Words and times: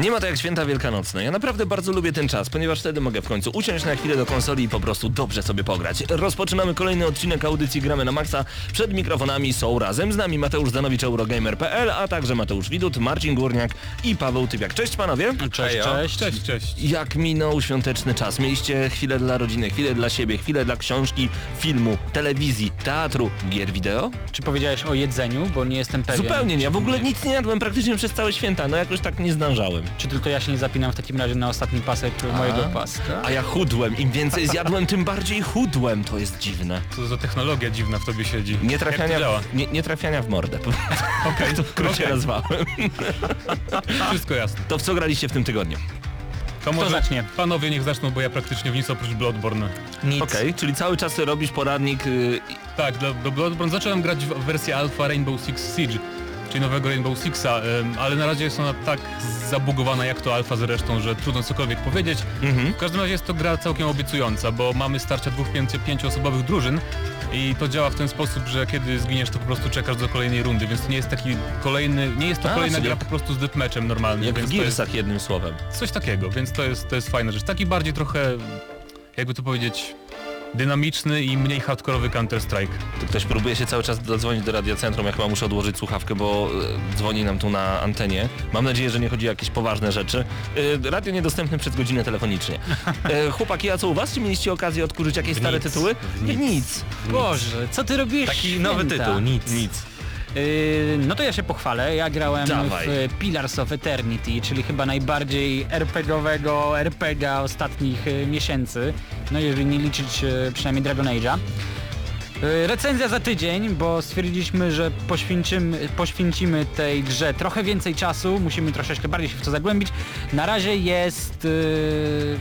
Nie 0.00 0.10
ma 0.10 0.20
to 0.20 0.26
jak 0.26 0.36
święta 0.36 0.66
wielkanocne. 0.66 1.24
Ja 1.24 1.30
naprawdę 1.30 1.66
bardzo 1.66 1.92
lubię 1.92 2.12
ten 2.12 2.28
czas, 2.28 2.50
ponieważ 2.50 2.80
wtedy 2.80 3.00
mogę 3.00 3.22
w 3.22 3.28
końcu 3.28 3.50
usiąść 3.54 3.84
na 3.84 3.96
chwilę 3.96 4.16
do 4.16 4.26
konsoli 4.26 4.64
i 4.64 4.68
po 4.68 4.80
prostu 4.80 5.08
dobrze 5.08 5.42
sobie 5.42 5.64
pograć. 5.64 6.02
Rozpoczynamy 6.08 6.74
kolejny 6.74 7.06
odcinek 7.06 7.44
audycji 7.44 7.80
Gramy 7.80 8.04
na 8.04 8.12
Maxa. 8.12 8.44
Przed 8.72 8.92
mikrofonami 8.92 9.52
są 9.52 9.78
razem 9.78 10.12
z 10.12 10.16
nami 10.16 10.38
Mateusz 10.38 10.70
Zanowicz, 10.70 11.04
Eurogamer.pl, 11.04 11.90
a 11.90 12.08
także 12.08 12.34
Mateusz 12.34 12.68
Widut, 12.68 12.96
Marcin 12.96 13.34
Górniak 13.34 13.70
i 14.04 14.16
Paweł 14.16 14.46
Typiak. 14.46 14.74
Cześć 14.74 14.96
panowie! 14.96 15.32
Cześć, 15.52 15.76
cześć. 15.84 16.16
Cześć, 16.18 16.42
cześć. 16.42 16.74
Jak 16.78 17.16
minął 17.16 17.60
świąteczny 17.62 18.14
czas? 18.14 18.38
Mieliście 18.38 18.90
chwilę 18.90 19.18
dla 19.18 19.38
rodziny, 19.38 19.70
chwilę 19.70 19.94
dla 19.94 20.08
siebie, 20.08 20.38
chwilę 20.38 20.64
dla 20.64 20.76
książki, 20.76 21.28
filmu, 21.58 21.98
telewizji, 22.12 22.72
teatru, 22.84 23.30
gier 23.50 23.72
wideo? 23.72 24.10
Czy 24.32 24.42
powiedziałeś 24.42 24.84
o 24.84 24.94
jedzeniu, 24.94 25.46
bo 25.54 25.64
nie 25.64 25.76
jestem 25.76 26.02
pewien. 26.02 26.22
Zupełnie 26.22 26.56
nie. 26.56 26.64
Ja 26.64 26.70
w 26.70 26.76
ogóle 26.76 27.00
nic 27.00 27.24
nie 27.24 27.32
jadłem 27.32 27.58
praktycznie 27.58 27.96
przez 27.96 28.12
całe 28.12 28.32
święta. 28.32 28.68
No 28.68 28.76
jakoś 28.76 29.00
tak 29.00 29.18
nie 29.18 29.32
zdążałem. 29.32 29.85
Czy 29.98 30.08
tylko 30.08 30.28
ja 30.28 30.40
się 30.40 30.52
nie 30.52 30.58
zapinam 30.58 30.92
w 30.92 30.94
takim 30.94 31.16
razie 31.16 31.34
na 31.34 31.48
ostatni 31.48 31.80
pasek 31.80 32.12
mojego 32.36 32.62
paska? 32.62 33.22
A 33.24 33.30
ja 33.30 33.42
chudłem. 33.42 33.96
Im 33.96 34.10
więcej 34.10 34.48
zjadłem, 34.48 34.86
tym 34.86 35.04
bardziej 35.04 35.42
chudłem. 35.42 36.04
To 36.04 36.18
jest 36.18 36.38
dziwne. 36.38 36.80
Co 36.96 37.06
za 37.06 37.16
technologia 37.16 37.70
dziwna 37.70 37.98
w 37.98 38.04
tobie 38.06 38.24
siedzi. 38.24 38.58
Nie 38.62 38.72
Jak 38.72 38.80
trafiania, 38.80 39.18
działa? 39.18 39.40
w, 39.40 39.54
nie, 39.54 39.66
nie 39.66 39.82
trafiania 39.82 40.22
w 40.22 40.28
mordę. 40.28 40.58
Okej, 41.36 41.54
To 41.54 41.62
w 41.62 41.68
skrócie 41.68 42.04
okej. 42.04 42.08
nazwałem. 42.14 42.64
Wszystko 44.10 44.34
jasne. 44.34 44.60
To 44.68 44.78
w 44.78 44.82
co 44.82 44.94
graliście 44.94 45.28
w 45.28 45.32
tym 45.32 45.44
tygodniu? 45.44 45.78
To 46.64 46.72
może 46.72 46.90
zacznie? 46.90 47.24
panowie 47.36 47.70
niech 47.70 47.82
zaczną, 47.82 48.10
bo 48.10 48.20
ja 48.20 48.30
praktycznie 48.30 48.70
w 48.70 48.74
nic 48.74 48.90
oprócz 48.90 49.10
Bloodborne. 49.10 49.68
Nic. 50.04 50.22
Okej, 50.22 50.54
czyli 50.54 50.74
cały 50.74 50.96
czas 50.96 51.18
robisz 51.18 51.50
poradnik. 51.50 52.06
y, 52.06 52.40
i- 52.50 52.56
Tak, 52.76 52.98
do, 52.98 53.14
do 53.14 53.30
Bloodborne 53.30 53.70
zacząłem 53.72 54.02
grać 54.02 54.26
w 54.26 54.28
w 54.34 54.44
wersję 54.44 54.76
alpha 54.76 55.08
Rainbow 55.08 55.40
Six 55.46 55.76
Siege, 55.76 55.98
czyli 56.56 56.66
nowego 56.66 56.88
Rainbow 56.88 57.18
Sixa, 57.18 57.60
ale 57.98 58.16
na 58.16 58.26
razie 58.26 58.44
jest 58.44 58.60
ona 58.60 58.74
tak 58.74 59.00
zabugowana 59.50 60.04
jak 60.04 60.20
to 60.20 60.34
alfa 60.34 60.56
zresztą, 60.56 61.00
że 61.00 61.14
trudno 61.16 61.42
cokolwiek 61.42 61.78
powiedzieć. 61.78 62.18
Mhm. 62.42 62.72
W 62.72 62.76
każdym 62.76 63.00
razie 63.00 63.12
jest 63.12 63.26
to 63.26 63.34
gra 63.34 63.56
całkiem 63.56 63.86
obiecująca, 63.88 64.52
bo 64.52 64.72
mamy 64.72 64.98
starcia 64.98 65.30
dwóch 65.30 65.52
pięcio, 65.52 65.78
pięcioosobowych 65.86 66.44
drużyn 66.44 66.80
i 67.32 67.54
to 67.58 67.68
działa 67.68 67.90
w 67.90 67.94
ten 67.94 68.08
sposób, 68.08 68.46
że 68.46 68.66
kiedy 68.66 68.98
zginiesz 68.98 69.30
to 69.30 69.38
po 69.38 69.46
prostu 69.46 69.70
czekasz 69.70 69.96
do 69.96 70.08
kolejnej 70.08 70.42
rundy, 70.42 70.66
więc 70.66 70.80
to 70.80 70.88
nie 70.88 70.96
jest 70.96 71.08
taki 71.08 71.36
kolejny, 71.62 72.10
nie 72.18 72.28
jest 72.28 72.42
to 72.42 72.50
A, 72.50 72.54
kolejna 72.54 72.80
gra 72.80 72.90
jak- 72.90 72.98
po 72.98 73.04
prostu 73.04 73.34
z 73.34 73.38
deathmatchem 73.38 73.86
normalnym. 73.86 74.24
Jak 74.26 74.34
w 74.34 74.38
więc 74.38 74.50
jest 74.52 74.62
Gearsach 74.64 74.94
jednym 74.94 75.20
słowem. 75.20 75.54
coś 75.72 75.90
takiego, 75.90 76.30
więc 76.30 76.52
to 76.52 76.62
jest, 76.64 76.88
to 76.88 76.96
jest 76.96 77.10
fajna 77.10 77.32
rzecz. 77.32 77.42
Taki 77.42 77.66
bardziej 77.66 77.92
trochę, 77.92 78.20
jakby 79.16 79.34
to 79.34 79.42
powiedzieć, 79.42 79.94
dynamiczny 80.54 81.22
i 81.22 81.36
mniej 81.36 81.60
hardkorowy 81.60 82.10
Counter-Strike. 82.10 82.68
Tu 83.00 83.06
ktoś 83.06 83.24
próbuje 83.24 83.56
się 83.56 83.66
cały 83.66 83.82
czas 83.82 83.98
dodzwonić 84.02 84.44
do 84.44 84.52
radiocentrum, 84.52 85.06
jak 85.06 85.16
chyba 85.16 85.28
muszę 85.28 85.46
odłożyć 85.46 85.76
słuchawkę, 85.76 86.14
bo 86.14 86.48
y, 86.94 86.96
dzwoni 86.96 87.24
nam 87.24 87.38
tu 87.38 87.50
na 87.50 87.80
antenie. 87.80 88.28
Mam 88.52 88.64
nadzieję, 88.64 88.90
że 88.90 89.00
nie 89.00 89.08
chodzi 89.08 89.26
o 89.28 89.30
jakieś 89.30 89.50
poważne 89.50 89.92
rzeczy. 89.92 90.24
Y, 90.84 90.90
radio 90.90 91.12
niedostępne 91.12 91.58
przez 91.58 91.76
godzinę 91.76 92.04
telefonicznie. 92.04 92.58
Y, 93.28 93.30
chłopaki, 93.36 93.70
a 93.70 93.78
co 93.78 93.88
u 93.88 93.94
was? 93.94 94.14
Czy 94.14 94.20
mieliście 94.20 94.52
okazję 94.52 94.84
odkurzyć 94.84 95.16
jakieś 95.16 95.36
stare 95.36 95.58
Nic. 95.58 95.62
tytuły? 95.62 95.96
Nic. 96.22 96.38
Nic. 96.38 96.84
Boże, 97.10 97.68
co 97.70 97.84
ty 97.84 97.96
robisz? 97.96 98.26
Taki 98.26 98.60
nowy 98.60 98.84
tytuł, 98.84 99.18
nic. 99.20 99.52
Nic. 99.52 99.82
Yy, 100.36 100.98
no 101.06 101.14
to 101.14 101.22
ja 101.22 101.32
się 101.32 101.42
pochwalę. 101.42 101.96
Ja 101.96 102.10
grałem 102.10 102.48
Dawaj. 102.48 102.86
w 102.88 103.18
Pillars 103.18 103.58
of 103.58 103.72
Eternity, 103.72 104.40
czyli 104.40 104.62
chyba 104.62 104.86
najbardziej 104.86 105.66
RPGowego 105.70 106.80
RPGa 106.80 107.42
ostatnich 107.42 108.06
y, 108.06 108.26
miesięcy. 108.26 108.92
No 109.30 109.38
jeżeli 109.38 109.66
nie 109.66 109.78
liczyć 109.78 110.24
y, 110.24 110.52
przynajmniej 110.54 110.82
Dragon 110.82 111.06
Age'a. 111.06 111.38
Y, 112.42 112.66
Recenzja 112.66 113.08
za 113.08 113.20
tydzień, 113.20 113.68
bo 113.68 114.02
stwierdziliśmy, 114.02 114.72
że 114.72 114.90
poświęcimy, 115.08 115.88
poświęcimy 115.96 116.66
tej 116.76 117.02
grze 117.02 117.34
trochę 117.34 117.62
więcej 117.62 117.94
czasu, 117.94 118.40
musimy 118.40 118.72
troszeczkę 118.72 119.08
bardziej 119.08 119.30
się 119.30 119.36
w 119.36 119.42
to 119.42 119.50
zagłębić. 119.50 119.88
Na 120.32 120.46
razie 120.46 120.76
jest 120.76 121.44
yy, 121.44 122.38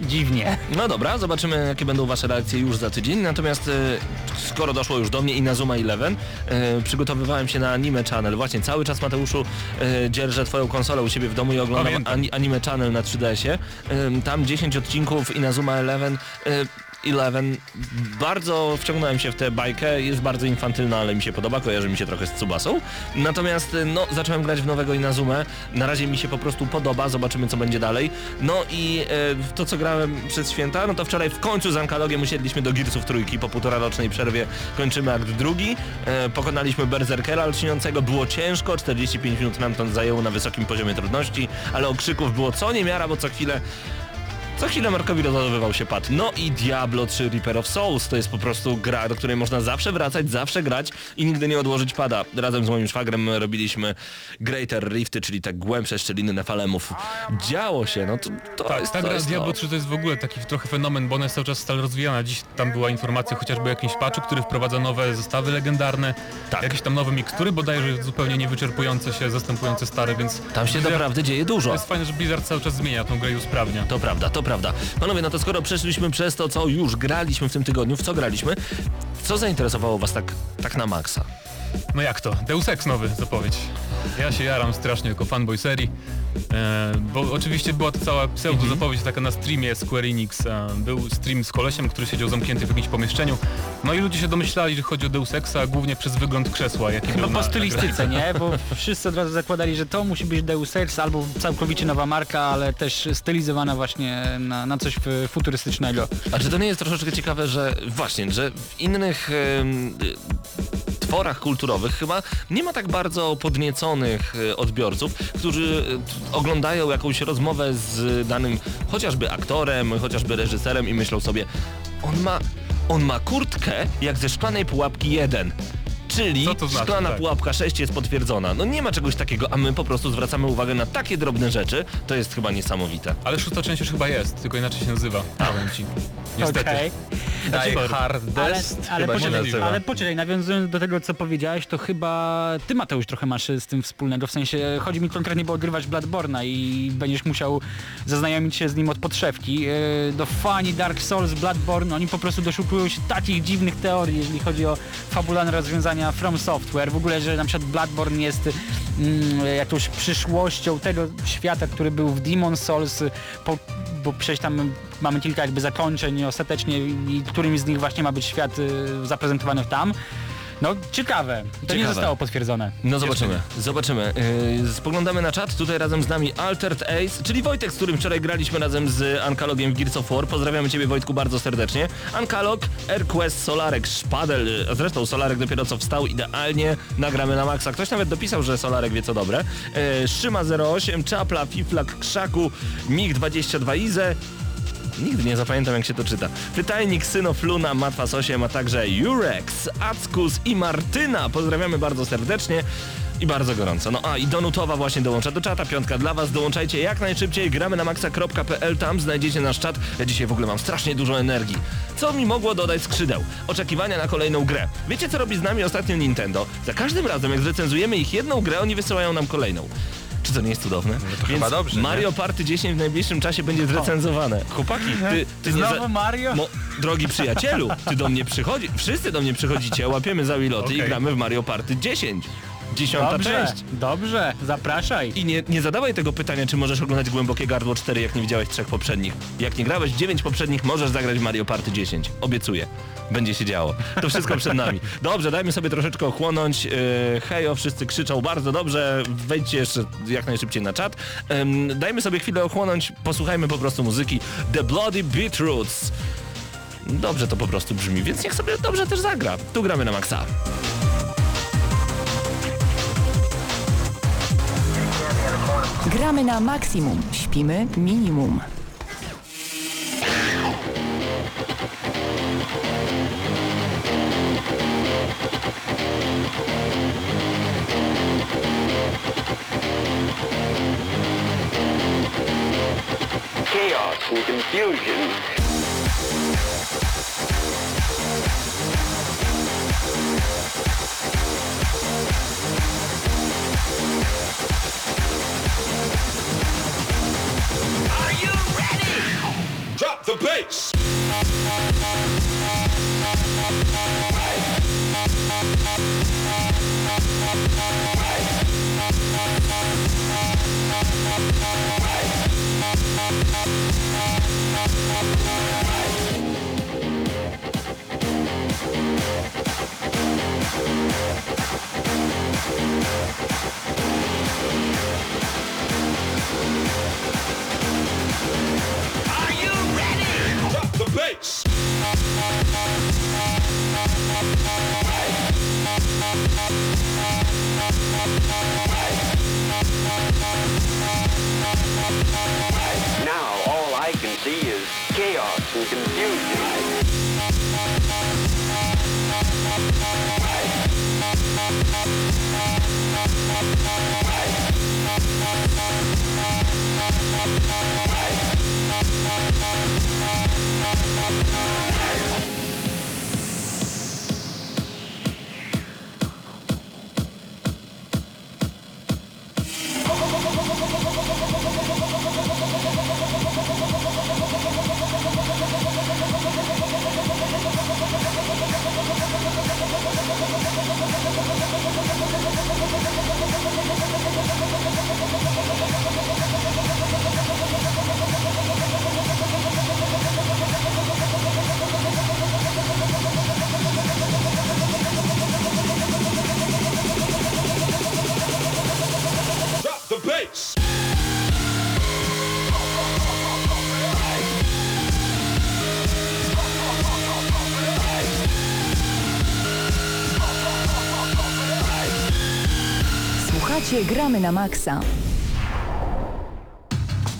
dziwnie. 0.00 0.58
No 0.76 0.88
dobra, 0.88 1.18
zobaczymy 1.18 1.66
jakie 1.68 1.84
będą 1.84 2.06
wasze 2.06 2.26
reakcje 2.26 2.58
już 2.58 2.76
za 2.76 2.90
tydzień. 2.90 3.18
Natomiast 3.18 3.68
y, 3.68 3.72
skoro 4.36 4.72
doszło 4.72 4.98
już 4.98 5.10
do 5.10 5.22
mnie 5.22 5.34
i 5.34 5.42
na 5.42 5.54
Zuma 5.54 5.76
11, 5.76 6.16
y, 6.78 6.82
przygotowywałem 6.82 7.48
się 7.48 7.58
na 7.58 7.72
Anime 7.72 8.04
Channel. 8.04 8.36
Właśnie 8.36 8.60
cały 8.60 8.84
czas 8.84 9.02
Mateuszu 9.02 9.44
y, 10.04 10.10
dzierżę 10.10 10.44
twoją 10.44 10.68
konsolę 10.68 11.02
u 11.02 11.08
siebie 11.08 11.28
w 11.28 11.34
domu 11.34 11.52
i 11.52 11.58
oglądam 11.60 11.84
Pamiętam. 12.04 12.20
Anime 12.32 12.60
Channel 12.60 12.92
na 12.92 13.02
3DS-ie. 13.02 13.54
Y, 13.54 14.22
tam 14.22 14.46
10 14.46 14.76
odcinków 14.76 15.36
i 15.36 15.40
na 15.40 15.52
Zuma 15.52 15.76
11. 15.76 16.18
11. 17.04 17.42
Bardzo 18.20 18.76
wciągnąłem 18.80 19.18
się 19.18 19.32
w 19.32 19.34
tę 19.34 19.50
bajkę, 19.50 20.02
jest 20.02 20.20
bardzo 20.20 20.46
infantylna, 20.46 20.96
ale 20.96 21.14
mi 21.14 21.22
się 21.22 21.32
podoba, 21.32 21.60
kojarzy 21.60 21.88
mi 21.88 21.96
się 21.96 22.06
trochę 22.06 22.26
z 22.26 22.32
Tsubasą. 22.32 22.80
Natomiast 23.14 23.74
y, 23.74 23.84
no, 23.84 24.06
zacząłem 24.12 24.42
grać 24.42 24.62
w 24.62 24.66
nowego 24.66 24.94
Inazumę, 24.94 25.46
na 25.74 25.86
razie 25.86 26.06
mi 26.06 26.18
się 26.18 26.28
po 26.28 26.38
prostu 26.38 26.66
podoba, 26.66 27.08
zobaczymy 27.08 27.48
co 27.48 27.56
będzie 27.56 27.78
dalej. 27.78 28.10
No 28.40 28.64
i 28.70 29.04
e, 29.10 29.54
to 29.54 29.66
co 29.66 29.76
grałem 29.76 30.20
przez 30.28 30.50
święta, 30.50 30.86
no 30.86 30.94
to 30.94 31.04
wczoraj 31.04 31.30
w 31.30 31.40
końcu 31.40 31.72
z 31.72 31.76
Ankalogiem 31.76 32.22
usiedliśmy 32.22 32.62
do 32.62 32.72
Gearsów 32.72 33.04
trójki, 33.04 33.38
po 33.38 33.48
półtora 33.48 33.78
rocznej 33.78 34.10
przerwie 34.10 34.46
kończymy 34.76 35.12
akt 35.12 35.30
drugi. 35.30 35.76
E, 36.04 36.28
pokonaliśmy 36.28 36.86
Berserkera 36.86 37.46
lśniącego, 37.46 38.02
było 38.02 38.26
ciężko, 38.26 38.76
45 38.76 39.40
minut 39.40 39.60
nam 39.60 39.74
to 39.74 39.86
zajęło 39.86 40.22
na 40.22 40.30
wysokim 40.30 40.66
poziomie 40.66 40.94
trudności, 40.94 41.48
ale 41.72 41.88
okrzyków 41.88 42.34
było 42.34 42.52
co 42.52 42.72
niemiara, 42.72 43.08
bo 43.08 43.16
co 43.16 43.28
chwilę 43.28 43.60
co 44.58 44.68
chwilę 44.68 44.90
Markowi 44.90 45.22
rozładowywał 45.22 45.72
się 45.72 45.86
pad. 45.86 46.10
No 46.10 46.32
i 46.36 46.50
Diablo 46.50 47.06
3 47.06 47.28
Reaper 47.30 47.58
of 47.58 47.68
Souls 47.68 48.08
to 48.08 48.16
jest 48.16 48.28
po 48.28 48.38
prostu 48.38 48.76
gra, 48.76 49.08
do 49.08 49.14
której 49.16 49.36
można 49.36 49.60
zawsze 49.60 49.92
wracać, 49.92 50.30
zawsze 50.30 50.62
grać 50.62 50.90
i 51.16 51.26
nigdy 51.26 51.48
nie 51.48 51.58
odłożyć 51.58 51.92
pada. 51.94 52.24
Razem 52.36 52.64
z 52.64 52.68
moim 52.68 52.88
szwagrem 52.88 53.28
robiliśmy 53.30 53.94
Greater 54.40 54.88
Rifty, 54.92 55.20
czyli 55.20 55.40
te 55.40 55.52
głębsze 55.52 55.98
szczeliny 55.98 56.32
Nefalemów. 56.32 56.92
Działo 57.48 57.86
się, 57.86 58.06
no 58.06 58.18
to, 58.18 58.30
to 58.56 58.64
Tak, 58.64 58.80
jest 58.80 58.92
ta 58.92 59.02
to 59.02 59.08
gra 59.08 59.20
Diablo 59.20 59.52
to. 59.52 59.58
3 59.58 59.68
to 59.68 59.74
jest 59.74 59.86
w 59.86 59.92
ogóle 59.92 60.16
taki 60.16 60.40
trochę 60.40 60.68
fenomen, 60.68 61.08
bo 61.08 61.14
ona 61.14 61.24
jest 61.24 61.34
cały 61.34 61.44
czas 61.44 61.58
stale 61.58 61.82
rozwijana. 61.82 62.22
Dziś 62.22 62.42
tam 62.56 62.72
była 62.72 62.90
informacja 62.90 63.36
chociażby 63.36 63.62
o 63.64 63.68
jakimś 63.68 63.92
patchu, 64.00 64.20
który 64.20 64.42
wprowadza 64.42 64.78
nowe 64.78 65.14
zestawy 65.14 65.52
legendarne, 65.52 66.14
Tak. 66.50 66.62
jakieś 66.62 66.80
tam 66.82 66.94
nowe 66.94 67.12
mikstury, 67.12 67.52
bodajże 67.52 68.02
zupełnie 68.02 68.36
nie 68.38 68.48
się, 69.18 69.30
zastępujące 69.30 69.86
stare, 69.86 70.14
więc... 70.14 70.42
Tam 70.54 70.66
się 70.66 70.78
Blizzard- 70.78 70.90
naprawdę 70.92 71.22
dzieje 71.22 71.44
To 71.44 71.54
dużo. 71.54 71.72
jest 71.72 71.88
fajne, 71.88 72.04
że 72.04 72.12
Blizzard 72.12 72.44
cały 72.44 72.60
czas 72.60 72.74
zmienia 72.74 73.04
tą 73.04 73.18
grę 73.18 73.30
i 73.32 73.36
usprawnia. 73.36 73.82
To 73.82 73.98
prawda, 73.98 74.30
to 74.30 74.42
prawda. 74.46 74.72
Panowie, 75.00 75.22
no 75.22 75.30
to 75.30 75.38
skoro 75.38 75.62
przeszliśmy 75.62 76.10
przez 76.10 76.36
to, 76.36 76.48
co 76.48 76.66
już 76.66 76.96
graliśmy 76.96 77.48
w 77.48 77.52
tym 77.52 77.64
tygodniu, 77.64 77.96
w 77.96 78.02
co 78.02 78.14
graliśmy, 78.14 78.54
co 79.22 79.38
zainteresowało 79.38 79.98
was 79.98 80.12
tak, 80.12 80.32
tak 80.62 80.76
na 80.76 80.86
maksa? 80.86 81.24
No 81.94 82.02
jak 82.02 82.20
to? 82.20 82.36
Deus 82.48 82.68
Ex 82.68 82.86
nowy 82.86 83.08
zapowiedź. 83.08 83.58
Ja 84.18 84.32
się 84.32 84.44
jaram 84.44 84.74
strasznie 84.74 85.08
jako 85.08 85.24
fanboy 85.24 85.58
serii, 85.58 85.90
e, 86.52 86.92
bo 87.14 87.32
oczywiście 87.32 87.72
była 87.72 87.92
to 87.92 87.98
cała 87.98 88.28
pseudo 88.28 88.66
zapowiedź 88.66 89.02
taka 89.02 89.20
na 89.20 89.30
streamie 89.30 89.74
Square 89.74 90.04
Enix. 90.04 90.46
E, 90.46 90.68
był 90.76 91.10
stream 91.10 91.44
z 91.44 91.52
kolesiem, 91.52 91.88
który 91.88 92.06
siedział 92.06 92.28
zamknięty 92.28 92.66
w 92.66 92.68
jakimś 92.68 92.88
pomieszczeniu. 92.88 93.38
No 93.84 93.94
i 93.94 93.98
ludzie 93.98 94.18
się 94.18 94.28
domyślali, 94.28 94.76
że 94.76 94.82
chodzi 94.82 95.06
o 95.06 95.08
Deus 95.08 95.34
Exa, 95.34 95.66
głównie 95.66 95.96
przez 95.96 96.16
wygląd 96.16 96.50
krzesła, 96.50 96.92
jaki 96.92 97.06
Chyba 97.06 97.20
był 97.20 97.30
po 97.30 97.38
na, 97.38 97.42
stylistyce, 97.42 98.08
nie? 98.08 98.34
Bo 98.38 98.50
wszyscy 98.74 99.08
od 99.08 99.16
razu 99.16 99.32
zakładali, 99.32 99.76
że 99.76 99.86
to 99.86 100.04
musi 100.04 100.24
być 100.24 100.42
Deus 100.42 100.76
Ex 100.76 100.98
albo 100.98 101.26
całkowicie 101.38 101.86
nowa 101.86 102.06
marka, 102.06 102.40
ale 102.40 102.72
też 102.72 103.08
stylizowana 103.12 103.74
właśnie 103.76 104.26
na, 104.38 104.66
na 104.66 104.78
coś 104.78 104.96
futurystycznego. 105.28 106.08
A 106.32 106.38
czy 106.38 106.50
to 106.50 106.58
nie 106.58 106.66
jest 106.66 106.78
troszeczkę 106.78 107.12
ciekawe, 107.12 107.46
że 107.48 107.74
właśnie, 107.88 108.32
że 108.32 108.50
w 108.50 108.80
innych 108.80 109.30
em, 109.30 109.88
y, 110.02 110.95
tworach 111.06 111.40
kulturowych 111.40 111.94
chyba 111.94 112.22
nie 112.50 112.62
ma 112.62 112.72
tak 112.72 112.88
bardzo 112.88 113.36
podnieconych 113.36 114.34
y, 114.34 114.56
odbiorców, 114.56 115.14
którzy 115.14 115.84
y, 116.32 116.36
oglądają 116.36 116.90
jakąś 116.90 117.20
rozmowę 117.20 117.74
z 117.74 118.28
danym 118.28 118.58
chociażby 118.90 119.30
aktorem, 119.30 119.98
chociażby 119.98 120.36
reżyserem 120.36 120.88
i 120.88 120.94
myślą 120.94 121.20
sobie, 121.20 121.44
on 122.02 122.20
ma, 122.20 122.38
on 122.88 123.04
ma 123.04 123.20
kurtkę 123.20 123.72
jak 124.02 124.18
ze 124.18 124.28
szklanej 124.28 124.66
pułapki 124.66 125.10
jeden. 125.10 125.52
Czyli 126.16 126.44
Co 126.44 126.54
to 126.54 126.68
znaczy, 126.68 126.84
szklana 126.86 127.08
tak. 127.08 127.18
pułapka 127.18 127.52
6 127.52 127.80
jest 127.80 127.92
potwierdzona. 127.92 128.54
No 128.54 128.64
nie 128.64 128.82
ma 128.82 128.92
czegoś 128.92 129.14
takiego, 129.16 129.52
a 129.52 129.56
my 129.56 129.72
po 129.72 129.84
prostu 129.84 130.10
zwracamy 130.10 130.46
uwagę 130.46 130.74
na 130.74 130.86
takie 130.86 131.18
drobne 131.18 131.50
rzeczy. 131.50 131.84
To 132.06 132.14
jest 132.14 132.34
chyba 132.34 132.50
niesamowite. 132.50 133.14
Ale 133.24 133.38
szósta 133.38 133.62
część 133.62 133.80
już 133.80 133.90
chyba 133.90 134.08
jest, 134.08 134.42
tylko 134.42 134.56
inaczej 134.58 134.80
się 134.80 134.86
nazywa. 134.86 135.22
Powiem 135.38 135.70
ci. 135.76 135.84
Niestety. 136.38 136.60
Okej. 136.70 136.90
Die 137.50 137.72
Super. 137.72 137.90
Hardest 137.90 138.38
Ale, 138.38 138.60
ale, 138.90 139.06
chyba 139.06 139.18
się 139.18 139.24
poczekaj, 139.24 139.42
nazywa. 139.44 139.66
ale 139.66 139.80
poczekaj, 139.80 140.16
nawiązując 140.16 140.70
do 140.70 140.80
tego, 140.80 141.00
co 141.00 141.14
powiedziałeś, 141.14 141.66
to 141.66 141.78
chyba 141.78 142.50
ty, 142.66 142.74
Mateusz, 142.74 143.06
trochę 143.06 143.26
masz 143.26 143.48
z 143.48 143.66
tym 143.66 143.82
wspólnego. 143.82 144.26
W 144.26 144.30
sensie, 144.30 144.78
chodzi 144.80 145.00
mi 145.00 145.08
konkretnie, 145.10 145.44
bo 145.44 145.52
odgrywać 145.52 145.86
Bloodborne'a 145.86 146.44
i 146.44 146.90
będziesz 146.94 147.24
musiał 147.24 147.60
zaznajomić 148.06 148.56
się 148.56 148.68
z 148.68 148.74
nim 148.76 148.88
od 148.88 148.98
podszewki. 148.98 149.60
Yy, 149.60 150.12
Do 150.16 150.26
fani 150.26 150.74
Dark 150.74 151.00
Souls, 151.00 151.34
Bloodborne, 151.34 151.94
oni 151.96 152.08
po 152.08 152.18
prostu 152.18 152.42
doszukują 152.42 152.88
się 152.88 153.00
takich 153.08 153.42
dziwnych 153.42 153.76
teorii, 153.76 154.18
jeżeli 154.18 154.38
chodzi 154.38 154.66
o 154.66 154.76
fabularne 155.10 155.50
rozwiązania 155.50 156.05
From 156.12 156.38
Software. 156.38 156.92
W 156.92 156.96
ogóle, 156.96 157.20
że 157.20 157.36
na 157.36 157.44
przykład 157.44 157.70
Bloodborne 157.70 158.22
jest 158.22 158.48
mm, 158.98 159.46
jakąś 159.56 159.88
przyszłością 159.88 160.80
tego 160.80 161.06
świata, 161.24 161.66
który 161.66 161.90
był 161.90 162.08
w 162.08 162.20
Demon 162.20 162.56
Souls, 162.56 163.02
po, 163.44 163.58
bo 164.04 164.12
przecież 164.12 164.40
tam 164.40 164.72
mamy 165.00 165.20
kilka 165.20 165.42
jakby 165.42 165.60
zakończeń 165.60 166.24
ostatecznie 166.24 166.78
i 166.78 167.22
którymś 167.28 167.60
z 167.60 167.66
nich 167.66 167.80
właśnie 167.80 168.02
ma 168.02 168.12
być 168.12 168.24
świat 168.24 168.58
y, 168.58 169.06
zaprezentowany 169.06 169.64
tam. 169.64 169.92
No 170.62 170.76
ciekawe, 170.92 171.42
to 171.52 171.74
nie 171.74 171.80
Ciekawe. 171.80 171.94
zostało 171.94 172.16
potwierdzone. 172.16 172.72
No 172.84 172.98
zobaczymy, 172.98 173.40
zobaczymy. 173.58 174.12
Yy, 174.62 174.72
spoglądamy 174.72 175.22
na 175.22 175.32
czat, 175.32 175.56
tutaj 175.56 175.78
razem 175.78 176.02
z 176.02 176.08
nami 176.08 176.32
Altered 176.32 176.82
Ace, 176.82 177.22
czyli 177.24 177.42
Wojtek, 177.42 177.72
z 177.72 177.76
którym 177.76 177.96
wczoraj 177.96 178.20
graliśmy 178.20 178.58
razem 178.58 178.88
z 178.88 179.20
Ankalogiem 179.22 179.74
w 179.74 179.76
Gears 179.78 179.96
of 179.96 180.10
War. 180.10 180.26
Pozdrawiamy 180.26 180.70
Ciebie 180.70 180.86
Wojtku 180.86 181.14
bardzo 181.14 181.40
serdecznie. 181.40 181.88
Ankalog, 182.12 182.60
AirQuest, 182.88 183.44
Solarek, 183.44 183.86
Szpadel, 183.86 184.66
zresztą 184.72 185.06
Solarek 185.06 185.38
dopiero 185.38 185.64
co 185.64 185.78
wstał, 185.78 186.06
idealnie 186.06 186.76
nagramy 186.98 187.36
na 187.36 187.44
maksa. 187.44 187.72
Ktoś 187.72 187.90
nawet 187.90 188.08
dopisał, 188.08 188.42
że 188.42 188.58
Solarek 188.58 188.92
wie 188.92 189.02
co 189.02 189.14
dobre. 189.14 189.44
Yy, 190.00 190.08
Szyma 190.08 190.40
08, 190.74 191.04
Czapla, 191.04 191.46
Fiflak, 191.46 191.98
Krzaku, 191.98 192.50
MiG-22 192.88 193.78
Ize, 193.78 194.14
Nigdy 194.98 195.24
nie 195.24 195.36
zapamiętam 195.36 195.74
jak 195.74 195.84
się 195.84 195.94
to 195.94 196.04
czyta. 196.04 196.28
Pytajnik, 196.54 197.06
Synofluna, 197.06 197.74
Matwas 197.74 198.14
8, 198.14 198.42
a 198.42 198.48
także 198.48 198.88
Jurex, 198.88 199.68
Ackus 199.80 200.40
i 200.44 200.56
Martyna. 200.56 201.28
Pozdrawiamy 201.30 201.78
bardzo 201.78 202.06
serdecznie 202.06 202.62
i 203.20 203.26
bardzo 203.26 203.54
gorąco. 203.54 203.90
No 203.90 204.00
a 204.02 204.18
i 204.18 204.26
Donutowa 204.26 204.76
właśnie 204.76 205.02
dołącza 205.02 205.30
do 205.30 205.40
czata. 205.40 205.66
Piątka 205.66 205.98
dla 205.98 206.14
was. 206.14 206.32
Dołączajcie 206.32 206.78
jak 206.80 207.00
najszybciej. 207.00 207.50
Gramy 207.50 207.76
na 207.76 207.84
maxa.pl. 207.84 208.76
Tam 208.76 209.00
znajdziecie 209.00 209.40
nasz 209.40 209.60
czat. 209.60 209.76
Ja 209.98 210.04
dzisiaj 210.04 210.26
w 210.26 210.32
ogóle 210.32 210.46
mam 210.46 210.58
strasznie 210.58 210.94
dużo 210.94 211.20
energii. 211.20 211.56
Co 211.96 212.12
mi 212.12 212.26
mogło 212.26 212.54
dodać 212.54 212.82
skrzydeł? 212.82 213.24
Oczekiwania 213.46 213.98
na 213.98 214.08
kolejną 214.08 214.44
grę. 214.44 214.68
Wiecie 214.88 215.08
co 215.08 215.18
robi 215.18 215.36
z 215.36 215.42
nami 215.42 215.62
ostatnio 215.62 215.96
Nintendo? 215.96 216.46
Za 216.66 216.74
każdym 216.74 217.06
razem 217.06 217.30
jak 217.30 217.40
zrecenzujemy 217.40 217.96
ich 217.96 218.12
jedną 218.12 218.40
grę, 218.40 218.60
oni 218.60 218.74
wysyłają 218.74 219.12
nam 219.12 219.26
kolejną. 219.26 219.68
Czy 220.26 220.32
to 220.32 220.40
nie 220.40 220.48
jest 220.48 220.62
cudowne? 220.62 220.98
to 221.20 221.26
chyba 221.26 221.50
dobrze, 221.50 221.76
nie? 221.76 221.82
Mario 221.82 222.12
Party 222.12 222.44
10 222.44 222.74
w 222.74 222.78
najbliższym 222.78 223.20
czasie 223.20 223.42
będzie 223.42 223.66
zrecenzowane. 223.66 224.44
Chłopaki, 224.50 224.84
ty, 225.10 225.26
ty 225.42 225.52
nie 225.52 225.58
Znowu 225.58 225.88
Mario? 225.88 226.34
Mo, 226.34 226.48
drogi 226.80 227.08
przyjacielu, 227.08 227.68
ty 227.88 227.96
do 227.96 228.08
mnie 228.08 228.24
przychodzi, 228.24 228.68
wszyscy 228.76 229.12
do 229.12 229.20
mnie 229.20 229.34
przychodzicie, 229.34 229.88
łapiemy 229.88 230.24
za 230.24 230.38
wiloty 230.38 230.72
i 230.74 230.76
Okej. 230.76 230.88
gramy 230.88 231.12
w 231.12 231.16
Mario 231.16 231.42
Party 231.42 231.76
10. 231.76 232.24
Dziesiąta 232.76 233.10
Dobrze, 233.10 233.46
część. 233.46 233.64
dobrze, 233.72 234.32
zapraszaj. 234.46 235.12
I 235.16 235.24
nie, 235.24 235.42
nie 235.48 235.62
zadawaj 235.62 235.94
tego 235.94 236.12
pytania, 236.12 236.46
czy 236.46 236.56
możesz 236.56 236.80
oglądać 236.80 237.10
Głębokie 237.10 237.46
Gardło 237.46 237.74
4, 237.74 238.00
jak 238.00 238.14
nie 238.14 238.22
widziałeś 238.22 238.48
trzech 238.48 238.66
poprzednich. 238.66 239.12
Jak 239.40 239.58
nie 239.58 239.64
grałeś 239.64 239.92
9 239.92 240.22
poprzednich, 240.22 240.64
możesz 240.64 240.90
zagrać 240.90 241.18
w 241.18 241.22
Mario 241.22 241.44
Party 241.44 241.72
10. 241.72 242.10
Obiecuję. 242.20 242.66
Będzie 243.10 243.34
się 243.34 243.44
działo. 243.44 243.74
To 244.02 244.08
wszystko 244.08 244.36
przed 244.36 244.54
nami. 244.54 244.80
Dobrze, 245.02 245.30
dajmy 245.30 245.52
sobie 245.52 245.70
troszeczkę 245.70 246.06
ochłonąć. 246.06 246.64
Yy, 246.64 246.72
hejo, 247.28 247.54
wszyscy 247.54 247.86
krzyczą 247.86 248.20
bardzo 248.20 248.52
dobrze. 248.52 249.02
Wejdźcie 249.08 249.58
jeszcze 249.58 249.84
jak 250.06 250.26
najszybciej 250.26 250.62
na 250.62 250.72
czat. 250.72 250.96
Ym, 251.30 251.78
dajmy 251.78 252.02
sobie 252.02 252.18
chwilę 252.18 252.44
ochłonąć. 252.44 252.92
Posłuchajmy 253.04 253.48
po 253.48 253.58
prostu 253.58 253.84
muzyki 253.84 254.20
The 254.52 254.64
Bloody 254.64 255.04
Beetroots. 255.04 255.92
Dobrze 256.86 257.28
to 257.28 257.36
po 257.36 257.46
prostu 257.48 257.74
brzmi, 257.74 258.02
więc 258.02 258.24
niech 258.24 258.34
sobie 258.34 258.52
dobrze 258.62 258.86
też 258.86 258.98
zagra. 259.00 259.36
Tu 259.52 259.62
gramy 259.62 259.84
na 259.84 259.92
maksa. 259.92 260.24
Gramy 265.86 266.24
na 266.24 266.40
maksimum, 266.40 267.02
śpimy 267.12 267.66
minimum. 267.76 268.40
chaos 283.52 284.10
and 284.10 284.26
confusion. 284.26 285.36
face. 300.36 300.72
Yeah 328.56 328.95
the 330.78 330.84
bass. 330.90 331.42
Now 343.04 343.40
all 343.46 343.74
I 343.74 343.92
can 343.92 344.16
see 344.18 344.40
is 344.40 344.68
chaos 344.94 345.56
and 345.56 345.66
confusion. 345.66 346.76
Hey! 358.78 359.16
Słuchacie 413.56 413.84
Gramy 413.84 414.20
na 414.20 414.32
maksa. 414.32 414.80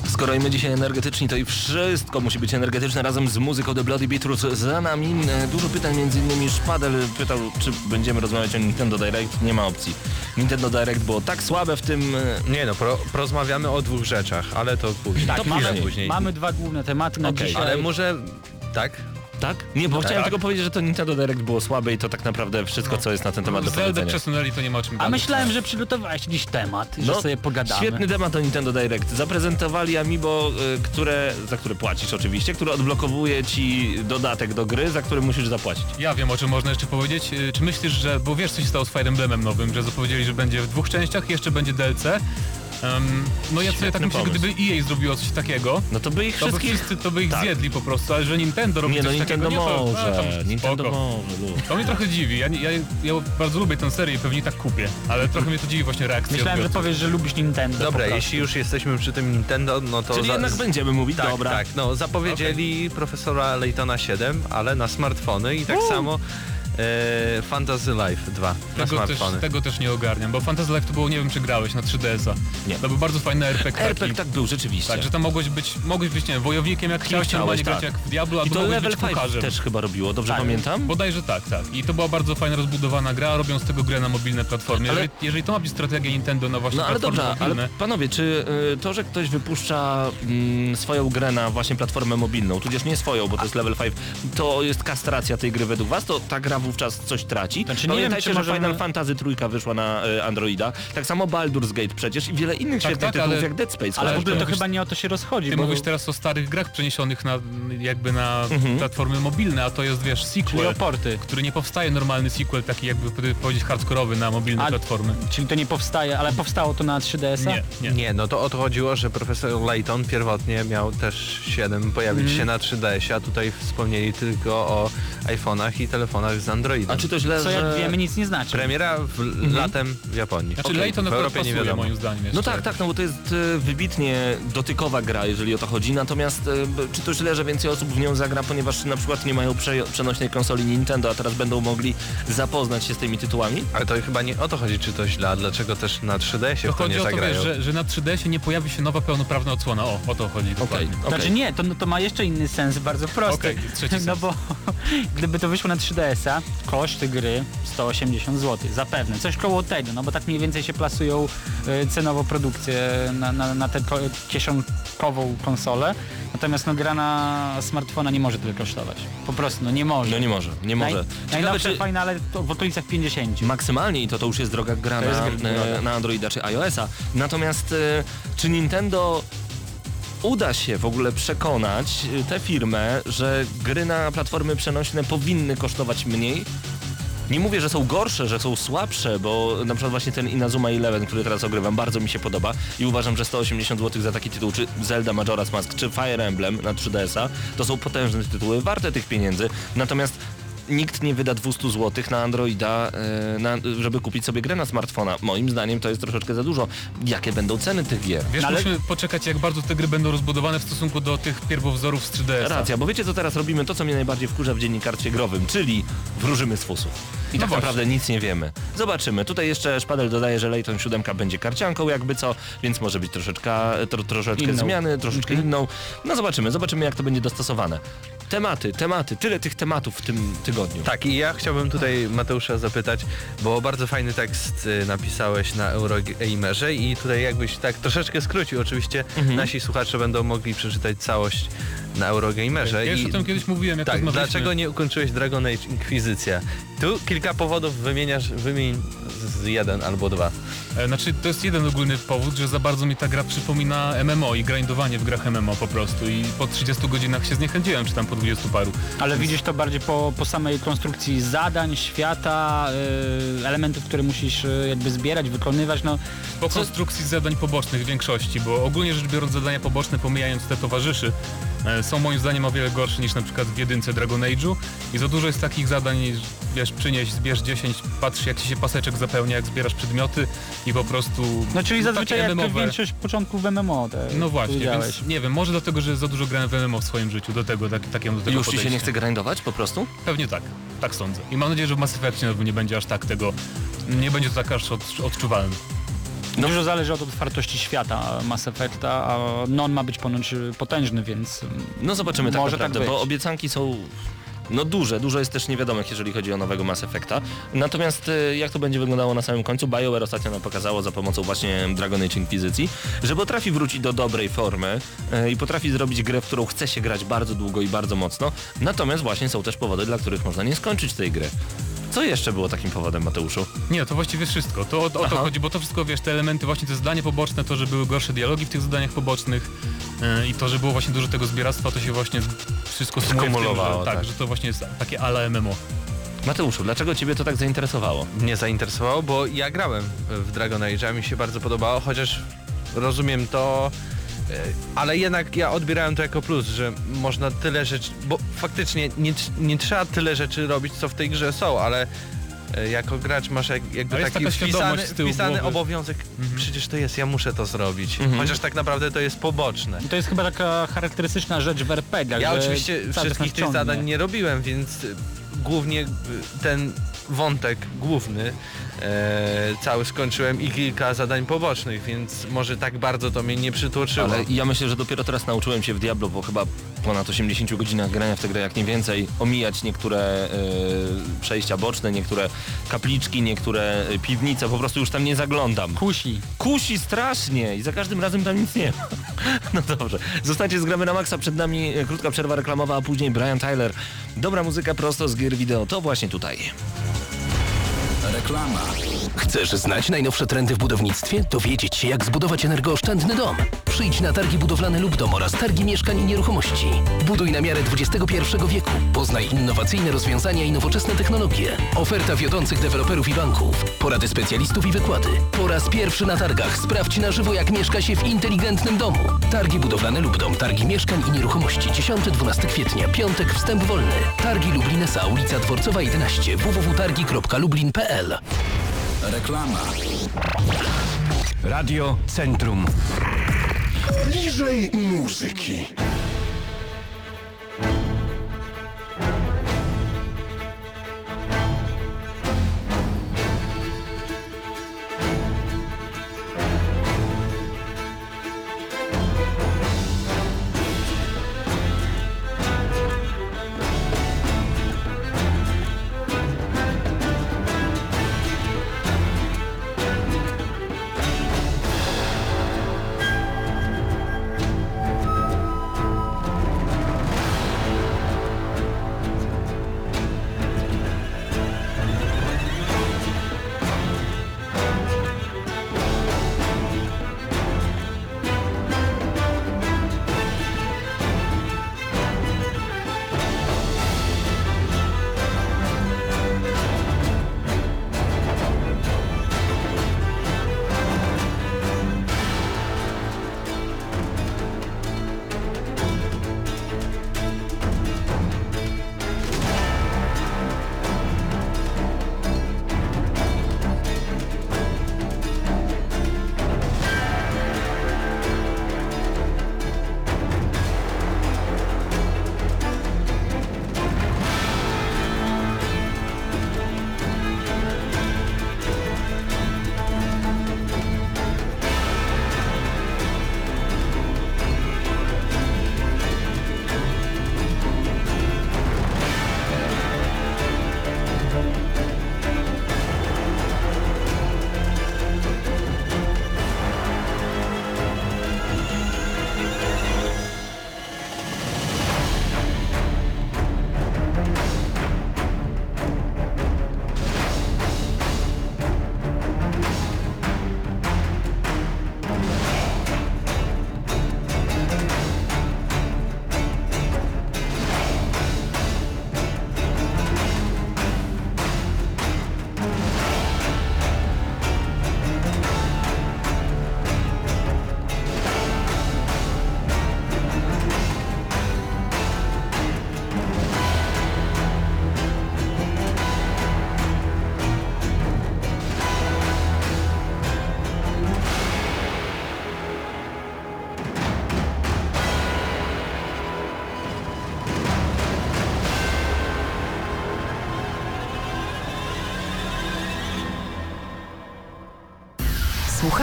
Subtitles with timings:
[0.08, 4.08] Skoro jemy dzisiaj energetyczni, to i wszystko musi być energetyczne razem z muzyką The Bloody
[4.08, 5.14] Beetroots za nami.
[5.30, 9.42] E, Dużo pytań, między innymi Szpadel pytał, czy będziemy rozmawiać o Nintendo Direct.
[9.42, 9.94] Nie ma opcji.
[10.36, 12.14] Nintendo Direct było tak słabe w tym...
[12.16, 15.26] e, Nie no, pro, porozmawiamy o dwóch rzeczach, ale to później.
[15.26, 16.08] Tak, to mamy, później.
[16.08, 17.62] mamy dwa główne tematy na Okej, dzisiaj.
[17.62, 18.14] Ale może...
[18.74, 18.92] Tak?
[19.40, 19.56] Tak?
[19.76, 20.24] Nie, bo chciałem Tak.
[20.24, 23.24] tylko powiedzieć, że to Nintendo Direct było słabe i to tak naprawdę wszystko, co jest
[23.24, 24.06] na ten temat do powiedzenia.
[24.06, 25.10] przesunęli, to nie ma o czym A gadać.
[25.12, 27.80] myślałem, że przygotowałeś jakiś temat, że sobie pogadamy.
[27.80, 29.10] No, Świetny temat o Nintendo Direct.
[29.16, 35.02] Zaprezentowali Amiibo, y, które, za które płacisz oczywiście, które odblokowuje ci dodatek do gry, za
[35.02, 35.84] który musisz zapłacić.
[35.98, 37.32] Ja wiem o czym można jeszcze powiedzieć.
[37.32, 38.20] Y, Czy myślisz, że...
[38.20, 40.88] Bo wiesz co się stało z Fire Emblemem nowym, że zapowiedzieli, że będzie w dwóch
[40.88, 42.04] częściach, jeszcze będzie DLC.
[42.82, 44.38] Em, no ja sobie tak myślę, pomysł.
[44.38, 46.74] gdyby EA zrobiło coś takiego, No to by ich to by wszystkich...
[46.74, 47.40] wszyscy to by ich Tak.
[47.42, 49.98] zjedli po prostu, ale że Nintendo robi Nie no, coś Nintendo takiego, nie, to, może,
[50.08, 50.96] a, tam Nintendo spoko.
[51.40, 51.62] może.
[51.68, 52.38] To mnie trochę dziwi.
[52.38, 52.70] Ja, ja,
[53.04, 56.06] ja bardzo lubię tę serię i pewnie tak kupię, ale trochę mnie to dziwi właśnie
[56.06, 56.82] reakcja Myślałem, że odbiorców.
[56.82, 57.78] powiesz, że lubisz Nintendo.
[57.78, 60.14] Dobra, jeśli już jesteśmy przy tym Nintendo, no to...
[60.14, 61.50] Czyli za- jednak będziemy mówić, Tak, dobra.
[61.50, 66.18] tak, no zapowiedzieli profesora Laytona 7, ale na smartfony i tak samo
[66.78, 69.40] e, Fantasy Life 2 na Tego też, smartfony.
[69.40, 72.34] tego też nie ogarniam, bo Fantasy Life to było, nie wiem czy grałeś, na 3DS-a.
[72.68, 72.74] Nie.
[72.78, 73.82] To był bardzo fajny RPG.
[73.84, 74.92] RPG tak był, rzeczywiście.
[74.92, 77.92] Tak, że tam mogłeś być, mogłeś być, nie wiem, wojownikiem jak chciałeś, normalnie chciałeś, grać
[77.92, 78.00] tak.
[78.00, 79.40] jak w Diablo, I albo to mogłeś Level być 5 kucharzem.
[79.42, 80.86] też chyba robiło, dobrze Tak, pamiętam?
[80.86, 81.74] Bodajże tak, tak.
[81.74, 84.90] I to była bardzo fajna, rozbudowana gra, robią z tego grę na mobilne platformy.
[84.90, 87.54] Ale- Jeżeli, jeżeli to ma być strategia Nintendo na właśnie No ale platformy dobra, ale
[87.54, 92.60] mobilne, panowie, czy y, to, że ktoś wypuszcza mm, swoją grę na właśnie platformę mobilną,
[92.60, 93.94] tudzież nie swoją, bo to jest level 5,
[94.36, 97.64] to jest kastracja tej gry według was, to ta gra wówczas coś traci?
[97.64, 101.26] Znaczy, nie wiem, czy że możemy- Final Fantasy trójka wyszła na y, Androida, tak samo
[101.26, 104.00] Baldur's Gate przecież i wiele innych Tak, świetnych tak, tytułów ale- jak Dead Space.
[104.00, 105.50] Ale w ogóle to mówisz- chyba nie o to się rozchodzi.
[105.50, 105.62] ty bo...
[105.62, 107.38] mówisz teraz o starych grach przeniesionych na
[107.78, 108.78] jakby na Mhm.
[108.78, 110.74] platformy mobilne, a to jest wiesz sequel,
[111.20, 115.14] który nie powstaje normalny sequel, taki jakby powiedzieć hardkorowy na mobilne A- platformy.
[115.30, 117.50] Czyli to nie powstaje, ale powstało to na 3DS-a?
[117.50, 117.90] Nie, nie.
[117.90, 122.38] Nie, no to o to chodziło, że profesor Layton pierwotnie miał też 7 pojawić Mhm.
[122.38, 124.90] się na 3DS, a tutaj wspomnieli tylko o
[125.24, 126.90] iPhone'ach i telefonach z Androidem.
[126.90, 127.56] A czy to źle, Co że...
[127.56, 128.50] jak wiemy nic nie znaczy.
[128.52, 130.54] Premiera w, latem w Japonii.
[130.54, 131.82] Znaczy Okej, Layton w akurat Europie nie pasuje wiadomo.
[131.82, 132.36] moim zdaniem jeszcze.
[132.36, 135.92] No tak, tak, no bo to jest y, wybitnie dotykowa gra, jeżeli o to chodzi,
[135.92, 139.26] natomiast y, b- czy to źle, że więcej osób w nią zagra, ponieważ na przykład
[139.26, 141.94] nie mają prze przenośnej konsoli Nintendo, a teraz będą mogli
[142.28, 143.64] zapoznać się z tymi tytułami?
[143.72, 146.56] Ale to chyba nie o to chodzi, czy to źle, a dlaczego też na 3DS-ie
[146.56, 147.34] To w to chodzi nie o to, zagrają.
[147.34, 149.84] wiesz, że, że na 3DS-ie nie pojawi się nowa pełnoprawna odsłona.
[149.84, 150.54] O, o to chodzi.
[150.54, 150.88] Dokładnie.
[150.98, 151.08] okej.
[151.10, 153.34] Znaczy nie, to, to ma jeszcze inny sens, bardzo prosty.
[153.50, 154.18] Okej, trzeci No sens.
[154.20, 154.34] bo
[155.16, 159.18] gdyby to wyszło na 3DS-a, koszty gry 180 zł, zapewne.
[159.18, 161.28] Coś koło tego, no bo tak mniej więcej się plasują
[161.68, 162.80] y, cenowo produkcje
[163.12, 163.98] na, na, na tę ko-
[164.28, 165.94] kieszonkową konsolę.
[166.32, 168.96] Natomiast no gra na smartfona nie może tyle kosztować.
[169.26, 170.10] Po prostu, no nie może.
[170.10, 170.96] No nie może, nie może.
[170.96, 173.42] Naj, najnowsze czy fajne, ale to w okolicach 50.
[173.42, 176.88] maksymalnie i to, to już jest droga gra na, na Androida czy iOS-a.
[177.14, 178.04] Natomiast e,
[178.36, 179.22] czy Nintendo
[180.22, 186.06] uda się w ogóle przekonać e, tę firmę, że gry na platformy przenośne powinny kosztować
[186.06, 186.44] mniej?
[187.30, 191.06] Nie mówię, że są gorsze, że są słabsze, bo na przykład właśnie ten Inazuma Eleven,
[191.06, 194.52] który teraz ogrywam, bardzo mi się podoba i uważam, że 180 zł za taki tytuł,
[194.52, 199.08] czy Zelda Majora's Mask, czy Fire Emblem na 3DS-a, to są potężne tytuły, warte tych
[199.08, 199.48] pieniędzy.
[199.76, 200.18] Natomiast
[200.68, 202.90] nikt nie wyda 200 zł na Androida,
[203.34, 205.16] e, na, żeby kupić sobie grę na smartfona.
[205.22, 206.68] Moim zdaniem to jest troszeczkę za dużo.
[207.06, 208.24] Jakie będą ceny tych gier?
[208.32, 211.40] Wiesz, No ale- musimy poczekać jak bardzo te gry będą rozbudowane w stosunku do tych
[211.40, 212.48] pierwowzorów z 3DS-a.
[212.48, 213.64] Racja, bo wiecie co teraz robimy?
[213.64, 215.84] To, co mnie najbardziej wkurza w dziennikarstwie growym, czyli
[216.20, 216.92] wróżymy z fusów.
[217.32, 217.56] I No tak właśnie.
[217.56, 218.52] naprawdę nic nie wiemy.
[218.76, 219.24] Zobaczymy.
[219.24, 223.52] Tutaj jeszcze Szpadel dodaje, że Layton 7 będzie karcianką jakby co, więc może być troszeczkę,
[223.90, 224.56] tro, troszeczkę Inną.
[224.58, 225.66] zmiany, troszeczkę inną.
[226.04, 227.78] No zobaczymy, zobaczymy jak to będzie dostosowane.
[228.28, 230.55] Tematy, tematy, tyle tych tematów w tym tygodniu.
[230.84, 233.06] Tak, i ja chciałbym tutaj Mateusza zapytać,
[233.42, 239.04] bo bardzo fajny tekst y, napisałeś na Eurogamerze i tutaj jakbyś tak troszeczkę skrócił, oczywiście
[239.16, 239.36] Mhm.
[239.36, 241.48] nasi słuchacze będą mogli przeczytać całość
[241.96, 242.86] na Eurogamerze.
[242.86, 243.06] Ja już i...
[243.06, 246.40] o tym kiedyś mówiłem, jak Tak, dlaczego nie ukończyłeś Dragon Age Inkwizycja?
[246.80, 248.82] Tu kilka powodów wymieniasz, wymień
[249.26, 250.30] z jeden albo dwa.
[250.78, 254.34] E, Znaczy, to jest jeden ogólny powód, że za bardzo mi ta gra przypomina MMO
[254.34, 258.06] i grindowanie w grach MMO po prostu i po 30 godzinach się zniechęciłem, czy tam
[258.06, 258.72] po 20 paru.
[258.98, 262.68] Ale widzisz to bardziej po, po samej konstrukcji zadań, świata,
[263.42, 265.98] y, elementów, które musisz y, jakby zbierać, wykonywać, no
[266.40, 270.56] Po Co- konstrukcji zadań pobocznych w większości, bo ogólnie rzecz biorąc zadania poboczne, pomijając te
[270.56, 271.12] towarzyszy,
[271.82, 274.56] są moim zdaniem o wiele gorsze niż na przykład w jedynce Dragon Age'u
[274.94, 275.96] i za dużo jest takich zadań,
[276.54, 280.26] wiesz, przynieś, zbierz 10, patrz jak ci się paseczek zapełnia, jak zbierasz przedmioty
[280.66, 281.46] i po prostu...
[281.54, 282.60] No czyli zazwyczaj takie jak MMO-we.
[282.60, 283.88] większość początków w MMO.
[283.88, 286.84] Te, No właśnie, więc nie wiem, może dlatego, że za dużo grałem w MMO w
[286.84, 289.52] swoim życiu, do tego, tak, takiemu do tego Już ci się nie chce grindować po
[289.52, 289.86] prostu?
[290.04, 290.42] Pewnie tak,
[290.80, 291.20] tak sądzę.
[291.30, 293.32] I mam nadzieję, że w Mass Effectie nie będzie aż tak tego,
[293.88, 295.56] nie będzie to tak aż od, odczuwalne.
[296.36, 296.48] No.
[296.48, 301.42] Dużo zależy od otwartości świata Mass Effecta, a non ma być ponoć y, potężny, więc
[301.42, 301.46] y,
[301.82, 303.04] No zobaczymy tak Może tak naprawdę, bo być.
[303.04, 303.76] obiecanki są
[304.50, 307.20] no duże, dużo jest też niewiadomych, jeżeli chodzi o nowego Mass Effecta.
[307.54, 311.22] Natomiast y, jak to będzie wyglądało na samym końcu, BioWare ostatnio nam pokazało za pomocą
[311.22, 312.68] właśnie Dragon Age Inquisicji,
[313.02, 314.80] że potrafi wrócić do dobrej formy
[315.30, 318.32] i potrafi zrobić grę, w którą chce się grać bardzo długo i bardzo mocno.
[318.60, 321.30] Natomiast właśnie są też powody, dla których można nie skończyć tej gry.
[321.96, 323.46] Co jeszcze było takim powodem, Mateuszu?
[323.70, 324.64] Nie, to właściwie wszystko.
[324.64, 327.44] To o, o to chodzi, bo to wszystko, wiesz, te elementy, właśnie te zadania poboczne,
[327.44, 329.50] to, że były gorsze dialogi w tych zadaniach pobocznych
[330.02, 332.20] e, i to, że było właśnie dużo tego zbieractwa, to się właśnie
[332.64, 334.04] wszystko Skumulowało, tak, tak.
[334.04, 335.54] że to właśnie jest takie ala MMO.
[336.26, 338.06] Mateuszu, dlaczego ciebie to tak zainteresowało?
[338.20, 342.22] Mnie zainteresowało, bo ja grałem w Dragon Age, a mi się bardzo podobało, chociaż
[342.74, 343.70] rozumiem to,
[344.74, 349.58] ale jednak ja odbierałem to jako plus, że można tyle rzeczy, bo faktycznie nie, nie
[349.58, 351.86] trzeba tyle rzeczy robić, co w tej grze są, ale
[352.56, 355.96] e, jako gracz masz jak, jakby taki wpisany, wpisany obowiązek,
[356.36, 358.18] przecież to jest, ja muszę to zrobić, Mhm.
[358.20, 359.78] chociaż tak naprawdę to jest poboczne.
[359.90, 362.20] to jest chyba taka charakterystyczna rzecz w RPG.
[362.20, 364.68] Ja oczywiście wszystkich tych zadań nie robiłem, więc
[365.44, 365.86] głównie y,
[366.42, 366.72] ten
[367.10, 368.32] wątek główny
[368.82, 374.06] e, cały skończyłem i kilka zadań pobocznych, więc może tak bardzo to mnie nie przytłoczyło.
[374.06, 376.44] Ale ja myślę, że dopiero teraz nauczyłem się w Diablo, po chyba
[376.84, 380.28] ponad 80 godzinach grania w tę grę, jak nie więcej, omijać niektóre e,
[381.20, 382.28] przejścia boczne, niektóre
[382.68, 385.74] kapliczki, niektóre e, piwnice, po prostu już tam nie zaglądam.
[385.74, 386.20] Kusi.
[386.38, 388.86] Kusi strasznie i za każdym razem tam nic nie ma.
[389.54, 389.98] No dobrze.
[390.24, 393.72] Zostańcie z Gramy na Maxa, przed nami e, krótka przerwa reklamowa, a później Brian Tyler.
[394.16, 396.38] Dobra muzyka prosto z gier wideo, to właśnie tutaj.
[398.12, 398.60] Reklama.
[399.16, 401.24] Chcesz znać najnowsze trendy w budownictwie?
[401.30, 403.36] Dowiedzieć się, jak zbudować energooszczędny dom?
[403.64, 406.66] Przyjdź na targi budowlane lub dom oraz targi mieszkań i nieruchomości.
[407.06, 408.06] Buduj na miarę XXI
[408.48, 408.70] wieku.
[408.92, 411.56] Poznaj innowacyjne rozwiązania i nowoczesne technologie.
[411.76, 413.64] Oferta wiodących deweloperów i banków.
[413.78, 415.08] Porady specjalistów i wykłady.
[415.32, 418.98] Po raz pierwszy na targach sprawdź na żywo, jak mieszka się w inteligentnym domu.
[419.30, 421.68] Targi budowlane lub dom, targi mieszkań i nieruchomości.
[421.68, 423.92] 10-12 kwietnia, piątek, wstęp wolny.
[424.22, 425.06] Targi Lublin S.A.
[425.06, 427.95] ulica Dworcowa 11 www.targi.lublin.pl
[429.02, 429.60] Reklama.
[431.44, 432.66] Radio Centrum.
[434.06, 435.66] Bliżej muzyki.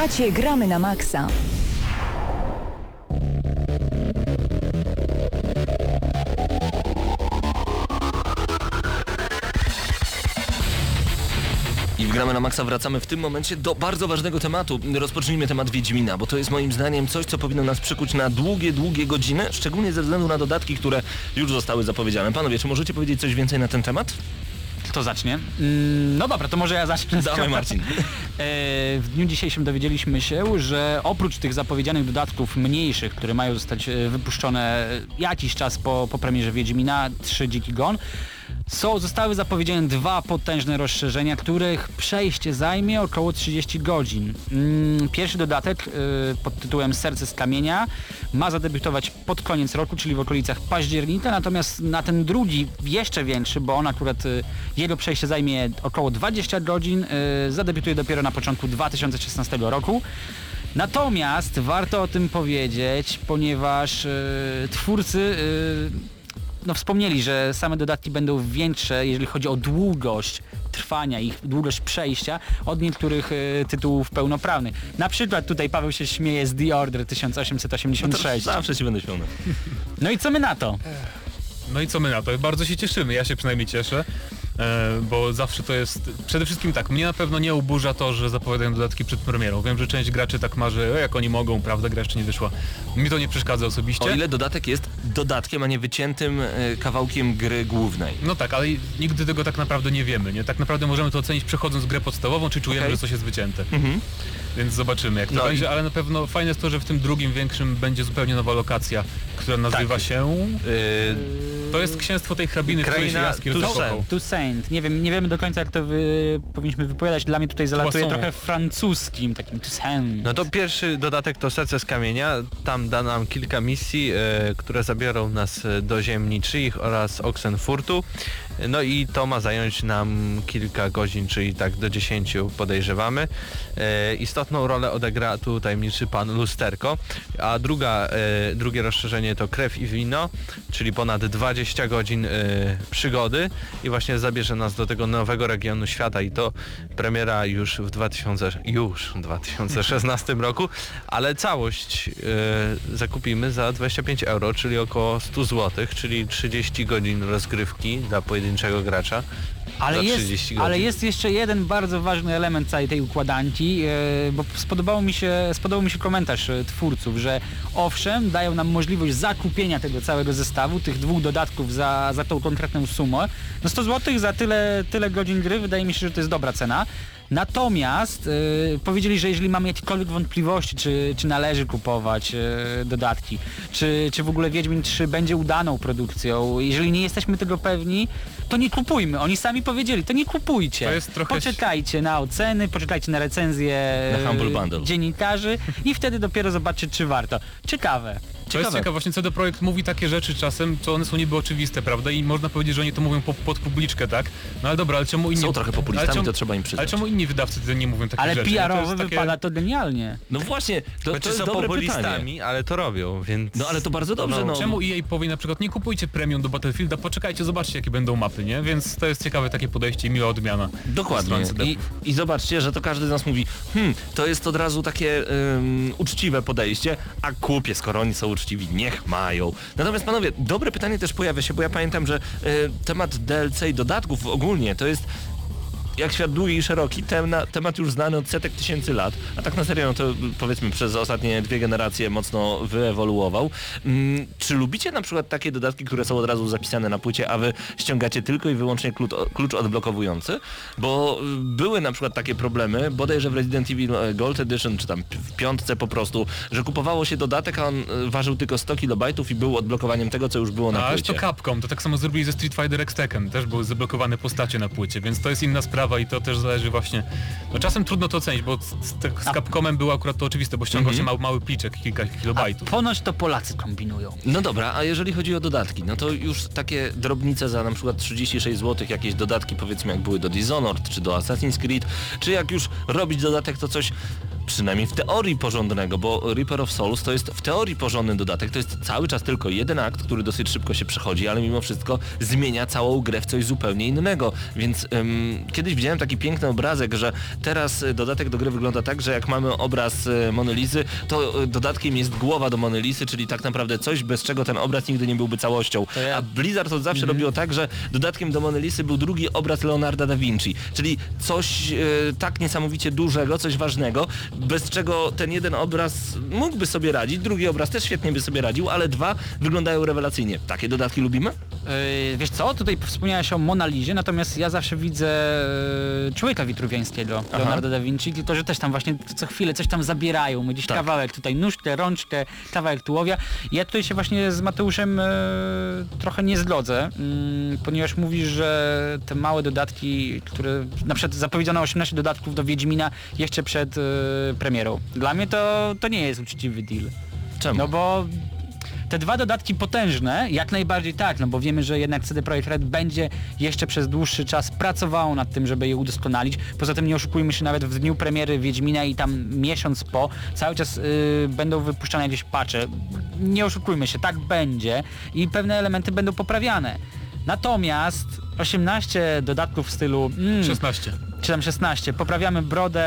[0.04, 1.28] Słuchacie Gramy na Maxa.
[12.00, 14.80] I w Gramy na Maxa wracamy w tym momencie do bardzo ważnego tematu.
[14.94, 18.74] Rozpocznijmy temat Wiedźmina, bo to jest moim zdaniem coś, co powinno nas przykuć na długie,
[18.74, 21.02] długie godziny, szczególnie ze względu na dodatki, które
[21.36, 22.32] już zostały zapowiedziane.
[22.32, 24.14] Panowie, czy możecie powiedzieć coś więcej na ten temat?
[24.94, 25.34] Kto zacznie?
[25.34, 27.22] Mm, no dobra, to może ja zacznę.
[27.36, 27.82] Dawaj Marcin.
[28.34, 33.90] E, W dniu dzisiejszym dowiedzieliśmy się, że oprócz tych zapowiedzianych dodatków mniejszych, które mają zostać
[33.90, 34.88] e, wypuszczone
[35.20, 37.98] jakiś czas po, po premierze Wiedźmina 3 Dziki Gon,
[38.68, 44.34] są, zostały zapowiedziane dwa potężne rozszerzenia, których przejście zajmie około 30 godzin.
[44.52, 45.92] Mm, Pierwszy dodatek y,
[46.44, 47.88] pod tytułem Serce z kamienia
[48.34, 53.62] ma zadebiutować pod koniec roku, czyli w okolicach października, natomiast na ten drugi, jeszcze większy,
[53.62, 54.44] bo on akurat y,
[54.78, 57.06] jego przejście zajmie około 20 godzin,
[57.48, 60.02] y, zadebiutuje dopiero na początku 2016 roku.
[60.76, 64.08] Natomiast warto o tym powiedzieć, ponieważ
[64.72, 65.36] twórcy
[66.66, 72.40] no, wspomnieli, że same dodatki będą większe, jeżeli chodzi o długość trwania ich, długość przejścia
[72.66, 74.76] od niektórych y, tytułów pełnoprawnych.
[74.98, 78.46] Na przykład tutaj Paweł się śmieje z The Order 1886.
[78.46, 79.18] Zawsze się będę śmiał.
[80.02, 80.78] No i co my na to?
[81.74, 82.38] No i co my na to?
[82.38, 84.06] Bardzo się cieszymy, ja się przynajmniej cieszę,
[85.02, 86.10] bo zawsze to jest...
[86.28, 89.62] Przede wszystkim tak, mnie na pewno nie uburza to, że zapowiadają dodatki przed premierą.
[89.62, 92.26] Wiem, że część graczy tak ma, że e, jak oni mogą, prawda, gra jeszcze nie
[92.26, 92.50] wyszła.
[92.96, 94.06] Mi to nie przeszkadza osobiście.
[94.06, 96.48] O ile dodatek jest dodatkiem, a nie wyciętym e,
[96.80, 98.14] kawałkiem gry głównej.
[98.24, 98.68] No tak, ale
[99.00, 100.44] nigdy tego tak naprawdę nie wiemy, nie?
[100.44, 102.96] Tak naprawdę możemy to ocenić przechodząc grę podstawową, czy czujemy, Okej.
[102.96, 103.66] że coś jest wycięte.
[103.72, 104.00] Mhm.
[104.58, 106.86] Więc zobaczymy jak to No i- będzie, ale na pewno fajne jest to, że w
[106.86, 109.04] tym drugim większym będzie zupełnie nowa lokacja,
[109.36, 110.48] która nazywa się...
[110.66, 114.06] Yy, To jest księstwo tej hrabiny, w której się Kraina Jaskier zakopał.
[114.72, 117.26] Nie wiem, nie wiemy do końca jak to wy, powinniśmy wypowiadać.
[117.26, 120.24] Dla mnie tutaj zalatuje trochę francuskim, takim Toussaint.
[120.24, 122.36] No to pierwszy dodatek to Serce z kamienia.
[122.64, 128.04] Tam da nam kilka misji, e, które zabiorą nas e, do ziem niczyich oraz Oxenfurtu.
[128.70, 133.28] No i to ma zająć nam kilka godzin, czyli tak do 10 podejrzewamy.
[133.78, 136.98] E, istotną rolę odegra tu tajemniczy pan Lusterko,
[137.40, 138.08] a druga,
[138.52, 140.30] e, drugie rozszerzenie to Krew i Wino,
[140.72, 142.30] czyli ponad 20 godzin e,
[142.92, 143.50] przygody
[143.84, 146.54] i właśnie zabierze nas do tego nowego regionu świata i to
[146.96, 150.70] premiera już w 2000, już w 2016 roku,
[151.08, 152.12] ale całość e,
[152.96, 159.24] zakupimy za 25 euro, czyli około 100 zł, czyli 30 godzin rozgrywki dla pojedynczego gracza.
[159.80, 160.66] Ale jest, 30 godzin.
[160.66, 165.32] ale jest jeszcze jeden bardzo ważny element całej tej układanki, e, bo spodobało mi się,
[165.54, 167.42] spodobał mi się komentarz e, twórców, że
[167.76, 172.86] owszem, dają nam możliwość zakupienia tego całego zestawu, tych dwóch dodatków za, za tą konkretną
[172.86, 173.30] sumę.
[173.64, 176.54] No 100 zł za tyle, tyle godzin gry wydaje mi się, że to jest dobra
[176.54, 176.86] cena.
[177.34, 178.30] Natomiast
[178.76, 183.40] e, powiedzieli, że jeżeli mamy jakiekolwiek wątpliwości, czy, czy należy kupować e, dodatki,
[183.72, 188.08] czy, czy w ogóle Wiedźmin 3 będzie udaną produkcją, jeżeli nie jesteśmy tego pewni,
[188.50, 189.20] to nie kupujmy.
[189.20, 190.86] Oni sami powiedzieli, to nie kupujcie.
[190.86, 193.84] To jest trochę- Poczekajcie na oceny, poczekajcie na recenzje
[194.24, 194.84] Na Humble Bundle.
[194.84, 197.40] dziennikarzy i wtedy dopiero zobaczcie, czy warto.
[197.68, 198.20] Ciekawe.
[198.52, 201.82] To jest ciekawe, właśnie CD Projekt mówi takie rzeczy czasem, co one są niby oczywiste,
[201.82, 202.12] prawda?
[202.12, 204.26] I można powiedzieć, że oni to mówią po, pod publiczkę, tak?
[204.64, 205.42] No ale dobra, ale czemu inni...
[205.42, 206.90] Są trochę populistami, ale czemu- to trzeba im Ale przyznać.
[206.92, 208.50] czemu inni wydawcy wtedy nie mówią takich Ale rzeczy?
[208.52, 210.18] No to PR-owo takie- wypada to genialnie.
[210.32, 211.88] No właśnie, to, to Znaczy jest są dobre pytanie.
[211.88, 213.56] populistami, ale to robią, więc...
[213.56, 214.56] No ale to bardzo dobrze, no.
[214.56, 218.44] Czemu EA powie na przykład nie kupujcie premium do Battlefielda, poczekajcie, zobaczcie jakie będą mapy,
[218.44, 218.62] nie?
[218.62, 220.70] Więc to jest ciekawe takie podejście i miła odmiana.
[220.86, 221.38] Dokładnie.
[221.64, 221.78] I.
[222.06, 225.24] I zobaczcie, że to każdy z nas mówi, hmm, to jest od razu takie
[225.56, 229.54] ym, uczciwe podejście, a kupię, skoro oni są uczciwi, niech mają.
[229.76, 233.74] Natomiast panowie, dobre pytanie też pojawia się, bo ja pamiętam, że y, temat DLC i
[233.74, 235.04] dodatków ogólnie to jest
[235.98, 239.58] jak świat długi i szeroki, tema, temat już znany od setek tysięcy lat, a tak
[239.58, 243.50] na serio, no to powiedzmy przez ostatnie dwie generacje mocno wyewoluował.
[243.86, 247.38] Mm, czy lubicie na przykład takie dodatki, które są od razu zapisane na płycie, a
[247.38, 250.40] wy ściągacie tylko i wyłącznie klucz, klucz odblokowujący?
[250.78, 254.88] Bo y, były na przykład takie problemy, bodajże w Resident Evil e, Gold Edition, czy
[254.88, 258.76] tam w piątce po prostu, że kupowało się dodatek, a on y, ważył tylko 100
[258.76, 261.14] kilobajtów i był odblokowaniem tego, co już było na ale płycie.
[261.14, 264.60] to Capcom, to tak samo zrobili ze Street Fighter X Tekken, też były zablokowane postacie
[264.60, 267.04] na płycie, więc to jest inna sprawa i to też zależy właśnie,
[267.54, 268.94] no czasem trudno to ocenić, bo z, z,
[269.34, 272.70] Capcomem było akurat to oczywiste, bo ściągał się mały, mały pliczek, kilka A kilobajtów.
[272.70, 274.18] ponoć to Polacy kombinują.
[274.26, 277.98] No dobra, a jeżeli chodzi o dodatki, no to już takie drobnice za na przykład
[277.98, 281.86] 36 zł, jakieś dodatki powiedzmy jak były do Dishonored, czy do Assassin's Creed,
[282.20, 283.92] czy jak już robić dodatek to coś
[284.46, 288.60] przynajmniej w teorii porządnego, bo Reaper of Souls to jest w teorii porządny dodatek, to
[288.60, 292.66] jest cały czas tylko jeden akt, który dosyć szybko się przechodzi, ale mimo wszystko zmienia
[292.66, 297.84] całą grę w coś zupełnie innego, więc ym, kiedyś widziałem taki piękny obrazek, że teraz
[297.84, 301.98] y, dodatek do gry wygląda tak, że jak mamy obraz y, Monolizy, to y, dodatkiem
[301.98, 305.38] jest głowa do Monolizy, czyli tak naprawdę coś, bez czego ten obraz nigdy nie byłby
[305.38, 305.86] całością.
[306.08, 310.06] Ja- A Blizzard od zawsze robiło tak, że dodatkiem do Monolizy był drugi obraz Leonarda
[310.08, 311.76] da Vinci, czyli coś e,
[312.20, 315.94] tak niesamowicie dużego, coś ważnego, bez czego ten jeden obraz
[316.32, 320.40] mógłby sobie radzić, drugi obraz też świetnie by sobie radził, ale dwa wyglądają rewelacyjnie.
[320.48, 321.30] Takie dodatki lubimy?
[322.12, 325.08] Yy, wiesz co, tutaj wspomniałeś o Monalizie, natomiast ja zawsze widzę
[326.16, 327.38] człowieka witruwiańskiego, Aha.
[327.38, 330.68] Leonardo da Vinci, tylko że też tam właśnie co chwilę coś tam zabierają, my gdzieś
[330.68, 330.78] Tak.
[330.78, 333.18] kawałek tutaj nóżkę, rączkę, kawałek tułowia.
[333.52, 336.90] Ja tutaj się właśnie z Mateuszem yy, trochę nie zgodzę,
[337.52, 342.92] yy, ponieważ mówisz, że te małe dodatki, które na przykład zapowiedziano 18 dodatków do Wiedźmina
[343.20, 343.84] jeszcze przed yy,
[344.40, 344.80] premierą.
[344.96, 346.90] Dla mnie to, to nie jest uczciwy deal.
[347.40, 347.58] Czemu?
[347.60, 348.06] No bo
[348.94, 352.66] te dwa dodatki potężne, jak najbardziej tak, no bo wiemy, że jednak CD Projekt Red
[352.66, 356.38] będzie jeszcze przez dłuższy czas pracowało nad tym, żeby je udoskonalić.
[356.60, 360.56] Poza tym nie oszukujmy się, nawet w dniu premiery Wiedźmina i tam miesiąc po, cały
[360.56, 362.68] czas y, będą wypuszczane jakieś patche.
[363.20, 366.78] Nie oszukujmy się, tak będzie i pewne elementy będą poprawiane.
[367.26, 370.92] Natomiast 18 dodatków w stylu mm, 16.
[371.22, 372.86] czy tam 16, poprawiamy brodę,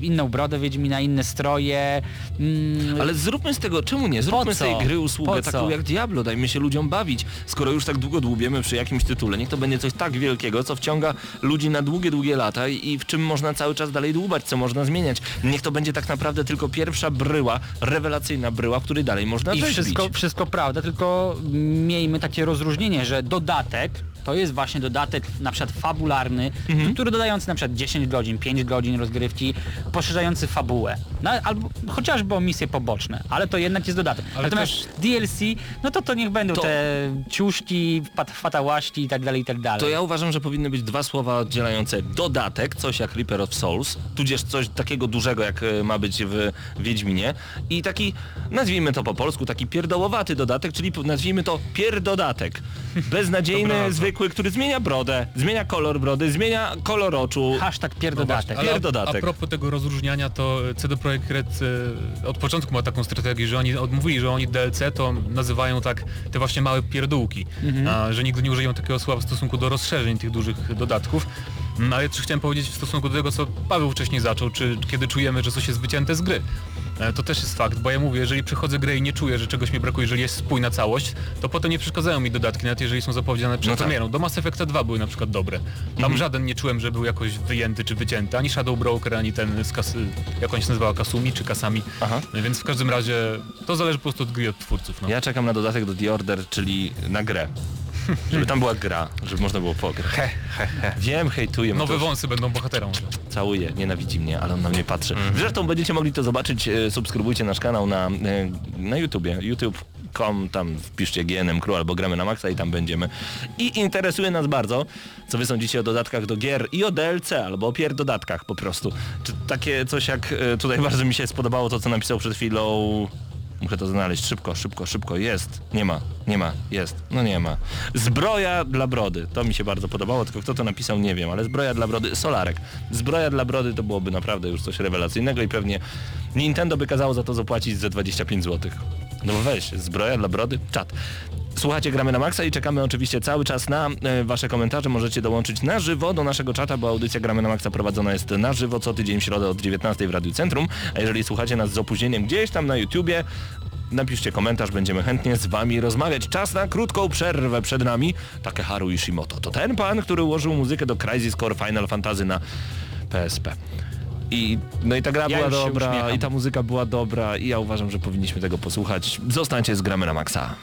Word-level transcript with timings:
y, 0.00 0.04
inną 0.04 0.28
brodę 0.28 0.58
Wiedźmina, 0.58 1.00
inne 1.00 1.24
stroje. 1.24 2.02
Mm, 2.40 3.00
Ale 3.00 3.14
zróbmy 3.14 3.54
z 3.54 3.58
tego, 3.58 3.82
czemu 3.82 4.06
nie? 4.08 4.22
Zróbmy 4.22 4.54
z 4.54 4.58
tej 4.58 4.78
gry 4.78 4.98
usługę 4.98 5.42
taką 5.42 5.68
jak 5.70 5.82
Diablo, 5.82 6.24
dajmy 6.24 6.48
się 6.48 6.60
ludziom 6.60 6.88
bawić. 6.88 7.26
Skoro 7.46 7.72
już 7.72 7.84
tak 7.84 7.98
długo 7.98 8.20
dłubiemy 8.20 8.62
przy 8.62 8.76
jakimś 8.76 9.04
tytule, 9.04 9.38
niech 9.38 9.48
to 9.48 9.56
będzie 9.56 9.78
coś 9.78 9.92
tak 9.92 10.12
wielkiego, 10.12 10.64
co 10.64 10.76
wciąga 10.76 11.14
ludzi 11.42 11.70
na 11.70 11.82
długie, 11.82 12.10
długie 12.10 12.36
lata 12.36 12.68
i 12.68 12.86
i 12.86 12.98
w 12.98 13.06
czym 13.06 13.22
można 13.26 13.54
cały 13.54 13.74
czas 13.74 13.92
dalej 13.92 14.12
dłubać, 14.12 14.44
co 14.44 14.56
można 14.56 14.84
zmieniać. 14.84 15.22
Niech 15.44 15.62
to 15.62 15.70
będzie 15.70 15.92
tak 15.92 16.08
naprawdę 16.08 16.44
tylko 16.44 16.68
pierwsza 16.68 17.10
bryła, 17.10 17.60
rewelacyjna 17.80 18.50
bryła, 18.50 18.80
w 18.80 18.84
której 18.84 19.04
dalej 19.04 19.26
można 19.26 19.54
I 19.54 19.60
rzeźbić. 19.60 19.74
wszystko, 19.74 20.08
wszystko 20.12 20.46
prawda, 20.46 20.82
tylko 20.82 21.36
miejmy 21.52 22.20
takie 22.20 22.44
rozróżnienie, 22.44 23.04
że 23.04 23.22
dodatek 23.22 23.92
to 24.26 24.34
jest 24.34 24.54
właśnie 24.54 24.80
dodatek 24.80 25.24
na 25.40 25.52
przykład 25.52 25.72
fabularny, 25.72 26.50
Mhm. 26.68 26.94
który 26.94 27.10
dodający 27.10 27.48
na 27.48 27.54
przykład 27.54 27.76
10 27.76 28.06
godzin, 28.06 28.38
5 28.38 28.64
godzin 28.64 29.00
rozgrywki, 29.00 29.54
poszerzający 29.92 30.46
fabułę. 30.46 30.96
No, 31.22 31.30
albo 31.30 31.68
chociażby 31.88 32.34
o 32.34 32.40
misje 32.40 32.68
poboczne, 32.68 33.22
ale 33.30 33.46
to 33.48 33.58
jednak 33.58 33.86
jest 33.86 33.98
dodatek. 33.98 34.24
Ale 34.34 34.42
Natomiast 34.42 34.88
DLC, 35.02 35.40
no 35.82 35.90
to 35.90 36.02
to 36.02 36.14
niech 36.14 36.30
będą 36.30 36.54
To- 36.54 36.62
te 36.62 37.10
ciuszki, 37.30 38.02
fatałaści 38.32 39.02
i 39.02 39.08
tak 39.08 39.24
dalej, 39.24 39.40
i 39.42 39.44
tak 39.44 39.60
dalej. 39.60 39.80
To 39.80 39.88
ja 39.88 40.00
uważam, 40.00 40.32
że 40.32 40.40
powinny 40.40 40.70
być 40.70 40.82
dwa 40.82 41.02
słowa 41.02 41.38
oddzielające 41.38 42.02
dodatek, 42.02 42.74
coś 42.76 43.00
jak 43.00 43.14
Reaper 43.14 43.40
of 43.40 43.54
Souls, 43.54 43.98
tudzież 44.14 44.42
coś 44.42 44.68
takiego 44.68 45.06
dużego 45.06 45.42
jak 45.44 45.62
e, 45.62 45.82
ma 45.84 45.98
być 45.98 46.24
w 46.24 46.52
Wiedźminie 46.80 47.34
i 47.70 47.82
taki, 47.82 48.12
nazwijmy 48.50 48.92
to 48.92 49.02
po 49.04 49.14
polsku, 49.14 49.46
taki 49.46 49.66
pierdołowaty 49.66 50.36
dodatek, 50.36 50.72
czyli 50.72 50.92
nazwijmy 51.04 51.42
to 51.42 51.58
pierdodatek. 51.74 52.62
Beznadziejny, 53.10 53.68
Dobra, 53.68 53.84
to- 53.84 53.92
zwykły, 54.16 54.30
który 54.30 54.50
zmienia 54.50 54.80
brodę, 54.80 55.26
zmienia 55.36 55.64
kolor 55.64 56.00
brody, 56.00 56.32
zmienia 56.32 56.72
kolor 56.82 57.14
oczu. 57.14 57.56
Hashtag 57.60 57.94
No 57.94 58.00
pierdodatek. 58.00 58.46
właśnie, 58.46 58.58
ale 58.58 58.68
Pierdodatek. 58.72 59.14
A, 59.14 59.18
a 59.18 59.20
propos 59.20 59.48
tego 59.48 59.70
rozróżniania, 59.70 60.30
to 60.30 60.60
CD 60.76 60.96
Projekt 60.96 61.30
Red 61.30 61.46
e, 62.24 62.28
od 62.28 62.38
początku 62.38 62.74
ma 62.74 62.82
taką 62.82 63.04
strategię, 63.04 63.46
że 63.46 63.58
oni 63.58 63.76
odmówili, 63.76 64.20
że 64.20 64.30
oni 64.30 64.48
DLC 64.48 64.80
to 64.94 65.12
nazywają 65.28 65.80
tak 65.80 66.04
te 66.32 66.38
właśnie 66.38 66.62
małe 66.62 66.82
pierdółki, 66.82 67.46
a, 67.88 68.12
że 68.12 68.24
nigdy 68.24 68.42
nie 68.42 68.50
użyją 68.50 68.74
takiego 68.74 68.98
słowa 68.98 69.20
w 69.20 69.24
stosunku 69.24 69.56
do 69.58 69.68
rozszerzeń 69.68 70.18
tych 70.18 70.30
dużych 70.30 70.74
dodatków. 70.74 71.26
Mm, 71.78 71.92
Ale 71.92 72.08
też 72.08 72.20
chciałem 72.20 72.40
powiedzieć 72.40 72.68
w 72.68 72.74
stosunku 72.74 73.08
do 73.08 73.14
tego, 73.14 73.32
co 73.32 73.46
Paweł 73.68 73.90
wcześniej 73.90 74.20
zaczął, 74.20 74.50
czy 74.50 74.76
kiedy 74.90 75.08
czujemy, 75.08 75.42
że 75.42 75.50
coś 75.52 75.68
jest 75.68 75.80
wycięte 75.80 76.14
z 76.14 76.20
gry. 76.22 76.42
E, 77.00 77.12
To 77.12 77.22
też 77.22 77.38
jest 77.38 77.56
fakt, 77.56 77.78
bo 77.78 77.90
ja 77.90 78.00
mówię, 78.00 78.20
jeżeli 78.20 78.44
przechodzę 78.44 78.78
grę 78.78 78.96
i 78.96 79.02
nie 79.02 79.12
czuję, 79.12 79.38
że 79.38 79.46
czegoś 79.46 79.72
mi 79.72 79.80
brakuje, 79.80 80.04
jeżeli 80.04 80.22
jest 80.22 80.36
spójna 80.36 80.70
całość, 80.70 81.12
to 81.40 81.48
potem 81.48 81.70
nie 81.70 81.78
przeszkadzają 81.78 82.20
mi 82.20 82.30
dodatki, 82.30 82.64
nawet 82.64 82.80
jeżeli 82.80 83.02
są 83.02 83.12
zapowiedziane 83.12 83.58
przed 83.58 83.70
No 83.70 83.76
tak. 83.76 83.86
premierą. 83.86 84.08
Do 84.10 84.18
Mass 84.18 84.38
Effecta 84.38 84.66
2 84.66 84.84
były 84.84 84.98
na 84.98 85.06
przykład 85.06 85.30
dobre. 85.30 85.60
Tam 86.00 86.16
żaden 86.16 86.44
nie 86.44 86.54
czułem, 86.54 86.80
że 86.80 86.92
był 86.92 87.04
jakoś 87.04 87.38
wyjęty 87.38 87.84
czy 87.84 87.94
wycięty, 87.94 88.38
ani 88.38 88.48
Shadow 88.48 88.78
Broker, 88.78 89.14
ani 89.14 89.32
ten 89.32 89.64
z 89.64 89.72
kas... 89.72 89.94
jak 90.40 90.54
on 90.54 90.60
się 90.60 90.68
nazywała, 90.68 90.94
Kasumi 90.94 91.32
czy 91.32 91.44
Kasami. 91.44 91.82
Aha. 92.00 92.20
Więc 92.34 92.58
w 92.58 92.64
każdym 92.64 92.90
razie 92.90 93.14
to 93.66 93.76
zależy 93.76 93.98
po 93.98 94.02
prostu 94.02 94.22
od 94.22 94.32
gry 94.32 94.48
od 94.48 94.58
twórców. 94.58 95.02
No. 95.02 95.08
Ja 95.08 95.20
czekam 95.20 95.44
na 95.46 95.52
dodatek 95.52 95.84
do 95.84 95.94
The 95.94 96.14
Order, 96.14 96.48
czyli 96.50 96.92
na 97.08 97.22
grę. 97.24 97.48
Żeby 98.32 98.46
tam 98.46 98.58
była 98.58 98.74
gra, 98.74 99.08
żeby 99.26 99.42
można 99.42 99.60
było 99.60 99.74
pograć. 99.74 100.06
He, 100.06 100.28
he, 100.28 100.66
he. 100.66 100.94
Wiem, 100.98 101.28
hejtuję. 101.30 101.74
Nowe 101.74 101.84
Mateusz. 101.94 102.02
wąsy 102.02 102.28
będą 102.28 102.48
bohaterą. 102.48 102.92
całuje, 103.28 103.72
nienawidzi 103.76 104.20
mnie, 104.20 104.40
ale 104.40 104.54
on 104.54 104.62
na 104.62 104.68
mnie 104.68 104.84
patrzy. 104.84 105.14
Mhm. 105.14 105.36
Zresztą 105.38 105.66
będziecie 105.66 105.92
mogli 105.92 106.12
to 106.12 106.22
zobaczyć, 106.22 106.68
e, 106.68 106.90
subskrybujcie 106.90 107.44
nasz 107.44 107.60
kanał 107.60 107.86
na, 107.86 108.06
e, 108.06 108.10
na 108.78 108.96
YouTubie, 108.96 109.38
youtube.com, 109.40 110.48
tam 110.48 110.78
wpiszcie 110.78 111.24
GNM 111.24 111.60
Crew 111.60 111.76
albo 111.76 111.94
gramy 111.94 112.16
na 112.16 112.24
maksa 112.24 112.48
i 112.48 112.56
tam 112.56 112.70
będziemy. 112.70 113.08
I 113.58 113.80
interesuje 113.80 114.30
nas 114.30 114.46
bardzo, 114.46 114.86
co 115.28 115.38
wy 115.38 115.46
sądzicie 115.46 115.80
o 115.80 115.82
dodatkach 115.82 116.26
do 116.26 116.36
gier 116.36 116.68
i 116.72 116.84
o 116.84 116.90
DLC, 116.90 117.32
albo 117.32 117.66
o 117.66 117.72
pier 117.72 117.94
dodatkach 117.94 118.44
po 118.44 118.54
prostu. 118.54 118.92
Czy 119.24 119.32
takie 119.46 119.84
coś 119.84 120.08
jak, 120.08 120.32
e, 120.32 120.56
tutaj 120.56 120.78
bardzo 120.88 121.04
mi 121.04 121.14
się 121.14 121.26
spodobało 121.26 121.68
to, 121.68 121.80
co 121.80 121.88
napisał 121.88 122.18
przed 122.18 122.34
chwilą 122.34 123.08
Muszę 123.60 123.76
to 123.76 123.86
znaleźć 123.86 124.24
szybko, 124.24 124.54
szybko, 124.54 124.86
szybko. 124.86 125.16
Jest. 125.16 125.60
Nie 125.74 125.84
ma, 125.84 126.00
nie 126.26 126.38
ma, 126.38 126.52
jest. 126.70 126.96
No 127.10 127.22
nie 127.22 127.40
ma. 127.40 127.56
Zbroja 127.94 128.64
dla 128.64 128.86
brody. 128.86 129.26
To 129.32 129.44
mi 129.44 129.54
się 129.54 129.64
bardzo 129.64 129.88
podobało, 129.88 130.24
tylko 130.24 130.40
kto 130.40 130.54
to 130.54 130.64
napisał 130.64 130.98
nie 130.98 131.14
wiem, 131.14 131.30
ale 131.30 131.44
zbroja 131.44 131.74
dla 131.74 131.86
brody, 131.86 132.16
Solarek. 132.16 132.56
Zbroja 132.90 133.30
dla 133.30 133.44
brody 133.44 133.74
to 133.74 133.82
byłoby 133.82 134.10
naprawdę 134.10 134.48
już 134.48 134.62
coś 134.62 134.78
rewelacyjnego 134.78 135.42
i 135.42 135.48
pewnie 135.48 135.80
Nintendo 136.34 136.76
by 136.76 136.86
kazało 136.86 137.14
za 137.14 137.22
to 137.22 137.34
zapłacić 137.34 137.78
ze 137.78 137.90
25 137.90 138.44
zł. 138.44 138.70
No 139.24 139.32
weź, 139.32 139.72
zbroja 139.72 140.18
dla 140.18 140.28
brody, 140.28 140.58
czat. 140.70 140.92
Słuchajcie, 141.58 141.90
gramy 141.90 142.12
na 142.12 142.18
maksa 142.18 142.44
i 142.44 142.50
czekamy 142.50 142.82
oczywiście 142.82 143.20
cały 143.20 143.44
czas 143.44 143.68
na 143.68 143.88
e, 144.02 144.24
wasze 144.24 144.48
komentarze. 144.48 144.88
Możecie 144.88 145.22
dołączyć 145.22 145.62
na 145.62 145.80
żywo 145.80 146.14
do 146.14 146.24
naszego 146.24 146.54
czata, 146.54 146.76
bo 146.76 146.88
audycja 146.88 147.20
gramy 147.20 147.42
na 147.42 147.48
maksa 147.48 147.70
prowadzona 147.70 148.12
jest 148.12 148.30
na 148.30 148.52
żywo 148.52 148.80
co 148.80 148.94
tydzień 148.94 149.20
w 149.20 149.24
środę 149.24 149.48
od 149.48 149.60
19 149.60 150.08
w 150.08 150.10
Radiu 150.10 150.32
Centrum. 150.32 150.68
A 150.94 151.00
jeżeli 151.00 151.24
słuchacie 151.24 151.56
nas 151.56 151.70
z 151.70 151.78
opóźnieniem 151.78 152.24
gdzieś 152.24 152.50
tam 152.50 152.66
na 152.66 152.76
YouTubie, 152.76 153.24
napiszcie 153.92 154.32
komentarz, 154.32 154.70
będziemy 154.70 155.02
chętnie 155.02 155.36
z 155.36 155.46
wami 155.46 155.80
rozmawiać. 155.80 156.28
Czas 156.28 156.54
na 156.54 156.68
krótką 156.68 157.08
przerwę 157.08 157.62
przed 157.62 157.84
nami. 157.84 158.14
Takeharu 158.42 158.90
Ishimoto 158.90 159.40
to 159.40 159.50
ten 159.50 159.76
pan, 159.76 160.02
który 160.02 160.22
ułożył 160.22 160.54
muzykę 160.54 160.86
do 160.86 160.96
Crisis 160.96 161.36
Core 161.36 161.54
Final 161.54 161.88
Fantasy 161.88 162.24
na 162.24 162.40
PSP. 163.10 163.56
I, 164.30 164.58
no 164.84 164.96
i 164.96 165.02
ta 165.02 165.12
gra 165.12 165.26
Ja 165.28 165.36
była 165.38 165.50
dobra, 165.50 165.88
uśmiecham. 165.90 166.14
i 166.14 166.18
ta 166.18 166.30
muzyka 166.30 166.62
była 166.62 166.86
dobra 166.86 167.36
i 167.36 167.48
ja 167.48 167.58
uważam, 167.58 167.90
że 167.90 167.98
powinniśmy 167.98 168.40
tego 168.40 168.58
posłuchać. 168.58 169.20
Zostańcie 169.28 169.76
z 169.76 169.82
gramy 169.82 170.06
na 170.06 170.14
maksa. 170.14 170.54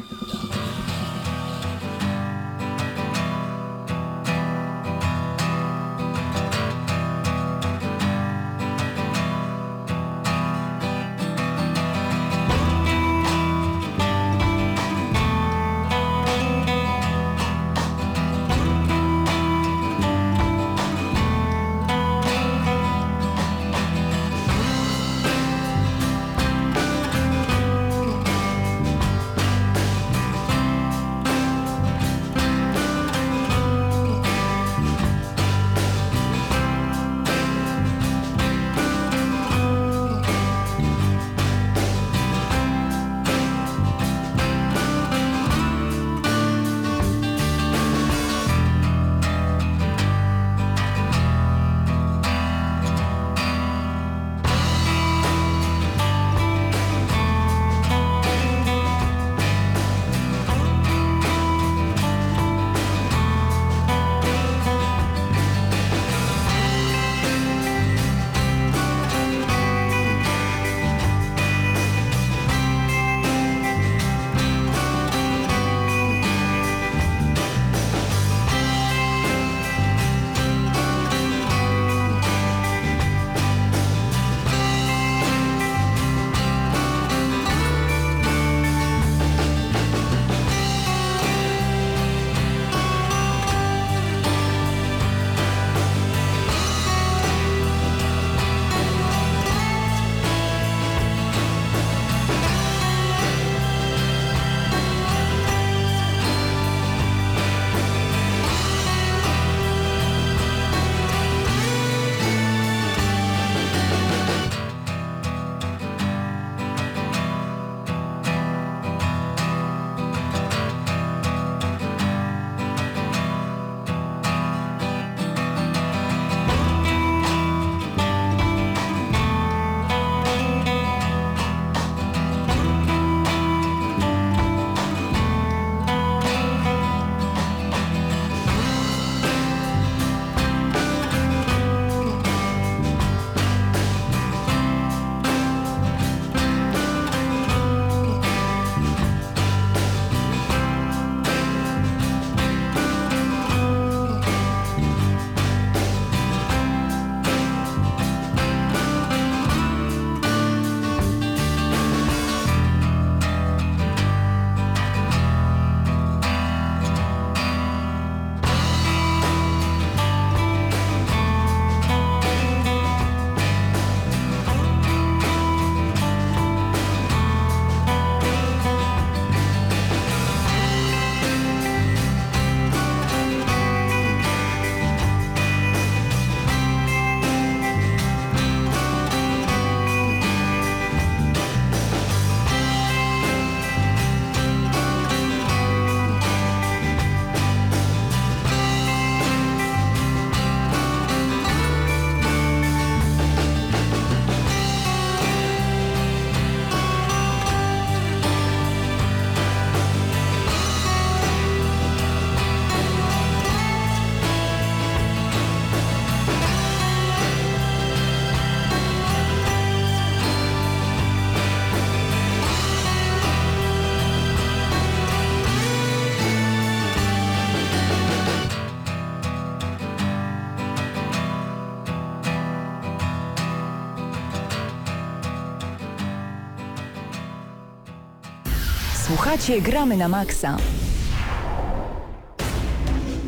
Słuchacie 239.34 239.62
Gramy 239.62 239.98
na 239.98 240.08
Maxa. 240.08 240.58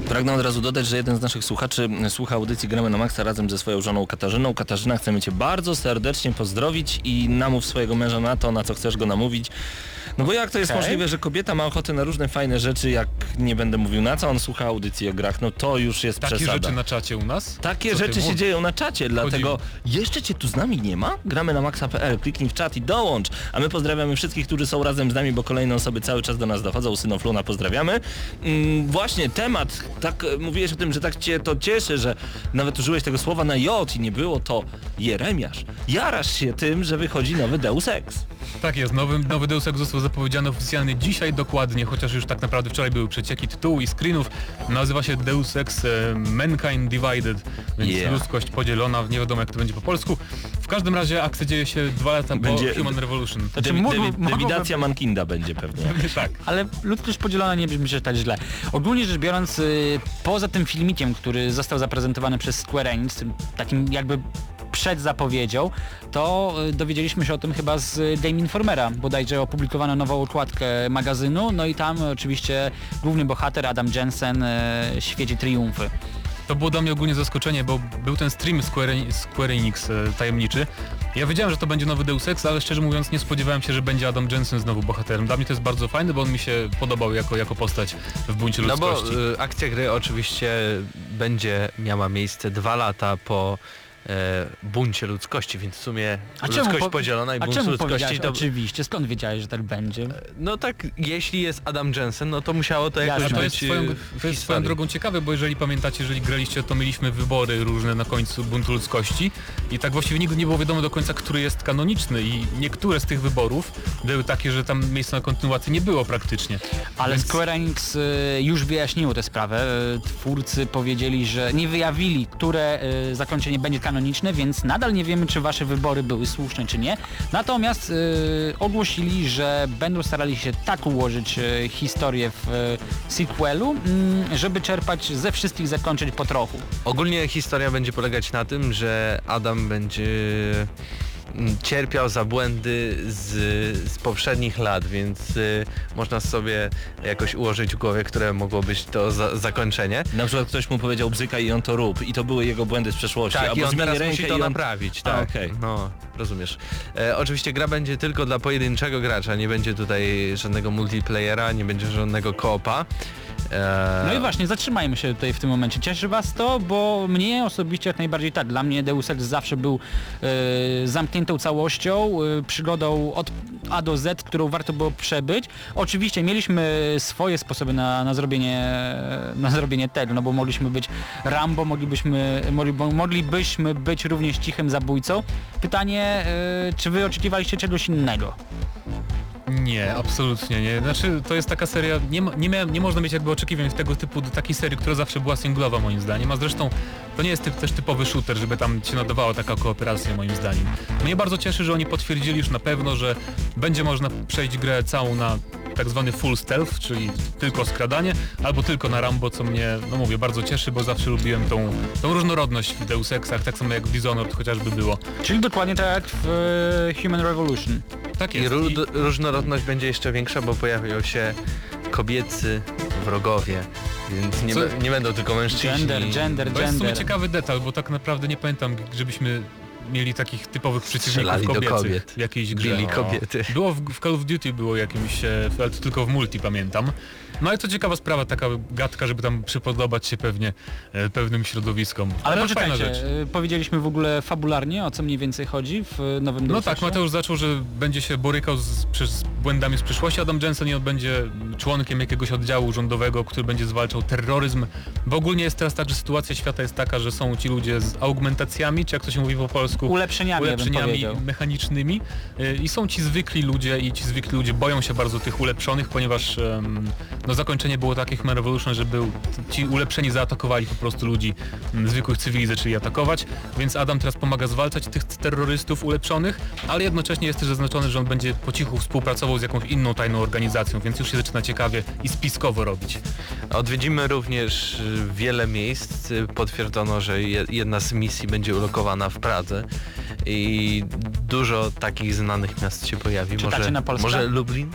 Pragnę 0.09 0.33
od 0.33 0.41
razu 0.41 0.61
dodać, 0.61 0.87
że 0.87 0.97
jeden 0.97 1.17
z 1.17 1.21
naszych 1.21 1.45
słuchaczy 1.45 1.89
słucha 2.09 2.35
audycji 2.35 2.69
Gramy 2.69 2.89
na 2.89 2.97
Maxa 2.97 3.23
razem 3.23 3.49
ze 3.49 3.57
swoją 3.57 3.81
żoną 3.81 4.07
Katarzyną. 4.07 4.53
Katarzyna, 4.53 4.97
chcemy 4.97 5.21
Cię 5.21 5.31
bardzo 5.31 5.75
serdecznie 5.75 6.31
pozdrowić 6.31 7.01
i 7.03 7.29
namów 7.29 7.65
swojego 7.65 7.95
męża 7.95 8.19
na 8.19 8.37
to, 8.37 8.51
na 8.51 8.63
co 8.63 8.73
chcesz 8.73 8.97
go 8.97 9.05
namówić. 9.05 9.51
No 10.17 10.25
bo 10.25 10.33
jak 10.33 10.51
to 10.51 10.59
jest 10.59 10.71
Okej. 10.71 10.81
możliwe, 10.81 11.07
że 11.07 11.17
kobieta 11.17 11.55
ma 11.55 11.65
ochotę 11.65 11.93
na 11.93 12.03
różne 12.03 12.27
fajne 12.27 12.59
rzeczy, 12.59 12.89
jak 12.89 13.07
nie 13.39 13.55
będę 13.55 13.77
mówił 13.77 14.01
na 14.01 14.17
co 14.17 14.29
on 14.29 14.39
słucha 14.39 14.65
audycji 14.65 15.09
o 15.09 15.13
grach, 15.13 15.41
no 15.41 15.51
to 15.51 15.77
już 15.77 16.03
jest 16.03 16.19
Takie 16.19 16.35
przesada. 16.35 16.53
rzeczy 16.57 16.71
na 16.71 16.83
czacie 16.83 17.17
u 17.17 17.25
nas? 17.25 17.57
Takie 17.61 17.91
Co 17.91 17.97
rzeczy 17.97 18.21
się 18.21 18.35
dzieją 18.35 18.61
na 18.61 18.71
czacie, 18.73 19.09
dlatego 19.09 19.57
jeszcze 19.85 20.21
Cię 20.21 20.33
tu 20.33 20.47
z 20.47 20.55
nami 20.55 20.81
nie 20.81 20.97
ma? 20.97 21.11
Gramy 21.25 21.53
na 21.53 21.61
maxa.pl, 21.61 22.19
kliknij 22.19 22.49
w 22.49 22.53
czat 22.53 22.77
i 22.77 22.81
dołącz. 22.81 23.27
A 23.53 23.59
my 23.59 23.69
pozdrawiamy 23.69 24.15
wszystkich, 24.15 24.45
którzy 24.47 24.65
są 24.67 24.83
razem 24.83 25.11
z 25.11 25.13
nami, 25.13 25.31
bo 25.31 25.43
kolejne 25.43 25.75
osoby 25.75 26.01
cały 26.01 26.21
czas 26.21 26.37
do 26.37 26.45
nas 26.45 26.61
dochodzą. 26.63 26.95
Synofluna 26.95 27.43
pozdrawiamy. 27.43 27.99
Mm, 28.43 28.87
właśnie 28.87 29.29
temat, 29.29 29.83
tak 30.01 30.23
e, 30.23 30.37
mówiłeś 30.37 30.73
o 30.73 30.75
tym, 30.75 30.93
że 30.93 30.99
tak 31.01 31.15
Cię 31.15 31.39
to 31.39 31.55
cieszy, 31.55 31.97
że 31.97 32.15
nawet 32.53 32.79
użyłeś 32.79 33.03
tego 33.03 33.17
słowa 33.17 33.43
na 33.43 33.55
J 33.55 33.95
i 33.95 33.99
nie 33.99 34.11
było 34.11 34.39
to 34.39 34.63
Jeremiasz. 34.99 35.65
Jarasz 35.87 36.31
się 36.35 36.53
tym, 36.53 36.83
że 36.83 36.97
wychodzi 36.97 37.35
nowy 37.35 37.57
Deus 37.57 37.87
Ex. 37.87 38.25
Tak 38.61 38.77
jest, 38.77 38.93
nowy, 38.93 39.19
nowy 39.19 39.47
Deus 39.47 39.67
Ex 39.67 39.77
został 39.79 40.01
zapowiedziany 40.09 40.49
oficjalnie 40.49 40.95
dzisiaj 40.95 41.33
dokładnie, 41.33 41.85
chociaż 41.85 42.13
już 42.13 42.25
tak 42.25 42.41
naprawdę 42.41 42.69
wczoraj 42.69 42.91
były 42.91 43.07
przecieki 43.07 43.47
tytułu 43.47 43.81
i 43.81 43.87
screenów. 43.87 44.29
Nazywa 44.69 45.03
się 45.03 45.17
Deus 45.17 45.55
Ex 45.55 45.85
e, 45.85 45.89
Mankind 46.15 46.89
Divided, 46.89 47.37
więc 47.77 47.91
Yeah. 47.91 48.11
ludzkość 48.13 48.49
podzielona, 48.51 49.03
nie 49.09 49.19
wiadomo 49.19 49.41
jak 49.41 49.51
to 49.51 49.57
będzie 49.59 49.73
po 49.73 49.81
polsku. 49.81 50.17
W 50.61 50.67
każdym 50.67 50.95
razie 50.95 51.23
akcja 51.23 51.45
dzieje 51.45 51.65
się 51.65 51.89
dwa 51.97 52.11
lata 52.11 52.35
Będzie- 52.35 52.67
po 52.73 52.79
Human 52.79 52.99
Revolution. 52.99 53.49
Znaczy, 53.53 53.69
Dewi- 53.73 53.83
dewi- 53.91 54.29
Dewidacja 54.29 54.77
Mankinda 54.77 55.25
będzie 55.25 55.55
pewnie. 55.55 55.83
tak. 56.15 56.31
Ale 56.45 56.65
ludzkość 56.83 57.17
podzielona 57.17 57.55
nie 57.55 57.67
brzmi 57.67 57.89
się 57.89 58.01
tak 58.01 58.15
źle. 58.15 58.37
Ogólnie 58.71 59.05
rzecz 59.05 59.17
biorąc, 59.17 59.59
y, 59.59 59.99
poza 60.23 60.47
tym 60.47 60.65
filmikiem, 60.65 61.13
który 61.13 61.51
został 61.53 61.79
zaprezentowany 61.79 62.37
przez 62.37 62.55
Square 62.59 62.87
Enix, 62.87 63.23
takim 63.57 63.93
jakby 63.93 64.19
przed 64.71 65.01
zapowiedzią, 65.01 65.71
to 66.11 66.53
y, 66.69 66.73
dowiedzieliśmy 66.73 67.25
się 67.25 67.33
o 67.33 67.37
tym 67.37 67.53
chyba 67.53 67.77
z 67.77 68.21
Game 68.21 68.39
Informera, 68.39 68.91
bodajże 68.91 69.41
opublikowano 69.41 69.95
nową 69.95 70.21
okładkę 70.21 70.65
magazynu, 70.89 71.51
no 71.51 71.65
i 71.65 71.75
tam 71.75 72.01
oczywiście 72.03 72.71
główny 73.03 73.25
bohater 73.25 73.65
Adam 73.65 73.87
Jensen 73.95 74.43
y, 74.43 74.47
świeci 74.99 75.37
triumfy. 75.37 75.89
To 76.47 76.55
było 76.55 76.69
dla 76.69 76.81
mnie 76.81 76.91
ogólnie 76.93 77.15
zaskoczenie, 77.15 77.63
bo 77.63 77.79
był 78.03 78.17
ten 78.17 78.29
stream 78.29 78.63
Square, 78.63 78.89
Square 79.11 79.51
Enix 79.51 79.89
e, 79.89 79.93
tajemniczy. 80.17 80.67
Ja 81.15 81.25
wiedziałem, 81.27 81.51
że 81.51 81.57
to 81.57 81.67
będzie 81.67 81.85
nowy 81.85 82.03
Deus 82.03 82.27
Ex, 82.27 82.45
ale 82.45 82.61
szczerze 82.61 82.81
mówiąc 82.81 83.11
nie 83.11 83.19
spodziewałem 83.19 83.61
się, 83.61 83.73
że 83.73 83.81
będzie 83.81 84.07
Adam 84.07 84.27
Jensen 84.31 84.59
znowu 84.59 84.83
bohaterem. 84.83 85.25
Dla 85.27 85.37
mnie 85.37 85.45
to 85.45 85.53
jest 85.53 85.63
bardzo 85.63 85.87
fajne, 85.87 86.13
bo 86.13 86.21
on 86.21 86.31
mi 86.31 86.39
się 86.39 86.69
podobał 86.79 87.13
jako, 87.13 87.37
jako 87.37 87.55
postać 87.55 87.95
w 88.27 88.33
buncie 88.35 88.61
No 88.61 88.77
bo 88.77 88.89
ludzkości. 88.91 89.15
y, 89.17 89.39
akcja 89.39 89.69
gry 89.69 89.91
oczywiście 89.91 90.49
będzie 91.11 91.69
miała 91.79 92.09
miejsce 92.09 92.51
dwa 92.51 92.75
lata 92.75 93.17
po 93.17 93.57
buncie 94.63 95.07
ludzkości, 95.07 95.57
więc 95.57 95.75
w 95.75 95.79
sumie 95.81 96.17
ludzkość 96.47 96.79
po- 96.79 96.89
podzielona 96.89 97.35
i 97.35 97.39
A 97.39 97.45
bunt 97.45 97.57
czemu 97.57 97.71
ludzkości 97.71 98.19
to... 98.19 98.29
oczywiście? 98.29 98.83
Skąd 98.83 99.07
wiedziałeś, 99.07 99.41
że 99.41 99.47
tak 99.47 99.63
będzie? 99.63 100.07
No 100.39 100.57
tak, 100.57 100.87
jeśli 100.97 101.41
jest 101.41 101.61
Adam 101.65 101.91
Jensen, 101.95 102.29
no 102.29 102.41
to 102.41 102.53
musiało 102.53 102.91
to 102.91 103.01
jakoś 103.01 103.21
Jasne. 103.23 103.37
A 103.37 103.39
to 103.39 103.43
być 103.45 103.61
jest, 103.61 103.65
swoją, 103.73 103.91
y, 103.91 103.95
w 103.95 104.21
to 104.21 104.27
jest 104.27 104.41
swoją 104.41 104.63
drogą 104.63 104.87
ciekawe, 104.87 105.21
bo 105.21 105.31
jeżeli 105.31 105.55
pamiętacie, 105.55 105.97
jeżeli 106.03 106.21
graliście, 106.21 106.63
to 106.63 106.75
mieliśmy 106.75 107.11
wybory 107.11 107.63
różne 107.63 107.95
na 107.95 108.05
końcu 108.05 108.43
buntu 108.43 108.73
ludzkości 108.73 109.31
i 109.71 109.79
tak 109.79 109.91
właściwie 109.93 110.19
nigdy 110.19 110.35
nie 110.35 110.45
było 110.45 110.57
wiadomo 110.57 110.81
do 110.81 110.89
końca, 110.89 111.13
który 111.13 111.41
jest 111.41 111.63
kanoniczny 111.63 112.21
i 112.21 112.45
niektóre 112.59 112.99
z 112.99 113.05
tych 113.05 113.21
wyborów 113.21 113.71
były 114.03 114.23
takie, 114.23 114.51
że 114.51 114.63
tam 114.63 114.91
miejsca 114.91 115.17
na 115.17 115.21
kontynuację 115.21 115.73
nie 115.73 115.81
było 115.81 116.05
praktycznie. 116.05 116.59
Ale 116.97 117.15
Więc- 117.15 117.27
Square 117.27 117.49
Enix 117.49 117.97
już 118.39 118.65
wyjaśniło 118.65 119.13
tę 119.13 119.23
sprawę. 119.23 119.65
Twórcy 120.05 120.65
powiedzieli, 120.65 121.25
że 121.25 121.53
nie 121.53 121.67
wyjawili, 121.67 122.27
które 122.27 122.79
zakończenie 123.13 123.59
będzie 123.59 123.79
kanoniczne, 123.79 123.94
więc 124.33 124.63
nadal 124.63 124.93
nie 124.93 125.03
wiemy, 125.03 125.27
czy 125.27 125.41
wasze 125.41 125.65
wybory 125.65 126.03
były 126.03 126.25
słuszne, 126.25 126.65
czy 126.65 126.77
nie. 126.77 126.97
Natomiast 127.33 127.89
y, 127.89 128.53
ogłosili, 128.59 129.29
że 129.29 129.67
będą 129.79 130.03
starali 130.03 130.35
się 130.35 130.51
tak 130.65 130.85
ułożyć 130.85 131.39
y, 131.39 131.69
historię 131.69 132.31
w 132.31 132.49
y, 132.49 133.13
sequelu, 133.13 133.71
mm, 133.71 134.37
żeby 134.37 134.61
czerpać 134.61 135.13
ze 135.13 135.31
wszystkich 135.31 135.67
zakończeń 135.67 136.11
po 136.11 136.25
trochu. 136.25 136.57
Ogólnie 136.85 137.27
historia 137.27 137.71
będzie 137.71 137.93
polegać 137.93 138.31
na 138.31 138.45
tym, 138.45 138.73
że 138.73 139.21
Adam 139.27 139.69
będzie 139.69 140.07
cierpiał 141.63 142.09
za 142.09 142.25
błędy 142.25 142.97
z, 143.07 143.27
z 143.91 143.97
poprzednich 143.97 144.57
lat, 144.57 144.85
więc 144.85 145.37
y, 145.37 145.65
można 145.95 146.19
sobie 146.19 146.69
jakoś 147.03 147.35
ułożyć 147.35 147.75
w 147.75 147.77
głowie, 147.77 148.03
które 148.03 148.33
mogło 148.33 148.63
być 148.63 148.85
to 148.85 149.11
za, 149.11 149.35
zakończenie. 149.35 150.03
Na 150.13 150.25
przykład 150.25 150.47
ktoś 150.47 150.69
mu 150.69 150.79
powiedział 150.79 151.09
bzyka 151.09 151.39
i 151.39 151.51
on 151.51 151.61
to 151.61 151.75
rób 151.75 152.01
i 152.01 152.13
to 152.13 152.23
były 152.23 152.45
jego 152.45 152.65
błędy 152.65 152.91
z 152.91 152.95
przeszłości. 152.95 153.39
Tak, 153.39 153.47
i 153.47 153.49
Albo 153.49 153.65
on 153.65 153.71
zmieni 153.71 153.91
teraz 153.91 154.07
musi 154.09 154.23
i 154.23 154.27
to 154.27 154.33
on... 154.35 154.39
naprawić, 154.39 154.99
A, 154.99 155.03
tak. 155.03 155.29
okej. 155.29 155.51
No, 155.61 155.91
rozumiesz. 156.17 156.57
E, 156.97 157.17
oczywiście 157.17 157.53
gra 157.53 157.67
będzie 157.67 157.97
tylko 157.97 158.25
dla 158.25 158.39
pojedynczego 158.39 159.01
gracza, 159.01 159.35
nie 159.35 159.47
będzie 159.47 159.73
tutaj 159.73 160.31
żadnego 160.35 160.71
multiplayera, 160.71 161.51
nie 161.51 161.65
będzie 161.65 161.91
żadnego 161.91 162.33
koopa. 162.33 162.85
E, 163.51 164.03
No 164.07 164.13
i 164.13 164.19
właśnie, 164.19 164.47
zatrzymajmy 164.47 164.97
się 164.97 165.13
tutaj 165.13 165.33
w 165.33 165.39
tym 165.39 165.49
momencie. 165.49 165.79
Cieszy 165.79 166.07
was 166.07 166.33
to, 166.33 166.59
bo 166.59 167.05
mnie 167.09 167.43
osobiście 167.45 167.89
jak 167.89 167.97
najbardziej 167.97 168.31
tak. 168.31 168.47
Dla 168.47 168.63
mnie 168.63 168.83
Deus 168.83 169.09
Ex 169.09 169.23
zawsze 169.23 169.57
był 169.57 169.79
e, 170.83 170.87
zamkniętą 170.87 171.37
całością, 171.37 172.17
e, 172.39 172.43
przygodą 172.43 173.13
od 173.13 173.31
A 173.69 173.81
do 173.81 173.97
Z, 173.97 174.23
którą 174.23 174.47
warto 174.49 174.73
było 174.73 174.91
przebyć. 174.91 175.45
Oczywiście 175.75 176.23
mieliśmy 176.23 176.95
swoje 176.99 177.37
sposoby 177.37 177.73
na, 177.73 178.03
na 178.03 178.13
zrobienie 178.13 178.65
na 179.35 179.49
zrobienie 179.51 179.89
tego, 179.89 180.13
no 180.13 180.21
bo 180.21 180.31
mogliśmy 180.31 180.69
być 180.69 180.89
Rambo, 181.25 181.65
moglibyśmy, 181.65 182.41
mogli, 182.51 182.73
moglibyśmy 182.73 183.75
być 183.75 184.05
również 184.05 184.37
cichym 184.37 184.69
zabójcą. 184.69 185.23
Pytanie, 185.61 186.03
e, 186.03 186.73
czy 186.77 186.89
wy 186.89 187.05
oczekiwaliście 187.05 187.57
czegoś 187.57 187.87
innego? 187.87 188.33
Nie, 189.47 189.95
absolutnie 189.95 190.61
nie. 190.61 190.79
Znaczy, 190.79 191.21
to 191.27 191.35
jest 191.35 191.49
taka 191.49 191.65
seria, 191.65 191.99
nie, 192.11 192.21
ma, 192.21 192.31
nie, 192.35 192.49
miałem, 192.49 192.73
nie 192.73 192.81
można 192.81 193.01
mieć 193.01 193.13
jakby 193.13 193.31
oczekiwań 193.31 193.71
tego 193.71 193.95
typu 193.95 194.21
do 194.21 194.29
takiej 194.29 194.55
serii, 194.55 194.77
która 194.77 194.95
zawsze 194.95 195.19
była 195.19 195.35
singlowa 195.35 195.79
moim 195.79 196.01
zdaniem, 196.01 196.31
a 196.31 196.37
zresztą 196.37 196.69
to 197.17 197.23
nie 197.23 197.29
jest 197.29 197.43
typ, 197.43 197.55
też 197.55 197.71
typowy 197.71 198.05
shooter, 198.05 198.37
żeby 198.37 198.57
tam 198.57 198.81
się 198.83 198.95
nadawała 198.95 199.33
taka 199.33 199.55
kooperacja 199.55 200.15
moim 200.15 200.35
zdaniem. 200.35 200.65
Mnie 201.03 201.15
bardzo 201.15 201.37
cieszy, 201.37 201.63
że 201.63 201.73
oni 201.73 201.85
potwierdzili 201.85 202.37
już 202.37 202.49
na 202.49 202.59
pewno, 202.59 202.95
że 202.95 203.15
będzie 203.57 203.83
można 203.83 204.09
przejść 204.27 204.57
grę 204.57 204.83
całą 204.83 205.15
na 205.15 205.37
tak 205.75 205.89
zwany 205.89 206.11
full 206.11 206.37
stealth, 206.37 206.79
czyli 206.79 207.11
tylko 207.39 207.65
skradanie, 207.65 208.13
albo 208.43 208.63
tylko 208.63 208.89
na 208.89 209.01
Rambo, 209.01 209.29
co 209.29 209.43
mnie, 209.43 209.77
no 209.91 209.97
mówię, 209.97 210.17
bardzo 210.17 210.43
cieszy, 210.43 210.71
bo 210.71 210.83
zawsze 210.83 211.09
lubiłem 211.09 211.49
tą, 211.49 211.73
tą 212.01 212.13
różnorodność 212.13 212.73
w 212.73 212.85
Deus 212.85 213.11
Exach, 213.11 213.43
tak 213.43 213.57
samo 213.57 213.73
jak 213.73 213.87
w 213.87 213.91
Dishonored 213.91 214.33
chociażby 214.33 214.71
było. 214.71 214.97
Czyli 215.23 215.39
dokładnie 215.39 215.75
tak 215.75 215.85
jak 215.95 216.03
w 216.07 216.27
e, 216.97 217.01
Human 217.01 217.21
Revolution. 217.21 217.81
Tak 218.17 218.35
I 218.35 218.37
jest. 218.41 218.53
ró- 218.53 218.71
I- 218.71 218.75
różnorodność 218.93 219.34
będzie 219.41 219.87
jeszcze 219.87 220.11
większa, 220.11 220.41
bo 220.41 220.53
pojawią 220.55 221.01
się 221.01 221.33
kobiecy 221.91 222.61
wrogowie, 223.05 223.59
więc 224.11 224.43
nie, 224.43 224.53
Co- 224.53 224.77
nie 224.81 224.91
będą 224.91 225.13
tylko 225.13 225.35
mężczyźni. 225.35 225.69
Gender, 225.87 226.09
gender, 226.13 226.51
To 226.51 226.61
jest 226.61 226.73
w 226.73 226.77
sumie 226.77 226.89
gender. 226.89 227.05
ciekawy 227.07 227.29
detal, 227.29 227.59
bo 227.61 227.71
tak 227.71 227.89
naprawdę 227.89 228.27
nie 228.27 228.37
pamiętam, 228.37 228.75
żebyśmy 228.93 229.41
mieli 229.93 230.13
takich 230.13 230.47
typowych 230.47 230.83
przeciwników 230.83 231.47
do 231.61 231.61
kobiet. 231.69 232.11
w 232.11 232.17
jakiejś 232.17 232.55
grze. 232.55 232.69
Bili 232.69 232.83
No. 232.83 232.89
kobiety. 232.93 233.45
Było 233.53 233.73
w, 233.73 233.81
w 233.93 233.99
Call 233.99 234.15
of 234.15 234.25
Duty 234.25 234.53
było 234.53 234.75
jakimś, 234.77 235.23
e, 235.25 235.49
ale 235.59 235.69
to 235.69 235.81
tylko 235.81 236.05
w 236.05 236.09
multi 236.09 236.39
pamiętam. 236.39 236.91
No 237.41 237.49
ale 237.49 237.57
to 237.57 237.67
ciekawa 237.67 237.95
sprawa, 237.95 238.25
taka 238.25 238.47
gadka, 238.71 239.07
żeby 239.07 239.21
tam 239.21 239.43
przypodobać 239.43 240.07
się 240.07 240.17
pewnie 240.17 240.53
e, 240.93 241.09
pewnym 241.09 241.43
środowiskom. 241.45 242.09
Ale 242.23 242.35
fajna 242.35 242.41
poczekajcie, 242.47 242.85
rzecz. 242.95 243.03
y, 243.23 243.27
powiedzieliśmy 243.31 243.79
w 243.79 243.87
ogóle 243.87 244.21
fabularnie, 244.21 244.85
o 244.85 244.91
co 244.91 245.03
mniej 245.03 245.17
więcej 245.17 245.45
chodzi 245.45 245.83
w 245.83 245.99
y, 245.99 246.21
nowym 246.21 246.47
No 246.47 246.61
tak? 246.61 246.81
Mateusz 246.81 247.09
zaczął, 247.09 247.35
że 247.37 247.47
będzie 247.79 248.01
się 248.01 248.17
borykał 248.17 248.57
z, 248.57 248.85
przy- 248.85 249.07
z 249.07 249.23
błędami 249.23 249.77
z 249.77 249.81
przyszłości. 249.81 250.21
Adam 250.21 250.39
Jensen 250.41 250.67
i 250.67 250.73
on 250.73 250.81
będzie 250.81 251.23
członkiem 251.57 251.99
jakiegoś 251.99 252.31
oddziału 252.31 252.73
rządowego, 252.73 253.23
który 253.23 253.43
będzie 253.43 253.65
zwalczał 253.65 254.03
terroryzm. 254.03 254.65
Bo 255.05 255.17
ogólnie 255.17 255.43
jest 255.43 255.57
teraz 255.57 255.73
tak, 255.73 255.89
że 255.89 255.95
sytuacja 255.95 256.35
świata 256.35 256.61
jest 256.61 256.75
taka, 256.75 256.99
że 256.99 257.11
są 257.11 257.35
ci 257.35 257.49
ludzie 257.49 257.81
z 257.81 257.95
augmentacjami, 257.99 258.85
czy 258.85 258.95
jak 258.95 259.05
to 259.05 259.11
się 259.11 259.21
mówi 259.21 259.35
po 259.35 259.47
polsku? 259.47 259.74
Ulepszeniami, 259.83 260.41
bym 260.45 260.49
ulepszeniami 260.53 260.85
powiedział. 260.85 261.15
mechanicznymi 261.21 262.01
y, 262.39 262.55
i 262.63 262.67
są 262.69 262.87
ci 262.87 263.01
zwykli 263.01 263.41
ludzie 263.41 263.79
i 263.79 263.91
ci 263.91 264.03
zwykli 264.03 264.37
ludzie 264.37 264.53
boją 264.53 264.81
się 264.81 264.93
bardzo 264.93 265.19
tych 265.19 265.39
ulepszonych, 265.41 265.89
ponieważ 265.89 266.39
no 267.27 267.33
zakończenie 267.33 267.77
było 267.77 267.95
takie 267.95 268.17
Human 268.17 268.35
Revolution, 268.35 268.73
że 268.73 268.85
był, 268.85 269.11
ci 269.49 269.65
ulepszeni 269.65 270.11
zaatakowali 270.11 270.65
po 270.65 270.75
prostu 270.75 271.05
ludzi, 271.05 271.33
zwykłych 271.85 272.17
cywili 272.17 272.45
zaczęli 272.45 272.75
atakować, 272.75 273.25
więc 273.57 273.75
Adam 273.75 273.99
teraz 273.99 274.15
pomaga 274.17 274.47
zwalczać 274.47 274.87
tych 274.87 275.03
terrorystów 275.03 275.83
ulepszonych, 275.83 276.39
ale 276.67 276.83
jednocześnie 276.83 277.27
jest 277.27 277.39
też 277.39 277.47
zaznaczone, 277.47 277.89
że 277.89 277.99
on 277.99 278.05
będzie 278.05 278.33
po 278.33 278.51
cichu 278.51 278.77
współpracował 278.77 279.37
z 279.37 279.41
jakąś 279.41 279.63
inną 279.71 279.93
tajną 279.93 280.19
organizacją, 280.21 280.79
więc 280.79 280.99
już 280.99 281.11
się 281.11 281.17
zaczyna 281.17 281.41
ciekawie 281.41 281.83
i 282.03 282.09
spiskowo 282.09 282.63
robić. 282.65 282.99
Odwiedzimy 283.53 284.07
również 284.07 284.79
y, 284.79 285.13
wiele 285.15 285.47
miejsc. 285.47 286.11
Y, 286.11 286.27
Potwierdzono, 286.35 287.01
że 287.01 287.21
je- 287.21 287.45
jedna 287.49 287.79
z 287.79 287.93
misji 287.93 288.27
będzie 288.27 288.55
ulokowana 288.55 289.09
w 289.09 289.19
Pradze 289.19 289.63
i 290.25 290.83
dużo 291.27 291.71
takich 291.71 292.13
znanych 292.13 292.61
miast 292.61 292.87
się 292.87 292.97
pojawi. 292.97 293.37
Czytacie 293.37 293.57
może, 293.57 293.71
na 293.71 293.81
może 294.01 294.23
Lublin? 294.23 294.71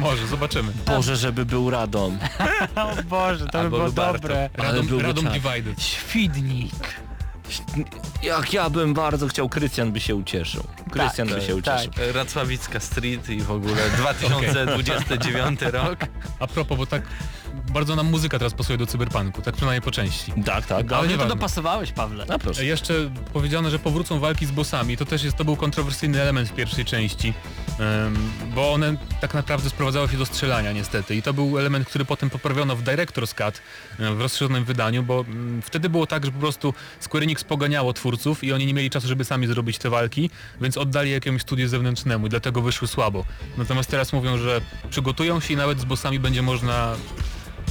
Może, 0.00 0.26
zobaczymy. 0.26 0.72
Boże, 0.86 1.16
żeby 1.16 1.44
był 1.46 1.70
Radom. 1.70 2.18
O 2.76 3.02
Boże, 3.02 3.46
to 3.46 3.52
by 3.52 3.58
Albo 3.58 3.76
było 3.76 3.86
Lubarto. 3.88 4.20
dobre. 4.20 4.50
Ale 4.58 4.68
Radom, 4.68 4.86
byłby 4.86 5.02
Radom. 5.02 5.24
Divided. 5.24 5.82
Świdnik. 5.82 6.72
Jak 8.22 8.52
ja 8.52 8.70
bym 8.70 8.94
bardzo 8.94 9.28
chciał, 9.28 9.48
Krystian 9.48 9.92
by 9.92 10.00
się 10.00 10.14
ucieszył. 10.14 10.64
Krystian 10.90 11.28
by 11.28 11.40
się 11.40 11.62
tak. 11.62 11.80
ucieszył. 11.80 12.12
Racławicka 12.12 12.80
Street 12.80 13.28
i 13.30 13.40
w 13.40 13.50
ogóle 13.50 13.90
2029 13.96 15.60
rok. 15.62 15.98
A 16.40 16.46
propos, 16.46 16.78
bo 16.78 16.86
tak 16.86 17.02
bardzo 17.72 17.96
nam 17.96 18.06
muzyka 18.06 18.38
teraz 18.38 18.54
pasuje 18.54 18.78
do 18.78 18.86
cyberpunku, 18.86 19.42
tak 19.42 19.54
przynajmniej 19.54 19.82
po 19.82 19.90
części. 19.90 20.32
Tak, 20.44 20.66
tak. 20.66 20.92
Ale 20.92 21.08
Dobrze 21.08 21.18
to 21.18 21.26
dopasowałeś, 21.26 21.92
Pawle. 21.92 22.24
A 22.28 22.38
proszę. 22.38 22.64
Jeszcze 22.64 23.10
powiedziano, 23.32 23.70
że 23.70 23.78
powrócą 23.78 24.20
walki 24.20 24.46
z 24.46 24.50
bossami. 24.50 24.96
To 24.96 25.04
też 25.04 25.24
jest, 25.24 25.36
to 25.36 25.44
był 25.44 25.56
kontrowersyjny 25.56 26.22
element 26.22 26.48
w 26.48 26.54
pierwszej 26.54 26.84
części, 26.84 27.34
em, 27.78 28.30
bo 28.54 28.72
one 28.72 28.96
tak 29.20 29.34
naprawdę 29.34 29.70
sprowadzały 29.70 30.08
się 30.08 30.16
do 30.16 30.26
strzelania 30.26 30.72
niestety. 30.72 31.16
I 31.16 31.22
to 31.22 31.34
był 31.34 31.58
element, 31.58 31.88
który 31.88 32.04
potem 32.04 32.30
poprawiono 32.30 32.76
w 32.76 32.82
Director's 32.82 33.34
Cut, 33.34 33.62
w 34.16 34.20
rozszerzonym 34.20 34.64
wydaniu, 34.64 35.02
bo 35.02 35.20
mm, 35.20 35.62
wtedy 35.62 35.88
było 35.88 36.06
tak, 36.06 36.24
że 36.24 36.32
po 36.32 36.38
prostu 36.38 36.74
Square 37.00 37.22
Enix 37.22 37.44
poganiało 37.44 37.92
twórców 37.92 38.44
i 38.44 38.52
oni 38.52 38.66
nie 38.66 38.74
mieli 38.74 38.90
czasu, 38.90 39.08
żeby 39.08 39.24
sami 39.24 39.46
zrobić 39.46 39.78
te 39.78 39.90
walki, 39.90 40.30
więc 40.60 40.76
oddali 40.76 41.10
jakiemuś 41.10 41.42
studiu 41.42 41.68
zewnętrznemu 41.68 42.26
i 42.26 42.30
dlatego 42.30 42.62
wyszły 42.62 42.88
słabo. 42.88 43.24
Natomiast 43.58 43.90
teraz 43.90 44.12
mówią, 44.12 44.38
że 44.38 44.60
przygotują 44.90 45.40
się 45.40 45.54
i 45.54 45.56
nawet 45.56 45.80
z 45.80 45.84
bossami 45.84 46.18
będzie 46.20 46.42
można 46.42 46.96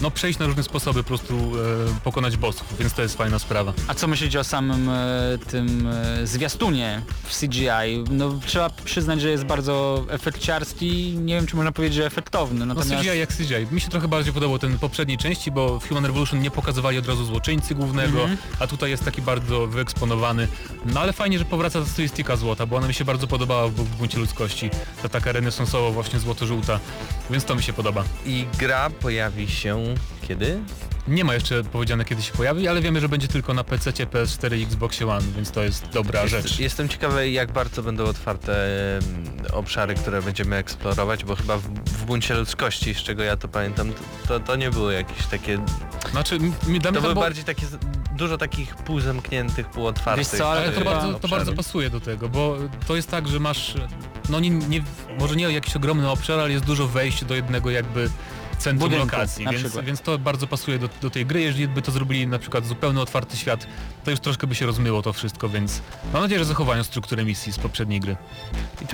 no, 0.01 0.11
przejść 0.11 0.39
na 0.39 0.45
różne 0.45 0.63
sposoby, 0.63 1.03
po 1.03 1.07
prostu 1.07 1.33
e, 1.33 1.99
pokonać 2.03 2.37
bossów, 2.37 2.77
więc 2.79 2.93
to 2.93 3.01
jest 3.01 3.17
fajna 3.17 3.39
sprawa. 3.39 3.73
A 3.87 3.93
co 3.93 4.07
myślicie 4.07 4.39
o 4.39 4.43
samym 4.43 4.89
e, 4.89 5.37
tym 5.49 5.87
e, 5.87 6.27
zwiastunie 6.27 7.01
w 7.23 7.39
CGI? 7.39 8.03
No 8.11 8.39
trzeba 8.45 8.69
przyznać, 8.69 9.21
że 9.21 9.29
jest 9.29 9.43
bardzo 9.45 10.05
efekciarski, 10.09 11.13
nie 11.21 11.35
wiem 11.35 11.47
czy 11.47 11.55
można 11.55 11.71
powiedzieć, 11.71 11.95
że 11.95 12.05
efektowny. 12.05 12.59
No 12.65 12.75
Natomiast 12.75 13.01
CGI 13.03 13.19
jak 13.19 13.29
CGI. 13.29 13.67
Mi 13.75 13.81
się 13.81 13.89
trochę 13.89 14.07
bardziej 14.07 14.33
podobał 14.33 14.59
ten 14.59 14.79
poprzedniej 14.79 15.17
części, 15.17 15.51
bo 15.51 15.79
w 15.79 15.87
Human 15.87 16.05
Revolution 16.05 16.41
nie 16.41 16.51
pokazywali 16.51 16.97
od 16.97 17.07
razu 17.07 17.25
złoczyńcy 17.25 17.75
głównego, 17.75 18.21
Mhm. 18.21 18.37
a 18.59 18.67
tutaj 18.67 18.89
jest 18.89 19.05
taki 19.05 19.21
bardzo 19.21 19.67
wyeksponowany. 19.67 20.47
No 20.85 20.99
ale 20.99 21.13
fajnie, 21.13 21.39
że 21.39 21.45
powraca 21.45 21.79
ta 21.81 21.85
stylistyka 21.85 22.35
złota, 22.35 22.65
bo 22.65 22.75
ona 22.77 22.87
mi 22.87 22.93
się 22.93 23.05
bardzo 23.05 23.27
podobała 23.27 23.67
w, 23.67 23.71
w 23.73 23.95
Buncie 23.97 24.19
Ludzkości. 24.19 24.69
Ta 25.01 25.09
taka 25.09 25.31
renesansowa 25.31 25.91
właśnie 25.91 26.19
złoto-żółta, 26.19 26.79
więc 27.29 27.45
to 27.45 27.55
mi 27.55 27.63
się 27.63 27.73
podoba. 27.73 28.03
I 28.25 28.45
gra 28.57 28.89
pojawi 28.89 29.47
się 29.49 29.86
kiedy? 30.27 30.59
Nie 31.07 31.23
ma 31.23 31.33
jeszcze 31.33 31.63
powiedziane 31.63 32.05
kiedy 32.05 32.21
się 32.21 32.33
pojawi, 32.33 32.67
ale 32.67 32.81
wiemy, 32.81 32.99
że 33.01 33.09
będzie 33.09 33.27
tylko 33.27 33.53
na 33.53 33.63
PC, 33.63 33.91
PS4 33.91 34.57
i 34.57 34.63
Xboxie 34.63 35.07
One, 35.07 35.25
więc 35.35 35.51
to 35.51 35.63
jest 35.63 35.89
dobra 35.89 36.27
rzecz. 36.27 36.45
Jest, 36.45 36.59
jestem 36.59 36.89
ciekawy 36.89 37.29
jak 37.29 37.51
bardzo 37.51 37.83
będą 37.83 38.03
otwarte 38.03 38.53
obszary, 39.53 39.95
które 39.95 40.21
będziemy 40.21 40.55
eksplorować, 40.55 41.23
bo 41.23 41.35
chyba 41.35 41.57
w, 41.57 41.61
w 41.85 42.05
buncie 42.05 42.33
ludzkości, 42.35 42.93
z 42.93 42.97
czego 42.97 43.23
ja 43.23 43.37
to 43.37 43.47
pamiętam, 43.47 43.93
to, 44.27 44.39
to 44.39 44.55
nie 44.55 44.69
było 44.69 44.91
jakieś 44.91 45.25
takie... 45.25 45.59
Znaczy, 46.11 46.35
m- 46.35 46.53
mi 46.67 46.79
dla 46.79 46.91
mnie 46.91 46.97
To 46.97 47.01
były 47.01 47.15
bardziej 47.15 47.43
takie 47.43 47.65
z- 47.65 47.77
dużo 48.15 48.37
takich 48.37 48.75
półzamkniętych, 48.75 49.69
półotwartych. 49.69 50.27
Wiesz 50.27 50.37
co, 50.39 50.51
ale 50.51 50.61
Ale 50.61 50.71
to 50.71 50.81
bardzo, 50.83 51.01
to 51.07 51.15
obszarów. 51.15 51.29
bardzo 51.31 51.53
pasuje 51.53 51.89
do 51.89 51.99
tego, 51.99 52.29
bo 52.29 52.57
to 52.87 52.95
jest 52.95 53.11
tak, 53.11 53.27
że 53.27 53.39
masz, 53.39 53.73
no 54.29 54.39
nie, 54.39 54.49
nie, 54.49 54.83
może 55.19 55.35
nie 55.35 55.43
jakiś 55.43 55.75
ogromny 55.75 56.09
obszar, 56.09 56.39
ale 56.39 56.51
jest 56.51 56.65
dużo 56.65 56.87
wejść 56.87 57.25
do 57.25 57.35
jednego 57.35 57.69
jakby 57.71 58.09
centrum 58.57 58.89
Budynku, 58.89 59.05
lokacji, 59.15 59.45
więc, 59.51 59.77
więc 59.77 60.01
to 60.01 60.19
bardzo 60.19 60.47
pasuje 60.47 60.79
do, 60.79 60.89
do 61.01 61.09
tej 61.09 61.25
gry. 61.25 61.41
Jeżeli 61.41 61.67
by 61.67 61.81
to 61.81 61.91
zrobili 61.91 62.27
na 62.27 62.39
przykład 62.39 62.65
zupełnie 62.65 63.01
otwarty 63.01 63.37
świat, 63.37 63.67
to 64.03 64.11
już 64.11 64.19
troszkę 64.19 64.47
by 64.47 64.55
się 64.55 64.65
rozmyło 64.65 65.01
to 65.01 65.13
wszystko, 65.13 65.49
więc 65.49 65.81
mam 66.13 66.21
nadzieję, 66.21 66.39
że 66.39 66.45
zachowają 66.45 66.83
strukturę 66.83 67.25
misji 67.25 67.53
z 67.53 67.57
poprzedniej 67.57 67.99
gry. 67.99 68.15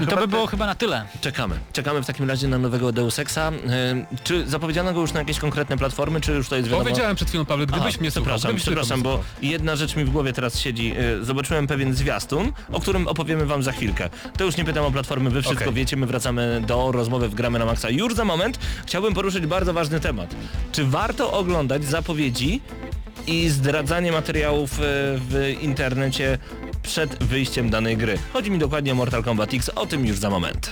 I 0.03 0.07
to 0.07 0.16
by 0.18 0.28
było 0.28 0.47
chyba 0.47 0.66
na 0.66 0.76
tyle. 0.76 1.05
Czekamy. 1.22 1.55
Czekamy 1.74 2.03
w 2.03 2.05
takim 2.05 2.30
razie 2.30 2.47
na 2.47 2.57
nowego 2.57 2.91
Deus 2.91 3.20
Exa. 3.20 3.47
Ym, 3.91 4.05
Czy 4.24 4.47
zapowiedziano 4.47 4.93
go 4.93 5.01
już 5.01 5.14
na 5.14 5.20
jakieś 5.20 5.39
konkretne 5.39 5.78
platformy, 5.78 6.22
czy 6.22 6.32
już 6.32 6.49
to 6.49 6.55
jest 6.55 6.68
wiadomo? 6.70 6.84
Powiedziałem 6.84 7.16
przed 7.16 7.30
chwilą, 7.30 7.45
Paweł, 7.45 7.68
gdybyś 7.68 7.88
Aha, 7.88 7.97
mnie 8.01 8.11
słuchał, 8.11 8.39
przepraszam, 8.57 9.01
bo 9.01 9.09
słuchał. 9.14 9.26
jedna 9.41 9.76
rzecz 9.76 9.95
mi 9.95 10.05
w 10.05 10.09
głowie 10.09 10.34
teraz 10.34 10.59
siedzi. 10.59 10.93
Y, 11.22 11.26
Zobaczyłem 11.26 11.68
pewien 11.68 11.93
zwiastun, 11.93 12.51
o 12.72 12.80
którym 12.80 13.07
opowiemy 13.07 13.45
wam 13.45 13.64
za 13.64 13.72
chwilkę. 13.72 14.09
To 14.38 14.43
już 14.43 14.57
nie 14.57 14.66
pytam 14.66 14.86
o 14.86 14.91
platformy, 14.91 15.30
wy 15.30 15.41
wszystko 15.41 15.64
Okej. 15.64 15.74
wiecie, 15.76 15.97
my 15.97 16.05
wracamy 16.05 16.61
do 16.68 16.91
rozmowy 16.91 17.30
w 17.30 17.36
Gramy 17.36 17.59
na 17.59 17.66
Maxa. 17.66 17.89
Już 17.89 18.16
za 18.16 18.26
moment 18.26 18.59
chciałbym 18.86 19.14
poruszyć 19.14 19.45
bardzo 19.54 19.74
ważny 19.74 19.99
temat. 19.99 20.36
Czy 20.72 20.86
warto 20.86 21.32
oglądać 21.32 21.86
zapowiedzi 21.86 22.62
i 23.28 23.49
zdradzanie 23.49 24.12
materiałów 24.12 24.80
y, 24.80 24.82
w 25.30 25.58
internecie 25.62 26.38
przed 26.84 27.24
wyjściem 27.24 27.70
danej 27.70 27.97
gry? 27.97 28.18
Chodzi 28.34 28.51
mi 28.51 28.60
dokładnie 28.60 28.91
o 28.91 28.95
Mortal 28.95 29.24
Kombat 29.24 29.54
X, 29.54 29.70
o 29.76 29.86
tym 29.86 30.06
już 30.06 30.18
za 30.18 30.30
moment. 30.30 30.72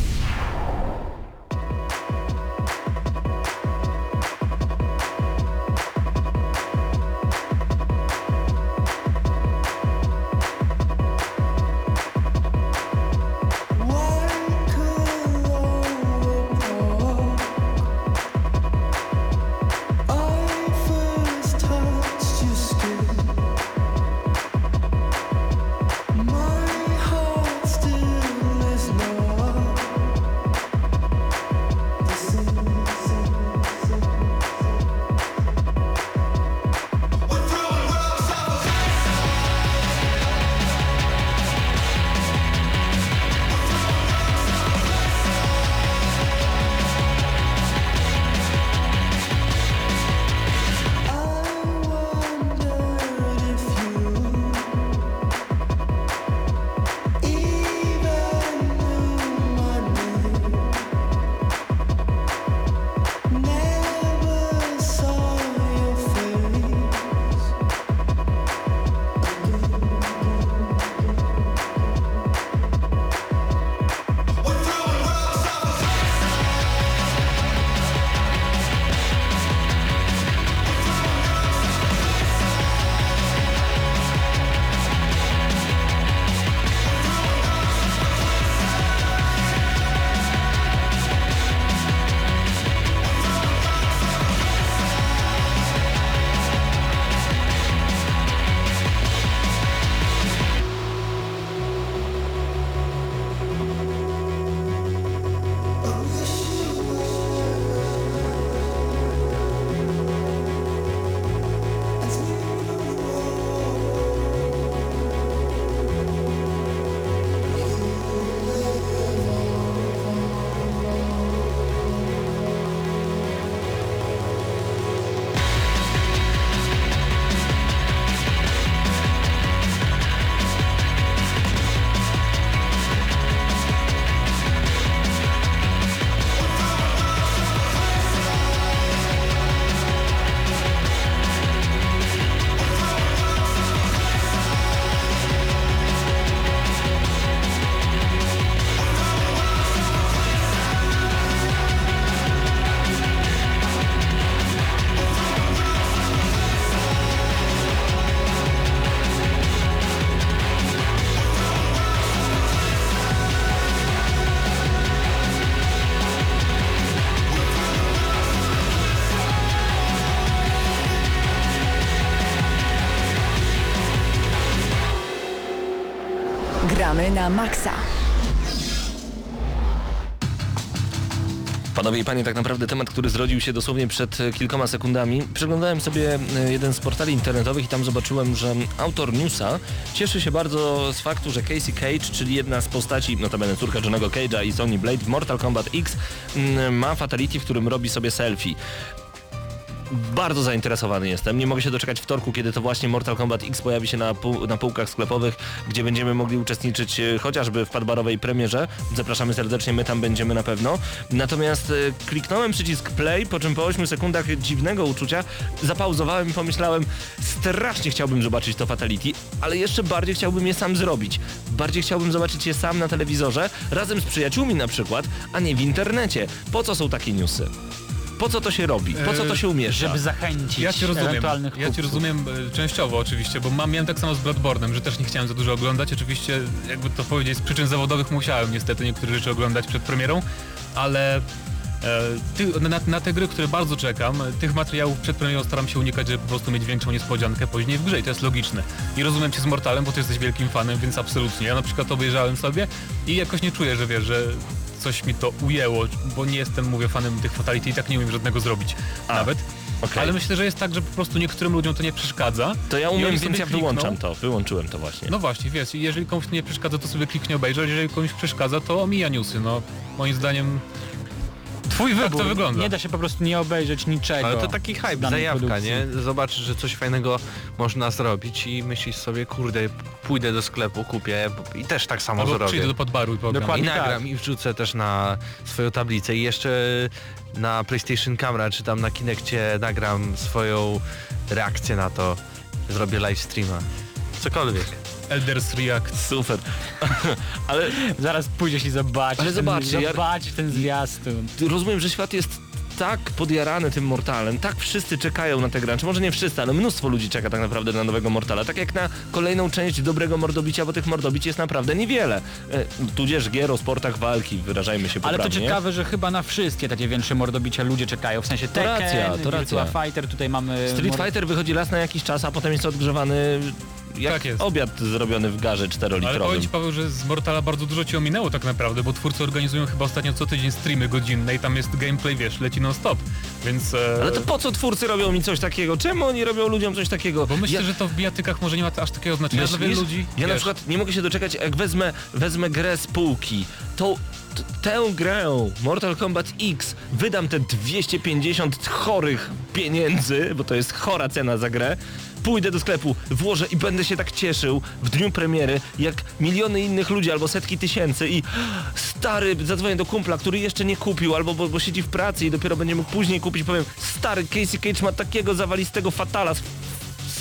Na 177.15 177.29
maksa. 177.29 177.71
Panowie 181.75 181.99
i 181.99 182.03
panie, 182.03 182.23
tak 182.23 182.35
naprawdę 182.35 182.67
temat, 182.67 182.89
który 182.89 183.09
zrodził 183.09 183.41
się 183.41 183.53
dosłownie 183.53 183.87
przed 183.87 184.21
e, 184.21 184.33
kilkoma 184.33 184.67
sekundami. 184.67 185.21
Przeglądałem 185.33 185.81
sobie 185.81 186.19
e, 186.37 186.51
jeden 186.51 186.73
z 186.73 186.79
portali 186.79 187.13
internetowych 187.13 187.65
i 187.65 187.67
tam 187.67 187.83
zobaczyłem, 187.83 188.35
że 188.35 188.55
autor 188.77 189.13
newsa 189.13 189.59
cieszy 189.93 190.21
się 190.21 190.31
bardzo 190.31 190.93
z 190.93 191.01
faktu, 191.01 191.31
że 191.31 191.41
Casey 191.41 191.73
Cage, 191.73 192.11
czyli 192.11 192.35
jedna 192.35 192.61
z 192.61 192.67
postaci, 192.67 193.17
notabene 193.17 193.55
córka 193.55 193.79
Johnego 193.79 194.07
Cage'a 194.07 194.45
i 194.45 194.51
Sonny 194.53 194.77
Blade 194.77 194.97
w 194.97 195.07
Mortal 195.07 195.37
Kombat 195.37 195.69
X 195.75 195.97
ma 196.71 196.95
fatality, 196.95 197.39
w 197.39 197.43
którym 197.43 197.67
robi 197.67 197.89
sobie 197.89 198.11
selfie. 198.11 198.55
Bardzo 199.91 200.43
zainteresowany 200.43 201.09
jestem. 201.09 201.37
Nie 201.37 201.47
mogę 201.47 201.61
się 201.61 201.71
doczekać 201.71 201.99
wtorku, 201.99 202.31
kiedy 202.31 202.51
to 202.51 202.61
właśnie 202.61 202.89
Mortal 202.89 203.15
Kombat 203.15 203.43
X 203.43 203.61
pojawi 203.61 203.87
się 203.87 203.97
na, 203.97 204.13
pół, 204.13 204.47
na 204.47 204.57
półkach 204.57 204.89
sklepowych, 204.89 205.35
gdzie 205.69 205.83
będziemy 205.83 206.13
mogli 206.13 206.37
uczestniczyć 206.37 206.99
e, 206.99 207.19
chociażby 207.19 207.65
w 207.65 207.69
padbarowej 207.69 208.19
premierze. 208.19 208.67
Zapraszamy 208.95 209.33
serdecznie, 209.33 209.73
my 209.73 209.83
tam 209.83 210.01
będziemy 210.01 210.33
na 210.33 210.43
pewno. 210.43 210.77
Natomiast 211.11 211.69
e, 211.69 212.05
kliknąłem 212.05 212.51
przycisk 212.51 212.91
play, 212.91 213.25
po 213.25 213.39
czym 213.39 213.55
po 213.55 213.65
8 213.65 213.87
sekundach 213.87 214.25
dziwnego 214.37 214.85
uczucia 214.85 215.23
zapauzowałem 215.63 216.29
i 216.29 216.33
pomyślałem, 216.33 216.85
strasznie 217.21 217.91
chciałbym 217.91 218.23
zobaczyć 218.23 218.57
to 218.57 218.65
Fatality, 218.65 219.09
ale 219.41 219.57
jeszcze 219.57 219.83
bardziej 219.83 220.15
chciałbym 220.15 220.47
je 220.47 220.53
sam 220.53 220.75
zrobić. 220.75 221.19
Bardziej 221.51 221.83
chciałbym 221.83 222.11
zobaczyć 222.11 222.47
je 222.47 222.53
sam 222.53 222.79
na 222.79 222.87
telewizorze, 222.87 223.49
razem 223.71 224.01
z 224.01 224.05
przyjaciółmi 224.05 224.55
na 224.55 224.67
przykład, 224.67 225.05
a 225.33 225.39
nie 225.39 225.55
w 225.55 225.61
internecie. 225.61 226.27
Po 226.51 226.63
co 226.63 226.75
są 226.75 226.89
takie 226.89 227.13
newsy? 227.13 227.49
Po 228.21 228.29
co 228.29 228.41
to 228.41 228.51
się 228.51 228.67
robi? 228.67 228.93
Po 228.93 229.13
co 229.13 229.25
to 229.25 229.35
się 229.35 229.47
umieszcza? 229.47 229.87
Żeby 229.87 229.99
zachęcić 229.99 230.59
Ja 230.59 230.73
cię 230.73 230.87
rozumiem. 230.87 231.09
ewentualnych 231.09 231.57
Ja 231.57 231.71
cię 231.71 231.81
rozumiem 231.81 232.25
e, 232.47 232.55
częściowo 232.55 232.97
oczywiście, 232.97 233.41
bo 233.41 233.49
mam, 233.49 233.71
miałem 233.71 233.85
tak 233.85 233.99
samo 233.99 234.15
z 234.15 234.19
Bloodborne'em, 234.19 234.73
że 234.73 234.81
też 234.81 234.99
nie 234.99 235.05
chciałem 235.05 235.27
za 235.27 235.33
dużo 235.33 235.53
oglądać. 235.53 235.93
Oczywiście, 235.93 236.39
jakby 236.69 236.89
to 236.89 237.03
powiedzieć, 237.03 237.37
z 237.37 237.41
przyczyn 237.41 237.67
zawodowych 237.67 238.11
musiałem 238.11 238.51
niestety 238.51 238.83
niektóre 238.83 239.13
rzeczy 239.13 239.31
oglądać 239.31 239.67
przed 239.67 239.81
premierą, 239.83 240.21
ale 240.75 241.15
e, 241.17 241.21
ty, 242.37 242.59
na, 242.59 242.79
na 242.87 243.01
te 243.01 243.13
gry, 243.13 243.27
które 243.27 243.47
bardzo 243.47 243.77
czekam, 243.77 244.21
e, 244.21 244.31
tych 244.31 244.53
materiałów 244.55 244.99
przed 244.99 245.17
premierą 245.17 245.43
staram 245.43 245.67
się 245.67 245.79
unikać, 245.79 246.07
żeby 246.07 246.19
po 246.19 246.29
prostu 246.29 246.51
mieć 246.51 246.65
większą 246.65 246.91
niespodziankę 246.91 247.47
później 247.47 247.77
w 247.77 247.83
grze 247.83 247.99
i 247.99 248.03
to 248.03 248.09
jest 248.09 248.21
logiczne. 248.21 248.63
I 248.97 249.03
rozumiem 249.03 249.31
cię 249.31 249.41
z 249.41 249.45
Mortalem, 249.45 249.85
bo 249.85 249.91
ty 249.91 249.99
jesteś 249.99 250.19
wielkim 250.19 250.49
fanem, 250.49 250.79
więc 250.79 250.97
absolutnie. 250.97 251.47
Ja 251.47 251.55
na 251.55 251.61
przykład 251.61 251.91
obejrzałem 251.91 252.37
sobie 252.37 252.67
i 253.07 253.15
jakoś 253.15 253.41
nie 253.41 253.51
czuję, 253.51 253.75
że 253.75 253.87
wiesz, 253.87 254.03
że 254.03 254.23
coś 254.81 255.03
mi 255.05 255.13
to 255.13 255.33
ujęło, 255.41 255.85
bo 256.15 256.25
nie 256.25 256.37
jestem, 256.37 256.65
mówię, 256.69 256.87
fanem 256.87 257.19
tych 257.19 257.31
fatality 257.31 257.69
i 257.69 257.73
tak 257.73 257.89
nie 257.89 257.97
umiem 257.97 258.11
żadnego 258.11 258.39
zrobić 258.39 258.75
nawet. 259.07 259.37
okej. 259.81 260.03
Ale 260.03 260.13
myślę, 260.13 260.35
że 260.35 260.45
jest 260.45 260.57
tak, 260.57 260.73
że 260.73 260.81
po 260.81 260.95
prostu 260.95 261.19
niektórym 261.19 261.53
ludziom 261.53 261.75
to 261.75 261.83
nie 261.83 261.93
przeszkadza. 261.93 262.53
To 262.69 262.77
ja 262.77 262.89
umiem, 262.89 263.17
więc 263.17 263.39
ja 263.39 263.45
wyłączam 263.45 263.97
to. 263.97 264.15
Wyłączyłem 264.15 264.67
to 264.67 264.79
właśnie. 264.79 265.07
No 265.11 265.19
właśnie, 265.19 265.49
wiesz, 265.51 265.73
jeżeli 265.73 266.05
komuś 266.05 266.25
nie 266.31 266.43
przeszkadza, 266.43 266.77
to 266.77 266.87
sobie 266.87 267.07
kliknie 267.07 267.35
obejrzeć, 267.35 267.69
jeżeli 267.69 267.89
komuś 267.89 268.13
przeszkadza, 268.13 268.61
to 268.61 268.83
omija 268.83 269.09
newsy, 269.09 269.39
no. 269.39 269.61
Moim 269.97 270.13
zdaniem 270.13 270.59
Twój 271.71 271.91
tak 271.91 272.03
wybór. 272.03 272.21
to 272.21 272.27
wygląda. 272.27 272.61
Nie 272.61 272.69
da 272.69 272.79
się 272.79 272.89
po 272.89 272.97
prostu 272.97 273.23
nie 273.23 273.39
obejrzeć 273.39 273.87
niczego. 273.87 274.27
Ale 274.27 274.37
to 274.37 274.47
taki 274.47 274.75
hype, 274.75 275.09
zajawka, 275.09 275.39
produkcji. 275.39 275.69
nie? 275.69 275.87
Zobaczysz, 276.01 276.37
że 276.43 276.55
coś 276.55 276.75
fajnego 276.75 277.19
można 277.57 277.91
zrobić 277.91 278.47
i 278.47 278.63
myślisz 278.63 278.95
sobie, 278.95 279.25
kurde, 279.25 279.59
pójdę 280.03 280.33
do 280.33 280.41
sklepu, 280.41 280.83
kupię 280.83 281.29
i 281.55 281.65
też 281.65 281.87
tak 281.87 282.01
samo 282.01 282.21
albo 282.21 282.33
zrobię. 282.33 282.47
przyjdę 282.47 282.67
do 282.67 282.73
podbaru 282.73 283.13
i 283.13 283.17
pogram. 283.17 283.35
I 283.35 283.39
Dokładnie. 283.45 283.69
nagram 283.69 284.01
tak. 284.01 284.11
i 284.11 284.15
wrzucę 284.15 284.53
też 284.53 284.73
na 284.73 285.17
swoją 285.45 285.71
tablicę 285.71 286.15
i 286.15 286.21
jeszcze 286.21 286.49
na 287.37 287.63
PlayStation 287.63 288.17
Camera 288.17 288.49
czy 288.49 288.63
tam 288.63 288.79
na 288.81 288.91
Kinectie 288.91 289.41
nagram 289.61 290.17
swoją 290.17 290.79
reakcję 291.29 291.75
na 291.75 291.89
to. 291.89 292.15
Zrobię 292.69 292.99
live 292.99 293.19
streama. 293.19 293.59
Cokolwiek. 294.19 294.65
Elders 295.11 295.53
React. 295.53 295.99
Super. 296.09 296.39
Ale 297.47 297.69
Zaraz 297.99 298.27
pójdziesz 298.27 298.65
i 298.65 298.69
zobaczysz. 298.69 299.19
Ale 299.19 299.29
ten, 299.29 299.35
zobaczcie, 299.45 299.81
ja- 299.81 299.91
Zobaczysz 299.91 300.33
ten 300.33 300.51
zwiastun. 300.51 301.27
rozumiem, 301.49 301.79
że 301.79 301.89
świat 301.89 302.13
jest 302.13 302.29
tak 302.79 302.99
podjarany 302.99 303.71
tym 303.71 303.83
Mortalem, 303.85 304.39
tak 304.39 304.55
wszyscy 304.55 304.97
czekają 304.97 305.41
na 305.41 305.49
te 305.49 305.61
grę, 305.61 305.77
czy 305.77 305.85
może 305.85 306.01
nie 306.01 306.11
wszyscy, 306.11 306.41
ale 306.41 306.53
mnóstwo 306.53 306.87
ludzi 306.87 307.09
czeka 307.09 307.29
tak 307.29 307.39
naprawdę 307.41 307.73
na 307.73 307.83
nowego 307.83 308.09
Mortala, 308.09 308.45
tak 308.45 308.57
jak 308.57 308.73
na 308.73 308.89
kolejną 309.11 309.49
część 309.51 309.81
dobrego 309.81 310.17
mordobicia, 310.17 310.65
bo 310.65 310.73
tych 310.73 310.85
mordobić 310.87 311.25
jest 311.25 311.39
naprawdę 311.39 311.75
niewiele. 311.75 312.21
E, 312.51 312.65
tudzież 312.95 313.29
gier 313.29 313.51
o 313.51 313.57
sportach 313.57 313.97
walki, 313.97 314.37
wyrażajmy 314.37 314.89
się 314.89 314.99
Ale 315.03 315.17
poprawnie. 315.17 315.39
to 315.39 315.45
ciekawe, 315.45 315.71
że 315.71 315.85
chyba 315.85 316.11
na 316.11 316.21
wszystkie 316.23 316.69
takie 316.69 316.87
większe 316.87 317.15
mordobicia 317.15 317.63
ludzie 317.63 317.87
czekają. 317.87 318.21
W 318.21 318.27
sensie 318.27 318.47
Tekken, 318.47 318.65
racja, 318.81 319.09
to 319.09 319.17
Virtua 319.17 319.63
racja. 319.63 319.81
Fighter, 319.83 320.07
tutaj 320.07 320.29
mamy... 320.29 320.69
Street 320.69 320.93
mord- 320.95 321.03
Fighter 321.05 321.27
wychodzi 321.27 321.53
raz 321.53 321.71
na 321.71 321.77
jakiś 321.77 322.03
czas, 322.03 322.25
a 322.25 322.31
potem 322.31 322.51
jest 322.51 322.65
odgrzewany 322.65 323.39
jak 323.97 324.13
Tak 324.13 324.25
jest. 324.25 324.41
obiad 324.41 324.79
zrobiony 324.79 325.29
w 325.29 325.41
garze 325.41 325.63
Ale 325.63 325.71
czterolitrowym. 325.73 326.21
powiem 326.21 326.41
ci 326.41 326.47
Paweł, 326.47 326.71
że 326.71 326.89
z 326.89 327.05
Mortala 327.05 327.41
bardzo 327.41 327.65
dużo 327.65 327.85
ci 327.85 327.97
ominęło 327.97 328.29
tak 328.29 328.43
naprawdę, 328.43 328.83
bo 328.83 328.93
twórcy 328.93 329.23
organizują 329.23 329.65
chyba 329.65 329.85
ostatnio 329.85 330.13
co 330.13 330.25
tydzień 330.25 330.51
streamy 330.51 330.89
godzinne 330.89 331.35
i 331.35 331.39
tam 331.39 331.55
jest 331.55 331.75
gameplay, 331.77 332.15
wiesz, 332.15 332.39
leci 332.39 332.61
non 332.61 332.73
stop. 332.73 332.97
Więc... 333.45 333.73
E, 333.73 333.99
Ale 334.01 334.11
to 334.11 334.21
po 334.21 334.39
co 334.39 334.51
twórcy 334.51 334.87
robią 334.87 335.11
mi 335.11 335.23
coś 335.23 335.39
takiego? 335.39 335.77
Czemu 335.77 336.05
oni 336.05 336.23
robią 336.25 336.47
ludziom 336.47 336.75
coś 336.75 336.89
takiego? 336.89 337.27
Bo 337.27 337.37
myślę, 337.37 337.59
Ja- 337.61 337.67
że 337.67 337.73
to 337.75 337.87
w 337.87 337.93
bijatykach 337.93 338.41
może 338.41 338.57
nie 338.57 338.63
ma 338.63 338.71
aż 338.77 338.91
takiego 338.91 339.15
znaczenia 339.15 339.47
dla 339.47 339.57
wielu 339.57 339.75
ludzi. 339.81 340.05
Ja 340.17 340.27
na 340.27 340.33
wiesz. 340.33 340.43
przykład 340.43 340.67
nie 340.67 340.77
mogę 340.77 340.93
się 340.93 341.01
doczekać, 341.01 341.33
jak 341.33 341.55
wezmę, 341.55 341.93
wezmę 342.13 342.49
grę 342.49 342.77
z 342.77 342.87
półki, 342.87 343.45
to 343.75 343.95
tę 344.61 344.79
grę, 344.95 345.25
Mortal 345.63 345.95
Kombat 345.95 346.33
X, 346.41 346.75
wydam 346.93 347.27
te 347.27 347.39
250 347.39 348.67
chorych 348.67 349.29
pieniędzy, 349.53 350.35
bo 350.35 350.43
to 350.43 350.55
jest 350.55 350.73
chora 350.73 351.09
cena 351.09 351.37
za 351.37 351.49
grę, 351.49 351.77
pójdę 352.23 352.51
do 352.51 352.59
sklepu, 352.59 352.95
włożę 353.11 353.45
i 353.51 353.55
będę 353.55 353.85
się 353.85 353.97
tak 353.97 354.11
cieszył 354.11 354.61
w 354.83 354.89
dniu 354.89 355.11
premiery, 355.11 355.61
jak 355.79 355.95
miliony 356.19 356.61
innych 356.61 356.89
ludzi 356.89 357.11
albo 357.11 357.27
setki 357.27 357.57
tysięcy 357.57 358.09
i 358.09 358.23
stary, 358.75 359.35
zadzwonię 359.45 359.75
do 359.75 359.85
kumpla, 359.85 360.17
który 360.17 360.39
jeszcze 360.39 360.65
nie 360.65 360.77
kupił, 360.77 361.15
albo 361.15 361.33
bo, 361.33 361.49
bo 361.49 361.59
siedzi 361.59 361.81
w 361.81 361.87
pracy 361.87 362.25
i 362.25 362.31
dopiero 362.31 362.55
będzie 362.57 362.75
mógł 362.75 362.91
później 362.91 363.19
kupić, 363.19 363.43
powiem, 363.43 363.65
stary, 363.77 364.25
Casey 364.27 364.59
Cage 364.59 364.83
ma 364.83 364.91
takiego 364.91 365.35
zawalistego 365.35 365.91
fatala 365.91 366.33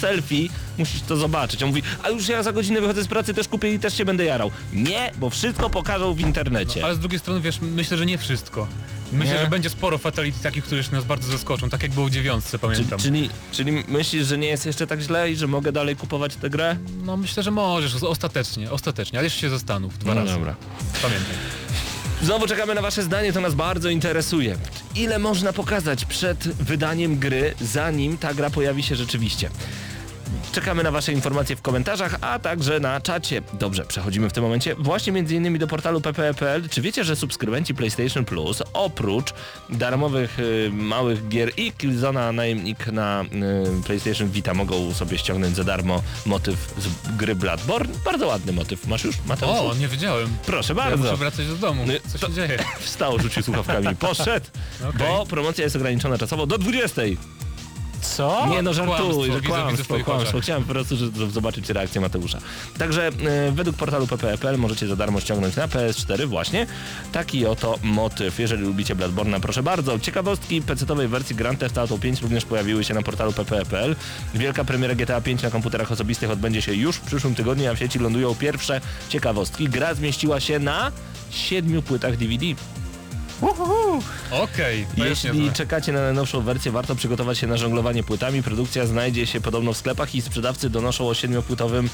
selfie, 0.00 0.48
musisz 0.78 1.02
to 1.02 1.16
zobaczyć. 1.16 1.62
On 1.62 1.68
mówi, 1.68 1.82
a 2.02 2.08
już 2.08 2.28
ja 2.28 2.42
za 2.42 2.52
godzinę 2.52 2.80
wychodzę 2.80 3.02
z 3.02 3.08
pracy, 3.08 3.34
też 3.34 3.48
kupię 3.48 3.74
i 3.74 3.78
też 3.78 3.94
się 3.96 4.04
będę 4.04 4.24
jarał. 4.24 4.50
Nie, 4.72 5.12
bo 5.18 5.30
wszystko 5.30 5.70
pokażą 5.70 6.14
w 6.14 6.20
internecie. 6.20 6.84
Ale 6.84 6.94
z 6.94 6.98
drugiej 6.98 7.18
strony, 7.18 7.40
wiesz, 7.40 7.58
myślę, 7.60 7.96
że 7.96 8.06
nie 8.06 8.18
wszystko. 8.18 8.66
Myślę, 9.12 9.34
Nie? 9.34 9.40
że 9.40 9.46
będzie 9.46 9.70
sporo 9.70 9.98
fatality 9.98 10.42
takich, 10.42 10.64
które 10.64 10.82
nas 10.92 11.04
bardzo 11.04 11.32
zaskoczą, 11.32 11.70
tak 11.70 11.82
jak 11.82 11.92
było 11.92 12.06
w 12.06 12.10
dziewiątce, 12.10 12.58
Czyli, 12.58 12.60
pamiętam. 12.60 12.98
czyli, 12.98 13.30
czyli 13.52 13.72
myślisz, 13.88 14.26
że 14.26 14.38
nie 14.38 14.46
jest 14.48 14.66
jeszcze 14.66 14.86
tak 14.86 15.00
źle 15.00 15.30
i 15.30 15.36
że 15.36 15.46
mogę 15.46 15.72
dalej 15.72 15.96
kupować 15.96 16.36
tę 16.36 16.50
grę? 16.50 16.76
No 17.04 17.16
myślę, 17.16 17.42
że 17.42 17.50
możesz, 17.50 17.94
ostatecznie, 18.02 18.70
ostatecznie, 18.70 19.18
ale 19.18 19.26
jeszcze 19.26 19.40
się 19.40 19.50
zastanów 19.50 19.98
dwa 19.98 20.14
No 20.14 20.20
razy. 20.20 20.32
dobra. 20.32 20.56
Pamiętaj. 21.02 21.34
Znowu 22.22 22.46
czekamy 22.46 22.74
na 22.74 22.82
wasze 22.82 23.02
zdanie, 23.02 23.32
to 23.32 23.40
nas 23.40 23.54
bardzo 23.54 23.88
interesuje. 23.90 24.56
Ile 24.94 25.18
można 25.18 25.52
pokazać 25.52 26.04
przed 26.04 26.38
wydaniem 26.48 27.18
gry, 27.18 27.54
zanim 27.60 28.18
ta 28.18 28.34
gra 28.34 28.50
pojawi 28.50 28.82
się 28.82 28.96
rzeczywiście? 28.96 29.50
Czekamy 30.52 30.82
na 30.82 30.90
Wasze 30.90 31.12
informacje 31.12 31.56
w 31.56 31.62
komentarzach, 31.62 32.16
a 32.20 32.38
także 32.38 32.80
na 32.80 33.00
czacie. 33.00 33.42
Dobrze, 33.52 33.84
przechodzimy 33.84 34.30
w 34.30 34.32
tym 34.32 34.44
momencie 34.44 34.74
właśnie 34.74 35.12
m.in. 35.12 35.58
do 35.58 35.66
portalu 35.66 36.00
ppe.pl. 36.00 36.68
Czy 36.68 36.80
wiecie, 36.82 37.04
że 37.04 37.16
subskrybenci 37.16 37.74
PlayStation 37.74 38.24
Plus 38.24 38.62
oprócz 38.72 39.32
darmowych 39.70 40.38
y, 40.38 40.70
małych 40.72 41.28
gier 41.28 41.50
i 41.56 41.72
Killzona 41.72 42.32
Najemnik 42.32 42.86
na 42.86 43.22
y, 43.80 43.84
PlayStation 43.86 44.30
Vita 44.30 44.54
mogą 44.54 44.94
sobie 44.94 45.18
ściągnąć 45.18 45.56
za 45.56 45.64
darmo 45.64 46.02
motyw 46.26 46.74
z 46.78 47.16
gry 47.16 47.34
Bloodborne? 47.34 47.94
Bardzo 48.04 48.26
ładny 48.26 48.52
motyw. 48.52 48.86
Masz 48.86 49.04
już, 49.04 49.16
Mateuszu? 49.26 49.66
O, 49.66 49.74
nie 49.74 49.88
wiedziałem. 49.88 50.28
Proszę 50.46 50.72
Ja 50.72 50.74
bardzo. 50.74 51.04
muszę 51.04 51.16
wracać 51.16 51.46
do 51.46 51.56
domu. 51.56 51.84
No, 51.86 51.92
Co 52.12 52.18
to- 52.18 52.26
się 52.26 52.32
dzieje? 52.32 52.58
Wstał, 52.80 53.18
rzucił 53.18 53.42
słuchawkami, 53.42 53.96
poszedł, 53.96 54.46
Okej. 54.88 55.08
bo 55.08 55.26
promocja 55.26 55.64
jest 55.64 55.76
ograniczona 55.76 56.18
czasowo 56.18 56.46
do 56.46 56.58
20. 56.58 57.02
Co? 58.00 58.46
Nie 58.50 58.62
no, 58.62 58.74
żartuj, 58.74 59.32
że 59.32 59.40
kłamstwo, 59.40 59.98
kłamstwo. 60.04 60.40
Chciałem 60.40 60.64
po 60.64 60.72
prostu 60.72 60.96
zobaczyć 61.30 61.68
reakcję 61.68 62.00
Mateusza. 62.00 62.38
Także 62.78 63.08
e, 63.08 63.52
według 63.52 63.76
portalu 63.76 64.06
pp.pl 64.06 64.58
możecie 64.58 64.86
za 64.86 64.96
darmo 64.96 65.20
ściągnąć 65.20 65.56
na 65.56 65.68
PS4 65.68 66.26
właśnie 66.26 66.66
taki 67.12 67.46
oto 67.46 67.78
motyw. 67.82 68.38
Jeżeli 68.38 68.62
lubicie 68.62 68.96
Bloodborne'a, 68.96 69.40
proszę 69.40 69.62
bardzo. 69.62 69.98
Ciekawostki 69.98 70.62
PC-owej 70.62 71.08
wersji 71.08 71.36
Grand 71.36 71.58
Theft 71.60 71.78
Auto 71.78 71.98
5 71.98 72.22
również 72.22 72.44
pojawiły 72.44 72.84
się 72.84 72.94
na 72.94 73.02
portalu 73.02 73.32
pp.pl. 73.32 73.96
Wielka 74.34 74.64
premiera 74.64 74.94
GTA 74.94 75.20
5 75.20 75.42
na 75.42 75.50
komputerach 75.50 75.92
osobistych 75.92 76.30
odbędzie 76.30 76.62
się 76.62 76.74
już 76.74 76.96
w 76.96 77.00
przyszłym 77.00 77.34
tygodniu, 77.34 77.70
a 77.70 77.74
w 77.74 77.78
sieci 77.78 77.98
lądują 77.98 78.34
pierwsze 78.34 78.80
ciekawostki. 79.08 79.68
Gra 79.68 79.94
zmieściła 79.94 80.40
się 80.40 80.58
na 80.58 80.92
siedmiu 81.30 81.82
płytach 81.82 82.16
DVD. 82.16 82.46
Okej, 84.30 84.86
jest 84.96 85.24
Jeśli 85.24 85.52
czekacie 85.52 85.92
na 85.92 86.00
najnowszą 86.00 86.40
wersję, 86.40 86.72
warto 86.72 86.94
przygotować 86.94 87.38
się 87.38 87.46
na 87.46 87.56
żonglowanie 87.56 88.02
płytami. 88.02 88.42
Produkcja 88.42 88.86
znajdzie 88.86 89.26
się 89.26 89.40
podobno 89.40 89.72
w 89.72 89.76
sklepach 89.76 90.14
i 90.14 90.22
sprzedawcy 90.22 90.70
donoszą 90.70 91.08
o 91.08 91.14
siedmiopłytowym 91.14 91.88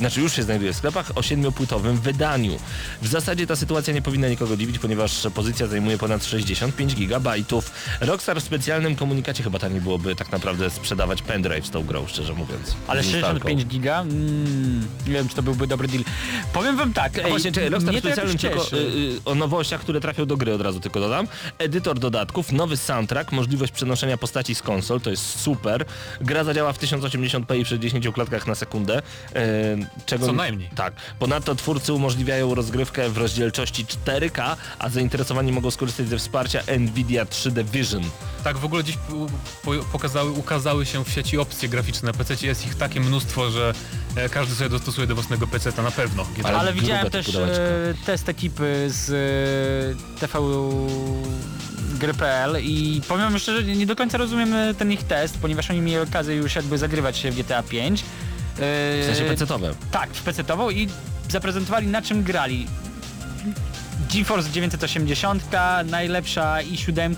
znaczy 0.00 0.20
już 0.20 0.32
się 0.36 0.42
znajduje 0.42 0.72
w 0.72 0.76
sklepach, 0.76 1.12
o 1.14 1.22
siedmiopłytowym 1.22 1.96
wydaniu. 1.96 2.56
W 3.02 3.06
zasadzie 3.06 3.46
ta 3.46 3.56
sytuacja 3.56 3.94
nie 3.94 4.02
powinna 4.02 4.28
nikogo 4.28 4.56
dziwić, 4.56 4.78
ponieważ 4.78 5.26
pozycja 5.34 5.66
zajmuje 5.66 5.98
ponad 5.98 6.24
65 6.24 6.94
gigabajtów. 6.94 7.72
Rockstar 8.00 8.40
w 8.40 8.44
specjalnym 8.44 8.96
komunikacie 8.96 9.42
chyba 9.42 9.58
taniej 9.58 9.80
byłoby 9.80 10.16
tak 10.16 10.32
naprawdę 10.32 10.70
sprzedawać 10.70 11.22
pendrive 11.22 11.66
z 11.66 11.70
tą 11.70 11.84
grą, 11.84 12.06
szczerze 12.06 12.32
mówiąc. 12.32 12.76
Ale 12.86 13.02
Z 13.02 13.06
65 13.06 13.66
giga? 13.66 14.00
Mm, 14.00 14.88
nie 15.06 15.12
wiem, 15.12 15.28
czy 15.28 15.36
to 15.36 15.42
byłby 15.42 15.66
dobry 15.66 15.88
deal. 15.88 16.04
Powiem 16.52 16.76
wam 16.76 16.92
tak, 16.92 17.18
ej, 17.18 17.30
właśnie, 17.30 17.52
czekaj, 17.52 17.70
Rockstar 17.70 17.94
to 17.94 18.00
specjalnym 18.00 18.38
tylko 18.38 18.66
y, 18.72 18.76
y, 18.76 19.20
o 19.24 19.34
nowościach, 19.34 19.80
które 19.80 20.00
trafią 20.00 20.26
do 20.26 20.36
gry 20.36 20.54
od 20.54 20.60
razu 20.60 20.80
tylko 20.80 21.00
dodam. 21.00 21.28
Edytor 21.58 21.98
dodatków, 21.98 22.52
nowy 22.52 22.76
soundtrack, 22.76 23.32
możliwość 23.32 23.72
przenoszenia 23.72 24.16
postaci 24.16 24.54
z 24.54 24.62
konsol, 24.62 25.00
to 25.00 25.10
jest 25.10 25.40
super. 25.40 25.84
Gra 26.20 26.44
zadziała 26.44 26.72
w 26.72 26.78
1080p 26.78 27.58
i 27.58 27.64
przy 27.64 27.78
10 27.78 28.08
klatkach 28.14 28.46
na 28.46 28.54
sekundę. 28.54 28.98
y, 28.98 29.89
czego 30.06 30.26
Co 30.26 30.32
najmniej. 30.32 30.68
Tak. 30.76 30.94
Ponadto 31.18 31.54
twórcy 31.54 31.92
umożliwiają 31.92 32.54
rozgrywkę 32.54 33.10
w 33.10 33.18
rozdzielczości 33.18 33.84
4K, 33.84 34.56
a 34.78 34.88
zainteresowani 34.88 35.52
mogą 35.52 35.70
skorzystać 35.70 36.08
ze 36.08 36.18
wsparcia 36.18 36.62
Nvidia 36.78 37.24
3D 37.24 37.64
Vision. 37.64 38.02
Tak, 38.44 38.58
w 38.58 38.64
ogóle 38.64 38.84
dziś 38.84 38.96
po, 38.96 39.26
po, 39.64 39.84
pokazały, 39.84 40.30
ukazały 40.30 40.86
się 40.86 41.04
w 41.04 41.10
sieci 41.10 41.38
opcje 41.38 41.68
graficzne 41.68 42.06
na 42.06 42.12
PC. 42.12 42.46
Jest 42.46 42.66
ich 42.66 42.74
takie 42.74 43.00
mnóstwo, 43.00 43.50
że 43.50 43.74
e, 44.16 44.28
każdy 44.28 44.54
sobie 44.54 44.70
dostosuje 44.70 45.06
do 45.06 45.14
własnego 45.14 45.46
PC 45.46 45.82
na 45.82 45.90
pewno. 45.90 46.26
Ale 46.44 46.58
Ale 46.58 46.72
widziałem 46.72 47.04
te 47.04 47.10
też 47.10 47.34
e, 47.34 47.94
test 48.06 48.28
ekipy 48.28 48.86
z 48.88 49.10
e, 49.10 50.20
TV 50.20 50.38
gry.pl 51.98 52.56
i 52.62 53.00
powiem 53.08 53.38
szczerze, 53.38 53.64
nie 53.64 53.86
do 53.86 53.96
końca 53.96 54.18
rozumiem 54.18 54.54
ten 54.78 54.92
ich 54.92 55.02
test, 55.02 55.38
ponieważ 55.42 55.70
oni 55.70 55.80
mieli 55.80 55.98
okazję 55.98 56.36
już 56.36 56.54
jakby 56.54 56.78
zagrywać 56.78 57.16
się 57.16 57.30
w 57.30 57.36
GTA 57.36 57.62
5. 57.62 58.04
W 58.56 59.02
sensie 59.06 59.24
PC-towe. 59.24 59.74
Tak, 59.90 60.10
w 60.10 60.24
PC-tową 60.24 60.70
i 60.72 60.88
zaprezentowali 61.28 61.86
na 61.86 62.02
czym 62.02 62.22
grali. 62.22 62.66
GeForce 64.14 64.50
980, 64.50 65.42
najlepsza 65.84 66.56
i7. 66.62 67.14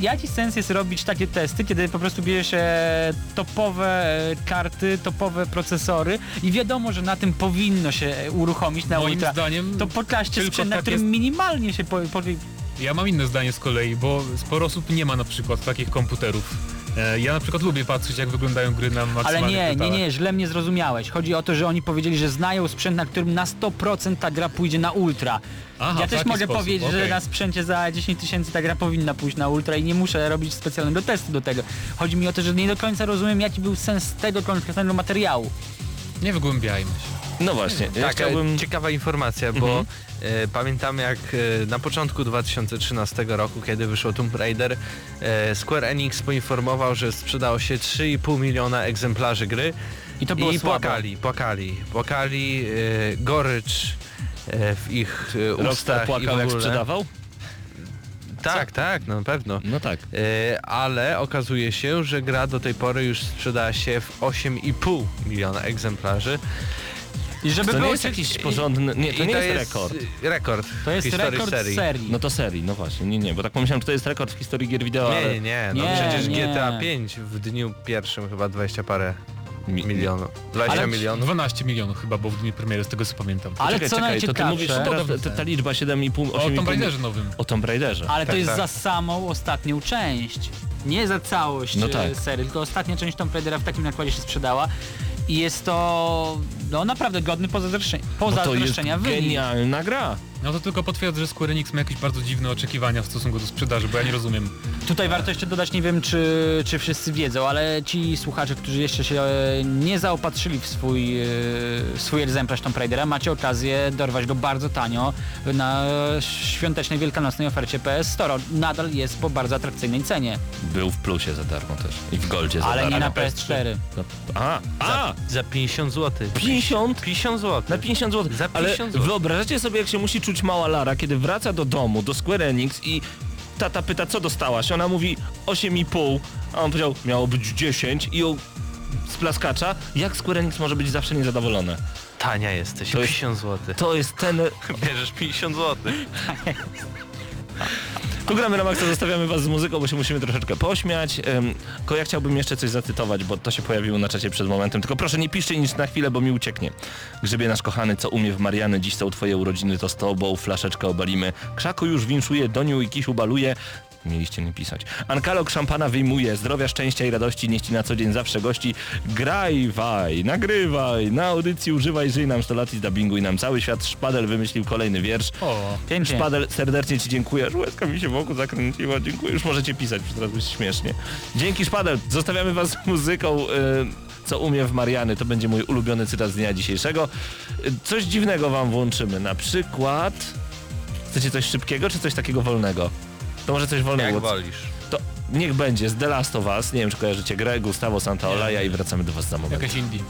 Jaki 0.00 0.28
sens 0.28 0.56
jest 0.56 0.70
robić 0.70 1.04
takie 1.04 1.26
testy, 1.26 1.64
kiedy 1.64 1.88
po 1.88 1.98
prostu 1.98 2.22
bierze 2.22 2.44
się 2.50 2.64
topowe 3.34 4.04
e, 4.30 4.36
karty, 4.46 4.98
topowe 5.02 5.46
procesory 5.46 6.18
i 6.42 6.52
wiadomo, 6.52 6.92
że 6.92 7.02
na 7.02 7.16
tym 7.16 7.32
powinno 7.32 7.92
się 7.92 8.14
uruchomić 8.32 8.86
na 8.86 8.98
Moim 8.98 9.12
ultra. 9.14 9.32
zdaniem 9.32 9.78
To 9.78 9.86
pokażcie 9.86 10.46
sprzęt, 10.46 10.70
na 10.70 10.76
tak 10.76 10.82
którym 10.82 11.00
jest- 11.00 11.10
minimalnie 11.12 11.72
się 11.72 11.84
po, 11.84 12.00
po, 12.12 12.22
Ja 12.80 12.94
mam 12.94 13.08
inne 13.08 13.26
zdanie 13.26 13.52
z 13.52 13.58
kolei, 13.58 13.96
bo 13.96 14.24
sporo 14.36 14.66
osób 14.66 14.90
nie 14.90 15.04
ma 15.04 15.16
na 15.16 15.24
przykład 15.24 15.64
takich 15.64 15.90
komputerów. 15.90 16.54
E, 16.98 17.20
ja 17.20 17.32
na 17.32 17.40
przykład 17.40 17.62
lubię 17.62 17.84
patrzeć 17.84 18.18
jak 18.18 18.28
wyglądają 18.28 18.74
gry 18.74 18.90
na 18.90 19.02
Ale 19.02 19.12
maksymalnych 19.12 19.50
nie, 19.50 19.56
nie, 19.56 19.76
detalach. 19.76 19.98
nie, 19.98 20.10
źle 20.10 20.32
mnie 20.32 20.48
zrozumiałeś. 20.48 21.10
Chodzi 21.10 21.34
o 21.34 21.42
to, 21.42 21.54
że 21.54 21.66
oni 21.66 21.82
powiedzieli, 21.82 22.18
że 22.18 22.28
znają 22.28 22.68
sprzęt, 22.68 22.96
na 22.96 23.06
którym 23.06 23.34
na 23.34 23.44
100% 23.44 24.16
ta 24.16 24.30
gra 24.30 24.48
pójdzie 24.48 24.78
na 24.78 24.90
ultra. 24.90 25.40
Aha, 25.78 26.00
ja 26.00 26.06
też 26.06 26.24
mogę 26.24 26.44
sposób, 26.44 26.62
powiedzieć, 26.62 26.90
że 26.90 26.98
okej. 26.98 27.10
na 27.10 27.20
sprzęcie 27.20 27.64
za 27.64 27.92
10 27.92 28.20
tysięcy 28.20 28.52
ta 28.52 28.62
gra 28.62 28.76
powinna 28.76 29.14
pójść 29.14 29.36
na 29.36 29.48
ultra 29.48 29.76
i 29.76 29.82
nie 29.82 29.94
muszę 29.94 30.28
robić 30.28 30.54
specjalnego 30.54 31.02
testu 31.02 31.32
do 31.32 31.40
tego. 31.40 31.62
Chodzi 31.96 32.16
mi 32.16 32.28
o 32.28 32.32
to, 32.32 32.42
że 32.42 32.54
nie 32.54 32.68
do 32.68 32.76
końca 32.76 33.04
rozumiem, 33.06 33.40
jaki 33.40 33.60
był 33.60 33.76
sens 33.76 34.12
tego 34.12 34.42
konkretnego 34.42 34.94
materiału. 34.94 35.50
Nie 36.22 36.32
wygłębiajmy 36.32 36.90
się. 36.90 37.27
No 37.40 37.54
właśnie, 37.54 37.88
ja 37.96 38.02
Tak, 38.02 38.12
chciałbym... 38.12 38.54
e, 38.54 38.58
ciekawa 38.58 38.90
informacja, 38.90 39.52
bo 39.52 39.66
Mhm. 39.68 39.86
e, 40.22 40.48
pamiętam 40.48 40.98
jak 40.98 41.18
e, 41.62 41.66
na 41.66 41.78
początku 41.78 42.24
2013 42.24 43.24
roku, 43.28 43.60
kiedy 43.62 43.86
wyszło 43.86 44.12
Tomb 44.12 44.34
Raider, 44.34 44.76
e, 45.20 45.54
Square 45.54 45.84
Enix 45.84 46.22
poinformował, 46.22 46.94
że 46.94 47.12
sprzedało 47.12 47.58
się 47.58 47.78
3,5 47.78 48.38
miliona 48.40 48.82
egzemplarzy 48.84 49.46
gry 49.46 49.72
I 50.20 50.26
to 50.26 50.36
było 50.36 50.50
i 50.50 50.60
płakali, 50.60 51.16
płakali, 51.16 51.76
płakali, 51.92 52.66
gorycz 53.18 53.86
w 54.86 54.86
ich 54.92 55.36
Rockstar 55.58 55.72
ustach 55.72 56.02
i 56.02 56.06
płakał 56.06 56.36
w 56.36 56.38
jak 56.38 56.46
ogóle. 56.46 56.60
sprzedawał? 56.60 57.04
Tak, 58.42 58.72
tak, 58.72 59.06
no 59.06 59.14
na 59.16 59.22
pewno. 59.22 59.60
No 59.64 59.80
tak. 59.80 59.98
E, 60.54 60.66
ale 60.66 61.18
okazuje 61.18 61.72
się, 61.72 62.04
że 62.04 62.22
gra 62.22 62.46
do 62.46 62.60
tej 62.60 62.74
pory 62.74 63.04
już 63.04 63.22
sprzedała 63.22 63.72
się 63.72 64.00
w 64.00 64.20
8,5 64.20 65.04
miliona 65.26 65.60
egzemplarzy. 65.60 66.38
I 67.44 67.50
żeby 67.50 67.66
To 67.66 67.72
nie 67.72 67.78
było 67.80 67.90
jest 67.92 68.02
się- 68.02 68.08
jakiś 68.08 68.38
porządny... 68.38 68.94
Nie, 68.96 69.12
to 69.14 69.22
I 69.22 69.26
nie 69.26 69.32
jest 69.34 69.58
rekord. 69.74 69.94
Rekord. 70.22 70.66
To 70.84 70.90
jest 70.90 71.04
historii 71.06 71.30
rekord 71.30 71.50
serii. 71.50 71.74
serii. 71.76 72.08
No 72.10 72.18
to 72.18 72.30
serii, 72.30 72.62
no 72.62 72.74
właśnie, 72.74 73.06
nie, 73.06 73.18
nie, 73.18 73.34
bo 73.34 73.42
tak 73.42 73.52
pomyślałem, 73.52 73.80
czy 73.80 73.86
to 73.86 73.92
jest 73.92 74.06
rekord 74.06 74.32
w 74.32 74.38
historii 74.38 74.68
gier 74.68 74.84
wideo, 74.84 75.06
ale... 75.16 75.22
Nie, 75.34 75.40
nie, 75.40 75.40
nie. 75.40 75.72
No 75.74 75.84
Nie, 75.84 76.08
przecież 76.08 76.28
nie. 76.28 76.48
GTA 76.48 76.78
5 76.80 77.16
w 77.20 77.38
dniu 77.38 77.74
pierwszym 77.84 78.28
chyba 78.28 78.48
20 78.48 78.84
parę 78.84 79.14
Mi- 79.68 79.84
milionów. 79.86 80.28
20 80.52 80.72
Ale- 80.82 80.86
milionów. 80.92 81.24
12 81.24 81.64
milionów 81.64 81.98
chyba 82.00 82.18
było 82.18 82.30
w 82.32 82.40
dniu 82.40 82.52
premiery, 82.52 82.84
z 82.84 82.88
tego 82.88 83.04
co 83.04 83.14
pamiętam. 83.14 83.54
Ale 83.58 83.72
czekaj, 83.72 83.88
co 83.90 83.96
czekaj, 83.96 84.20
to 84.20 84.26
ty 84.26 84.26
najciekawsze- 84.42 84.50
mówisz 84.50 84.68
teraz, 84.68 85.22
ta, 85.22 85.30
ta 85.30 85.42
liczba 85.42 85.70
7,5, 85.70 86.30
O 86.32 86.38
8,5... 86.38 86.56
Tomb 86.56 86.68
Raiderze 86.68 86.98
nowym. 86.98 87.30
O 87.38 87.44
Tomb 87.44 87.64
Raiderze. 87.64 88.04
Ale 88.08 88.26
to 88.26 88.32
Tak, 88.32 88.38
jest 88.38 88.48
tak. 88.50 88.56
za 88.58 88.66
samą 88.66 89.28
ostatnią 89.28 89.80
część. 89.80 90.50
Nie 90.86 91.08
za 91.08 91.20
całość 91.20 91.76
No 91.76 91.86
e, 91.86 91.88
tak. 91.88 92.16
serii, 92.16 92.44
tylko 92.44 92.60
ostatnia 92.60 92.96
część 92.96 93.16
Tomb 93.16 93.34
Raidera 93.34 93.58
w 93.58 93.64
takim 93.64 93.82
nakładzie 93.84 94.12
się 94.12 94.20
sprzedała. 94.20 94.68
I 95.28 95.36
jest 95.38 95.64
to 95.64 96.38
no 96.70 96.84
naprawdę 96.84 97.22
godny 97.22 97.48
pozazdroszczenia, 97.48 98.04
Bo 98.20 98.32
to 98.32 98.54
jest 98.54 98.74
wynik. 98.76 99.04
genialna 99.04 99.84
gra. 99.84 100.16
No 100.42 100.52
to 100.52 100.60
tylko 100.60 100.82
potwierdza, 100.82 101.20
że 101.20 101.26
Square 101.26 101.50
Enix 101.50 101.72
ma 101.72 101.78
jakieś 101.78 101.96
bardzo 101.96 102.22
dziwne 102.22 102.50
oczekiwania 102.50 103.02
w 103.02 103.06
stosunku 103.06 103.38
do 103.38 103.46
sprzedaży, 103.46 103.88
bo 103.88 103.98
ja 103.98 104.04
nie 104.04 104.12
rozumiem. 104.12 104.50
Tutaj 104.88 105.08
warto 105.08 105.30
jeszcze 105.30 105.46
dodać, 105.46 105.72
nie 105.72 105.82
wiem 105.82 106.00
czy, 106.00 106.62
czy 106.66 106.78
wszyscy 106.78 107.12
wiedzą, 107.12 107.48
ale 107.48 107.80
ci 107.86 108.16
słuchacze, 108.16 108.54
którzy 108.54 108.80
jeszcze 108.80 109.04
się 109.04 109.20
e, 109.22 109.64
nie 109.64 109.98
zaopatrzyli 109.98 110.60
w 110.60 110.66
swój, 110.66 111.20
e, 111.20 111.24
w 111.94 111.98
swój 111.98 112.22
egzemplarz 112.22 112.60
Tomb 112.60 112.76
Raidera, 112.76 113.06
macie 113.06 113.32
okazję 113.32 113.90
dorwać 113.92 114.26
go 114.26 114.34
bardzo 114.34 114.68
tanio 114.68 115.12
na 115.54 115.86
świątecznej, 116.20 116.98
wielkanocnej 116.98 117.48
ofercie 117.48 117.78
PS 117.78 118.08
Store. 118.08 118.34
Nadal 118.52 118.90
jest 118.92 119.18
po 119.18 119.30
bardzo 119.30 119.56
atrakcyjnej 119.56 120.02
cenie, 120.02 120.38
Był 120.62 120.90
w 120.90 120.96
plusie 120.96 121.34
za 121.34 121.44
darmo 121.44 121.76
też. 121.76 121.94
I 122.12 122.16
w 122.18 122.28
goldzie 122.28 122.60
za 122.60 122.66
ale 122.66 122.82
darmo. 122.82 122.96
nie 122.96 123.00
na 123.00 123.10
PS4. 123.10 123.76
No, 123.96 124.04
A, 124.34 124.60
a! 124.78 125.14
Za 125.28 125.44
50 125.44 125.92
zł. 125.92 126.28
50? 126.34 127.00
50 127.00 127.40
zł. 127.40 127.62
Na 127.68 127.78
50 127.78 128.12
zł. 128.12 128.32
Za 128.38 128.48
Ale 128.52 128.64
50 128.66 128.92
zł. 128.92 129.06
wyobrażacie 129.06 129.60
sobie, 129.60 129.78
jak 129.78 129.88
się 129.88 129.98
musi 129.98 130.20
czuć 130.28 130.42
mała 130.42 130.68
Lara, 130.68 130.96
kiedy 130.96 131.18
wraca 131.18 131.52
do 131.52 131.64
domu, 131.64 132.02
do 132.02 132.14
Square 132.14 132.42
Enix 132.42 132.80
i 132.84 133.00
tata 133.58 133.82
pyta, 133.82 134.06
co 134.06 134.20
dostałaś? 134.20 134.72
Ona 134.72 134.88
mówi 134.88 135.16
8,5, 135.46 136.18
a 136.52 136.60
on 136.60 136.70
powiedział, 136.70 136.94
miało 137.04 137.26
być 137.26 137.46
10 137.48 138.08
i 138.12 138.18
ją 138.18 138.36
z 139.08 139.16
plaskacza. 139.16 139.74
Jak 139.96 140.16
Square 140.16 140.38
Enix 140.38 140.58
może 140.58 140.76
być 140.76 140.90
zawsze 140.90 141.14
niezadowolone? 141.14 141.76
Tania 142.18 142.50
jesteś, 142.50 142.90
To 142.90 142.98
jest- 143.00 143.12
50 143.12 143.38
zł. 143.38 143.74
To 143.76 143.94
jest 143.94 144.16
ten... 144.16 144.40
Bierzesz 144.86 145.12
50 145.12 145.56
zł. 145.56 145.76
Tu 148.26 148.34
gramy 148.34 148.56
na 148.56 148.64
maksa, 148.64 148.86
zostawiamy 148.86 149.26
was 149.26 149.42
z 149.42 149.46
muzyką, 149.46 149.80
bo 149.80 149.86
się 149.86 149.96
musimy 149.96 150.20
troszeczkę 150.20 150.56
pośmiać. 150.56 151.20
Tylko 151.76 151.96
ja 151.96 152.04
chciałbym 152.04 152.36
jeszcze 152.36 152.56
coś 152.56 152.70
zacytować, 152.70 153.24
bo 153.24 153.36
to 153.36 153.50
się 153.50 153.62
pojawiło 153.62 153.98
na 153.98 154.08
czacie 154.08 154.30
przed 154.30 154.48
momentem. 154.48 154.80
Tylko 154.80 154.96
proszę 154.96 155.18
nie 155.18 155.28
piszcie 155.28 155.56
nic 155.56 155.76
na 155.76 155.86
chwilę, 155.86 156.10
bo 156.10 156.20
mi 156.20 156.30
ucieknie. 156.30 156.70
Grzebie 157.22 157.48
nasz 157.48 157.62
kochany, 157.62 157.96
co 157.96 158.08
umie 158.08 158.32
w 158.32 158.40
Mariany, 158.40 158.80
dziś 158.80 158.94
są 158.94 159.10
twoje 159.10 159.36
urodziny, 159.36 159.78
to 159.78 159.88
z 159.88 159.96
tobą, 159.96 160.36
flaszeczkę 160.36 160.86
obalimy. 160.86 161.32
Krzaku 161.56 161.86
już 161.86 162.06
winszuje, 162.06 162.48
Doniu 162.48 162.80
i 162.80 162.88
Kisiu 162.88 163.14
baluje. 163.14 163.56
Mieliście 164.06 164.42
nie 164.42 164.52
pisać. 164.52 164.80
Ankalog 165.08 165.50
szampana 165.50 165.88
wyjmuje, 165.88 166.36
zdrowia, 166.36 166.68
szczęścia 166.68 167.04
i 167.04 167.10
radości 167.10 167.48
nieści 167.48 167.72
na 167.72 167.82
co 167.82 167.96
dzień 167.96 168.12
zawsze 168.12 168.40
gości. 168.40 168.74
Graj, 169.06 169.68
waj, 169.68 170.24
nagrywaj, 170.24 171.12
na 171.12 171.26
audycji 171.26 171.72
używaj, 171.72 172.10
żyj 172.10 172.26
nam 172.26 172.42
100 172.42 172.54
lat 172.54 172.74
i 172.74 172.76
dubbinguj 172.80 173.22
nam 173.22 173.38
cały 173.38 173.60
świat. 173.60 173.86
Szpadel 173.86 174.26
wymyślił 174.26 174.64
kolejny 174.64 175.02
wiersz. 175.02 175.30
O, 175.40 175.78
Pięknie. 175.88 176.16
Szpadel, 176.16 176.46
serdecznie 176.50 176.98
Ci 177.00 177.08
dziękuję. 177.08 177.48
Łezka 177.54 177.86
mi 177.86 178.00
się 178.00 178.08
wokół 178.08 178.34
zakręciła. 178.34 179.00
Dziękuję. 179.00 179.32
Już 179.32 179.44
możecie 179.44 179.74
pisać, 179.74 180.02
już 180.02 180.12
teraz 180.12 180.30
będzie 180.30 180.46
śmiesznie. 180.46 180.94
Dzięki 181.36 181.64
Szpadel. 181.64 181.98
Zostawiamy 182.10 182.52
Was 182.54 182.70
z 182.70 182.86
muzyką. 182.86 183.38
y, 183.40 184.08
co 184.26 184.38
umie 184.38 184.64
w 184.64 184.72
Mariany, 184.72 185.16
to 185.16 185.24
będzie 185.24 185.48
mój 185.48 185.62
ulubiony 185.62 186.06
cytat 186.06 186.30
z 186.30 186.34
dnia 186.34 186.52
dzisiejszego. 186.52 187.08
Y, 187.66 187.72
Coś 187.84 188.04
dziwnego 188.04 188.50
Wam 188.50 188.70
włączymy. 188.70 189.20
Na 189.20 189.34
przykład... 189.34 190.14
Chcecie 191.10 191.30
coś 191.30 191.44
szybkiego, 191.44 191.90
czy 191.90 191.98
coś 191.98 192.14
takiego 192.14 192.42
wolnego? 192.42 192.90
To 193.48 193.52
może 193.52 193.66
coś 193.66 193.82
wolnego. 193.82 194.14
Jak 194.14 194.20
wolisz. 194.22 194.56
To 194.90 194.98
niech 195.32 195.54
będzie 195.54 195.88
z 195.90 195.96
The 195.96 196.06
Last 196.08 196.36
of 196.36 196.46
Us. 196.46 196.72
Nie 196.72 196.80
wiem, 196.80 196.90
czy 196.90 196.96
kojarzycie 196.96 197.36
grę. 197.36 197.60
Gustavo 197.60 198.00
Santaolalla 198.00 198.62
i 198.62 198.70
wracamy 198.70 199.04
do 199.04 199.12
Was 199.12 199.24
za 199.24 199.38
moment. 199.38 199.62
jakaś 199.62 199.76
indie. 199.76 200.00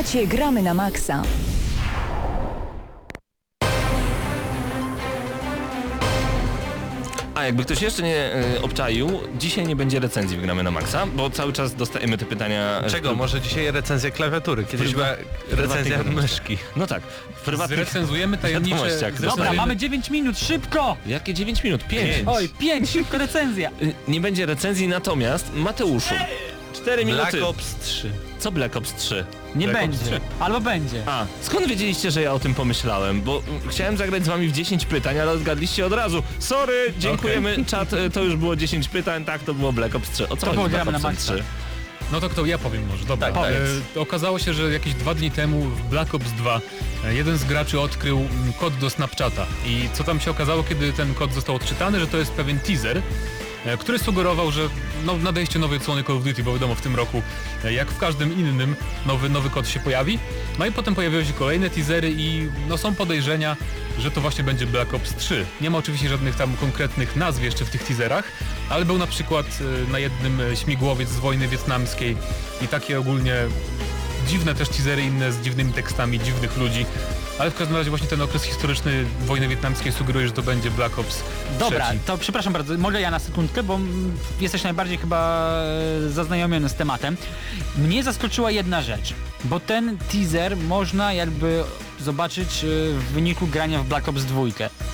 Słuchacie 0.00 0.26
Gramy 0.26 0.62
na 0.62 0.74
Maxa. 0.74 1.22
A 7.34 7.44
jakby 7.44 7.64
ktoś 7.64 7.82
jeszcze 7.82 8.02
nie 8.02 8.16
e, 8.16 8.62
obczaił, 8.62 9.20
dzisiaj 9.38 9.66
nie 9.66 9.76
będzie 9.76 10.00
recenzji 10.00 10.36
w 10.36 10.40
Gramy 10.40 10.62
na 10.62 10.70
Maxa, 10.70 11.06
bo 11.06 11.30
cały 11.30 11.52
czas 11.52 11.74
dostajemy 11.74 12.18
te 12.18 12.24
pytania... 12.26 12.80
e, 12.84 12.90
Czego? 12.90 13.14
Może 13.14 13.40
dzisiaj 13.40 13.70
recenzja 13.72 14.10
klawiatury, 14.10 14.64
kiedyś 14.64 14.94
była 14.94 15.06
recenzja 15.50 15.84
prywatnych 15.98 16.14
myszki. 16.22 16.58
No 16.76 16.86
tak, 16.86 17.02
w 17.36 17.40
prywatnych 17.40 17.78
Zrecenzujemy 17.78 18.38
tajemnicze... 18.38 18.76
wiadomościach. 18.76 19.20
Dobra, 19.20 19.52
mamy 19.52 19.76
9 19.76 20.10
minut, 20.10 20.38
szybko! 20.38 20.96
Jakie 21.06 21.34
9 21.34 21.64
minut? 21.64 21.84
5. 21.84 22.14
Oj, 22.26 22.48
5, 22.58 22.90
szybko 22.90 23.18
recenzja. 23.18 23.70
Nie 24.08 24.20
będzie 24.20 24.46
recenzji, 24.46 24.88
natomiast 24.88 25.54
Mateuszu. 25.54 26.14
4 26.72 27.04
Black 27.04 27.32
minuty. 27.32 27.46
Ops 27.46 27.74
3. 27.82 28.10
Co 28.38 28.52
Black 28.52 28.76
Ops 28.76 28.94
3? 28.94 29.24
Nie 29.54 29.68
Black 29.68 29.84
Ops 29.84 29.98
będzie. 29.98 30.16
3. 30.16 30.20
Albo 30.40 30.60
będzie. 30.60 31.02
A, 31.06 31.26
skąd 31.42 31.66
wiedzieliście, 31.66 32.10
że 32.10 32.22
ja 32.22 32.32
o 32.32 32.38
tym 32.38 32.54
pomyślałem? 32.54 33.22
Bo 33.22 33.42
mm, 33.48 33.68
chciałem 33.68 33.96
zagrać 33.96 34.24
z 34.24 34.28
wami 34.28 34.48
w 34.48 34.52
10 34.52 34.86
pytań, 34.86 35.18
ale 35.18 35.32
odgadliście 35.32 35.86
od 35.86 35.92
razu. 35.92 36.22
Sorry, 36.38 36.92
dziękujemy, 36.98 37.64
czat, 37.66 37.92
e, 37.92 38.10
to 38.10 38.22
już 38.22 38.36
było 38.36 38.56
10 38.56 38.88
pytań, 38.88 39.24
tak, 39.24 39.42
to 39.42 39.54
było 39.54 39.72
Black 39.72 39.94
Ops 39.94 40.10
3. 40.10 40.28
O 40.28 40.36
co 40.36 40.46
chodzi 40.46 40.68
Black 40.70 40.86
na 40.86 40.98
maksa. 40.98 41.34
3? 41.34 41.44
No 42.12 42.20
to 42.20 42.28
kto? 42.28 42.46
Ja 42.46 42.58
powiem 42.58 42.86
może, 42.86 43.04
dobra. 43.04 43.32
Tak. 43.32 43.52
E, 43.96 44.00
okazało 44.00 44.38
się, 44.38 44.54
że 44.54 44.72
jakieś 44.72 44.94
dwa 44.94 45.14
dni 45.14 45.30
temu 45.30 45.60
w 45.60 45.82
Black 45.82 46.14
Ops 46.14 46.32
2 46.32 46.60
e, 47.04 47.14
jeden 47.14 47.38
z 47.38 47.44
graczy 47.44 47.80
odkrył 47.80 48.18
mm, 48.18 48.52
kod 48.60 48.76
do 48.76 48.90
Snapchata. 48.90 49.46
I 49.66 49.88
co 49.92 50.04
tam 50.04 50.20
się 50.20 50.30
okazało, 50.30 50.62
kiedy 50.62 50.92
ten 50.92 51.14
kod 51.14 51.34
został 51.34 51.54
odczytany, 51.54 52.00
że 52.00 52.06
to 52.06 52.16
jest 52.16 52.32
pewien 52.32 52.60
teaser, 52.60 53.02
który 53.80 53.98
sugerował, 53.98 54.50
że 54.50 54.68
no, 55.04 55.16
nadejście 55.16 55.58
nowej 55.58 55.78
odsłony 55.78 56.04
Call 56.04 56.16
of 56.16 56.24
Duty, 56.24 56.42
bo 56.42 56.52
wiadomo 56.52 56.74
w 56.74 56.80
tym 56.80 56.96
roku, 56.96 57.22
e, 57.64 57.72
jak 57.72 57.90
w 57.90 57.98
każdym 57.98 58.38
innym, 58.38 58.76
nowy, 59.06 59.28
nowy 59.28 59.50
kod 59.50 59.68
się 59.68 59.80
pojawi. 59.80 60.18
No 60.58 60.66
i 60.66 60.72
potem 60.72 60.94
pojawiły 60.94 61.24
się 61.24 61.32
kolejne 61.32 61.70
teasery 61.70 62.12
i 62.16 62.48
no, 62.68 62.78
są 62.78 62.94
podejrzenia, 62.94 63.56
że 63.98 64.10
to 64.10 64.20
właśnie 64.20 64.44
będzie 64.44 64.66
Black 64.66 64.94
Ops 64.94 65.14
3. 65.16 65.46
Nie 65.60 65.70
ma 65.70 65.78
oczywiście 65.78 66.08
żadnych 66.08 66.36
tam 66.36 66.56
konkretnych 66.56 67.16
nazw 67.16 67.42
jeszcze 67.42 67.64
w 67.64 67.70
tych 67.70 67.84
teaserach, 67.84 68.24
ale 68.68 68.84
był 68.84 68.98
na 68.98 69.06
przykład 69.06 69.46
e, 69.86 69.92
na 69.92 69.98
jednym 69.98 70.40
e, 70.40 70.56
śmigłowiec 70.56 71.08
z 71.08 71.18
wojny 71.18 71.48
wietnamskiej 71.48 72.16
i 72.62 72.68
takie 72.68 72.98
ogólnie 72.98 73.34
dziwne 74.30 74.54
też 74.54 74.68
teasery 74.68 75.02
inne 75.02 75.32
z 75.32 75.40
dziwnymi 75.40 75.72
tekstami 75.72 76.20
dziwnych 76.20 76.56
ludzi. 76.56 76.86
Ale 77.38 77.50
w 77.50 77.54
każdym 77.54 77.76
razie 77.76 77.90
właśnie 77.90 78.08
ten 78.08 78.22
okres 78.22 78.42
historyczny 78.42 79.04
wojny 79.26 79.48
wietnamskiej 79.48 79.92
sugeruje, 79.92 80.26
że 80.26 80.32
to 80.32 80.42
będzie 80.42 80.70
Black 80.70 80.98
Ops 80.98 81.22
Dobra, 81.58 81.86
trzeci. 81.86 82.00
to 82.06 82.18
przepraszam 82.18 82.52
bardzo, 82.52 82.78
mogę 82.78 83.00
ja 83.00 83.10
na 83.10 83.18
sekundkę, 83.18 83.62
bo 83.62 83.78
jesteś 84.40 84.62
najbardziej 84.62 84.98
chyba 84.98 85.50
e, 86.06 86.10
zaznajomiony 86.10 86.68
z 86.68 86.74
tematem. 86.74 87.16
Mnie 87.78 88.02
zaskoczyła 88.04 88.50
jedna 88.50 88.82
rzecz, 88.82 89.14
bo 89.44 89.60
ten 89.60 89.98
teaser 89.98 90.56
można 90.56 91.12
jakby 91.12 91.64
zobaczyć 92.00 92.64
e, 92.64 92.66
w 92.98 93.04
wyniku 93.12 93.46
grania 93.46 93.82
w 93.82 93.86
Black 93.86 94.08
Ops 94.08 94.24
2, 94.24 94.42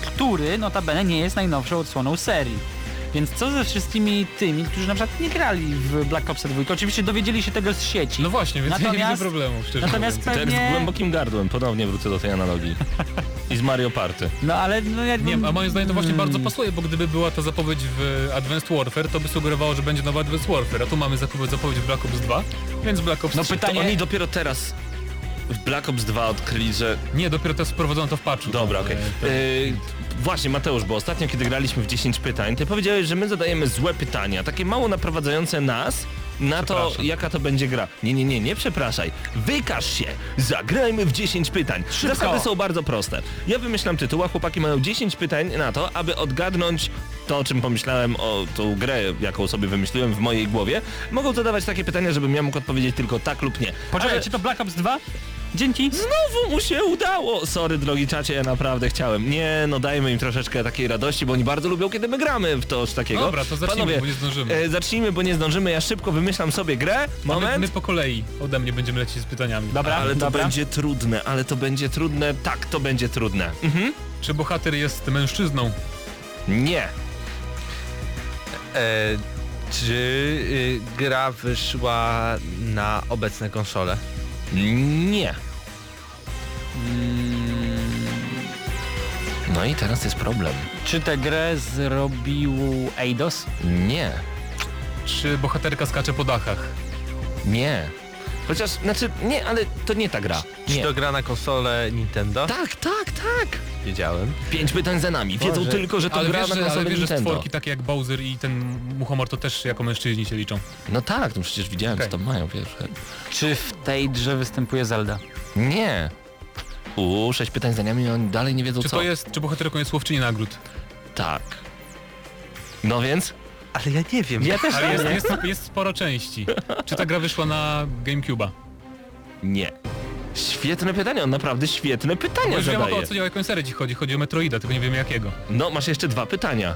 który 0.03 0.59
notabene 0.59 1.05
nie 1.05 1.19
jest 1.19 1.37
najnowszą 1.37 1.79
odsłoną 1.79 2.17
serii. 2.17 2.76
Więc 3.17 3.31
co 3.31 3.51
ze 3.51 3.65
wszystkimi 3.65 4.27
tymi, 4.39 4.65
którzy 4.65 4.89
na 4.89 4.95
przykład 4.95 5.21
nie 5.21 5.31
grali 5.31 5.67
w 5.75 6.05
Black 6.05 6.31
Ops 6.31 6.47
2, 6.47 6.75
oczywiście 6.75 7.03
dowiedzieli 7.03 7.43
się 7.43 7.51
tego 7.53 7.75
z 7.75 7.83
sieci. 7.83 8.23
No 8.23 8.31
właśnie, 8.31 8.63
więc 8.63 8.73
ja 8.73 8.79
nie 8.79 8.85
Natomiast- 8.87 9.11
widzę 9.13 9.25
problemu, 9.31 9.55
natomiast 9.81 10.17
mówiąc. 10.19 10.25
Tak 10.25 10.35
z 10.35 10.39
Pewnie- 10.39 10.69
głębokim 10.71 11.11
gardłem, 11.11 11.49
ponownie 11.49 11.87
wrócę 11.87 12.11
do 12.11 12.19
tej 12.19 12.31
analogii. 12.31 12.77
I 13.51 13.57
z 13.57 13.63
Mario 13.63 13.91
Party. 13.91 14.31
No 14.43 14.55
ale 14.55 14.83
no 14.83 15.05
jakby... 15.05 15.37
Nie, 15.37 15.49
a 15.49 15.53
moim 15.53 15.71
zdaniem 15.71 15.89
to 15.89 15.95
właśnie 15.95 16.13
Mm. 16.13 16.19
bardzo 16.27 16.39
pasuje, 16.39 16.73
bo 16.73 16.83
gdyby 16.83 17.09
była 17.09 17.31
ta 17.31 17.43
zapowiedź 17.43 17.79
w 17.99 18.29
Advanced 18.35 18.69
Warfare, 18.77 19.09
to 19.09 19.21
by 19.21 19.29
sugerowało, 19.29 19.75
że 19.75 19.83
będzie 19.83 20.03
nowa 20.03 20.21
Advanced 20.21 20.47
Warfare, 20.51 20.83
a 20.83 20.87
tu 20.87 20.97
mamy 20.97 21.17
zapowiedź, 21.17 21.51
zapowiedź 21.51 21.79
Black 21.81 22.05
Ops 22.05 22.21
2, 22.21 22.43
więc 22.85 23.01
Black 23.01 23.25
Ops 23.25 23.35
No 23.35 23.45
3. 23.45 23.55
pytanie- 23.55 23.75
To 23.81 23.87
oni 23.87 23.97
dopiero 23.97 24.27
teraz 24.27 24.75
w 25.51 25.59
Black 25.65 25.89
Ops 25.89 26.05
2 26.05 26.27
odkryli, 26.29 26.75
że 26.75 26.99
Nie, 27.15 27.31
dopiero 27.31 27.55
teraz 27.55 27.71
wprowadzono 27.71 28.09
to 28.09 28.17
w 28.17 28.21
patchu. 28.21 28.51
Dobra, 28.51 28.81
okej. 28.81 28.97
E, 29.23 29.29
Yy, 29.67 29.73
Właśnie 30.19 30.51
Mateusz, 30.51 30.85
bo 30.85 30.97
ostatnio 30.97 31.29
kiedy 31.29 31.45
graliśmy 31.45 31.83
w 31.83 31.87
10 31.87 32.19
pytań, 32.19 32.57
ty 32.57 32.67
powiedziałeś, 32.67 33.07
że 33.07 33.15
my 33.17 33.29
zadajemy 33.29 33.67
złe 33.67 33.95
pytania, 33.95 34.45
takie 34.45 34.65
mało 34.65 34.89
naprowadzające 34.89 35.61
nas 35.61 36.07
na 36.41 36.63
to, 36.63 36.93
jaka 37.03 37.31
to 37.31 37.41
będzie 37.41 37.69
gra. 37.69 37.89
Nie, 38.03 38.13
nie, 38.15 38.25
nie, 38.25 38.41
nie 38.41 38.57
przepraszaj. 38.57 39.11
Wykaż 39.37 39.99
się! 39.99 40.05
Zagrajmy 40.37 41.07
w 41.07 41.13
10 41.13 41.51
pytań. 41.51 41.85
Zasady 42.03 42.41
są 42.41 42.55
bardzo 42.55 42.83
proste. 42.83 43.23
Ja 43.47 43.59
wymyślam 43.59 43.97
tytuł, 43.97 44.23
a 44.23 44.29
chłopaki 44.29 44.61
mają 44.61 44.81
10 44.81 45.17
pytań 45.17 45.51
na 45.59 45.73
to, 45.73 45.97
aby 45.97 46.17
odgadnąć 46.17 46.91
to, 47.27 47.39
o 47.39 47.45
czym 47.45 47.61
pomyślałem 47.61 48.17
o 48.17 48.47
tą 48.57 48.75
grę, 48.75 49.03
jaką 49.21 49.47
sobie 49.47 49.69
wymyśliłem 49.69 50.15
w 50.15 50.19
mojej 50.19 50.49
głowie. 50.49 50.83
Mogą 51.13 51.33
zadawać 51.33 51.65
takie 51.65 51.85
pytania, 51.85 52.13
żebym 52.13 52.35
ja 52.35 52.43
mógł 52.43 52.59
odpowiedzieć 52.59 52.97
tylko 52.97 53.19
tak 53.19 53.43
lub 53.43 53.61
nie. 53.61 53.73
Poczekaj, 53.91 54.13
Ale- 54.13 54.21
czy 54.23 54.31
to 54.31 54.39
Black 54.39 54.61
Ops 54.61 54.75
2? 54.75 54.99
Dzięki. 55.55 55.91
Znowu 55.91 56.51
mu 56.51 56.61
się 56.61 56.85
udało! 56.85 57.47
Sorry, 57.47 57.79
drogi 57.79 58.07
czacie, 58.07 58.35
ja 58.35 58.43
naprawdę 58.43 58.89
chciałem. 58.89 59.31
Nie, 59.31 59.65
no 59.69 59.81
dajmy 59.81 60.13
im 60.13 60.19
troszeczkę 60.19 60.65
takiej 60.65 60.89
radości, 60.89 61.27
bo 61.27 61.33
oni 61.33 61.45
bardzo 61.45 61.69
lubią, 61.69 61.91
kiedy 61.91 62.09
my 62.09 62.19
gramy 62.19 62.57
w 62.57 62.67
to 62.67 62.87
takiego. 62.87 63.21
Dobra, 63.21 63.45
to 63.45 63.57
zacznijmy, 63.57 63.93
Panowie, 63.93 64.01
bo 64.01 64.07
nie 64.07 64.13
zdążymy. 64.13 64.55
E, 64.55 64.69
zacznijmy, 64.69 65.13
bo 65.13 65.23
nie 65.23 65.35
zdążymy. 65.35 65.71
Ja 65.71 65.81
szybko 65.81 66.13
wymyślam 66.13 66.53
sobie 66.53 66.77
grę. 66.77 66.99
My, 66.99 67.35
my 67.35 67.41
Moment. 67.41 67.71
po 67.71 67.81
kolei 67.81 68.25
ode 68.41 68.59
mnie 68.59 68.73
będziemy 68.73 68.99
lecieć 69.01 69.23
z 69.23 69.27
pytaniami. 69.27 69.69
Dobra, 69.73 69.95
Ale 69.97 70.15
to 70.15 70.21
dobra. 70.21 70.43
będzie 70.43 70.67
trudne, 70.67 71.25
ale 71.25 71.45
to 71.45 71.57
będzie 71.57 71.89
trudne. 71.89 72.35
Tak, 72.35 72.67
to 72.67 72.81
będzie 72.81 73.09
trudne. 73.09 73.51
Mhm. 73.63 73.93
Czy 74.21 74.35
bohater 74.35 74.75
jest 74.75 75.07
mężczyzną? 75.07 75.71
Nie. 76.49 76.83
E, 78.75 79.19
czy 79.73 79.93
y, 79.93 80.81
gra 80.99 81.31
wyszła 81.33 82.37
na 82.61 83.03
obecne 83.09 83.51
konsole? 83.51 83.97
Nie. 84.53 85.35
No 89.55 89.65
i 89.65 89.75
teraz 89.75 90.05
jest 90.05 90.17
problem. 90.17 90.53
Czy 90.85 91.01
tę 91.01 91.17
grę 91.19 91.57
zrobił 91.57 92.55
Eidos? 92.99 93.47
Nie. 93.65 94.13
Czy 95.07 95.39
bohaterka 95.39 95.87
skacze 95.87 96.13
po 96.13 96.25
dachach? 96.25 96.69
Nie. 97.45 97.89
Chociaż, 98.49 98.71
znaczy, 98.71 99.11
nie, 99.23 99.47
ale 99.47 99.61
to 99.87 99.95
nie 99.95 100.09
ta 100.09 100.21
gra. 100.21 100.43
Czy 100.69 100.77
Nie. 100.77 100.83
to 100.83 100.95
gra 100.95 101.13
na 101.13 101.23
konsolę 101.23 101.89
Nintendo? 101.93 102.47
Tak, 102.47 102.77
tak, 102.77 103.05
tak. 103.05 103.59
Wiedziałem. 103.85 104.33
Pięć 104.51 104.73
pytań 104.73 105.01
za 105.01 105.11
nami. 105.11 105.39
Wiedzą 105.39 105.55
Boże. 105.59 105.71
tylko, 105.71 106.01
że 106.01 106.11
to 106.11 106.17
ale 106.17 106.29
gra 106.29 106.41
wiesz, 106.41 106.49
na 106.49 106.55
że, 106.55 106.61
ale 106.61 106.71
konsolę 106.71 106.91
wiesz, 106.91 106.99
że 106.99 107.01
Nintendo. 107.05 107.31
stworki 107.31 107.51
takie 107.51 107.71
jak 107.71 107.83
Bowser 107.83 108.21
i 108.21 108.39
ten 108.39 108.79
Muchomor 108.99 109.29
to 109.29 109.37
też 109.37 109.65
jako 109.65 109.83
mężczyźni 109.83 110.25
się 110.25 110.37
liczą. 110.37 110.59
No 110.89 111.03
tak, 111.03 111.37
no 111.37 111.43
przecież 111.43 111.69
widziałem, 111.69 111.95
Okej. 111.99 112.07
co 112.11 112.19
tam 112.19 112.27
mają, 112.27 112.47
wiesz. 112.47 112.69
Czy 113.31 113.55
w 113.55 113.73
tej 113.85 114.11
grze 114.11 114.37
występuje 114.37 114.85
Zelda? 114.85 115.19
Nie. 115.57 116.11
Uuu, 116.97 117.33
sześć 117.33 117.51
pytań 117.51 117.75
za 117.75 117.83
nami, 117.83 118.09
oni 118.09 118.29
dalej 118.29 118.55
nie 118.55 118.65
wiedzą 118.65 118.83
Czy 118.83 118.89
co. 118.89 118.97
to 118.97 119.03
jest, 119.03 119.31
czy 119.31 119.41
bohaterką 119.41 119.79
jest 119.79 119.93
łowczyni 119.93 120.19
nagród? 120.21 120.59
Tak. 121.15 121.43
No 122.85 123.01
więc? 123.03 123.35
Ale 123.85 123.91
ja 123.95 124.03
nie 124.13 124.23
wiem. 124.23 124.43
Ja 124.43 124.59
też 124.59 124.75
Ale 124.75 124.93
jest, 124.93 125.05
nie. 125.05 125.11
jest, 125.11 125.29
jest 125.45 125.65
sporo 125.65 125.93
części. 125.93 126.47
Czy 126.87 126.95
ta 126.97 127.07
gra 127.07 127.21
wyszła 127.21 127.47
na 127.47 127.87
GameCube'a? 128.05 128.49
Nie. 129.43 129.73
Świetne 130.35 130.95
pytanie, 130.95 131.23
on 131.25 131.31
naprawdę 131.31 131.67
świetne 131.69 132.17
Bo 132.17 132.23
pytania 132.23 132.57
już 132.57 132.67
wiem 132.67 132.83
o 132.83 132.85
zadaje. 132.85 133.07
co 133.07 133.15
o 133.15 133.17
jaką 133.17 133.43
serię 133.43 133.65
ci 133.65 133.73
chodzi. 133.73 133.95
Chodzi 133.95 134.15
o 134.15 134.19
Metroida, 134.19 134.59
tylko 134.61 134.75
nie 134.75 134.81
wiemy 134.81 134.97
jakiego. 134.97 135.31
No, 135.51 135.71
masz 135.71 135.89
jeszcze 135.89 136.09
dwa 136.09 136.27
pytania. 136.27 136.75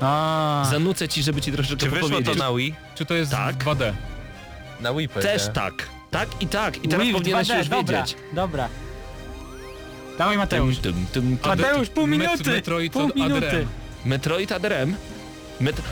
A, 0.00 0.66
Zanucę 0.70 1.08
ci, 1.08 1.22
żeby 1.22 1.40
ci 1.40 1.52
troszeczkę 1.52 1.76
Czy 1.86 1.90
wyszło 1.90 2.08
to 2.08 2.14
powiedzieć. 2.14 2.36
na 2.38 2.52
Wii? 2.52 2.74
Czy 2.94 3.06
to 3.06 3.14
jest 3.14 3.30
Tak. 3.30 3.54
w 3.54 3.58
2D? 3.66 3.92
Na 4.80 4.94
Wii 4.94 5.08
Też 5.08 5.14
powiedziałem. 5.14 5.52
tak. 5.52 5.88
Tak 6.10 6.28
i 6.40 6.46
tak. 6.46 6.84
I 6.84 6.88
teraz 6.88 7.02
Wii 7.06 7.12
w 7.12 7.16
powinieneś 7.16 7.48
2D, 7.48 7.58
już 7.58 7.68
dobra, 7.68 8.00
wiedzieć. 8.00 8.16
Dobra. 8.32 8.68
Dawaj 10.18 10.36
Mateusz. 10.36 10.76
Mateusz, 11.46 11.88
pół 11.88 12.06
Met- 12.06 12.10
minuty! 12.10 12.50
Metroid 12.50 12.92
pół 12.92 13.02
od 13.06 13.16
minuty! 13.16 13.48
ADRM. 13.48 13.66
Metroid 14.04 14.52
ADRM. 14.52 14.94
Met... 15.60 15.82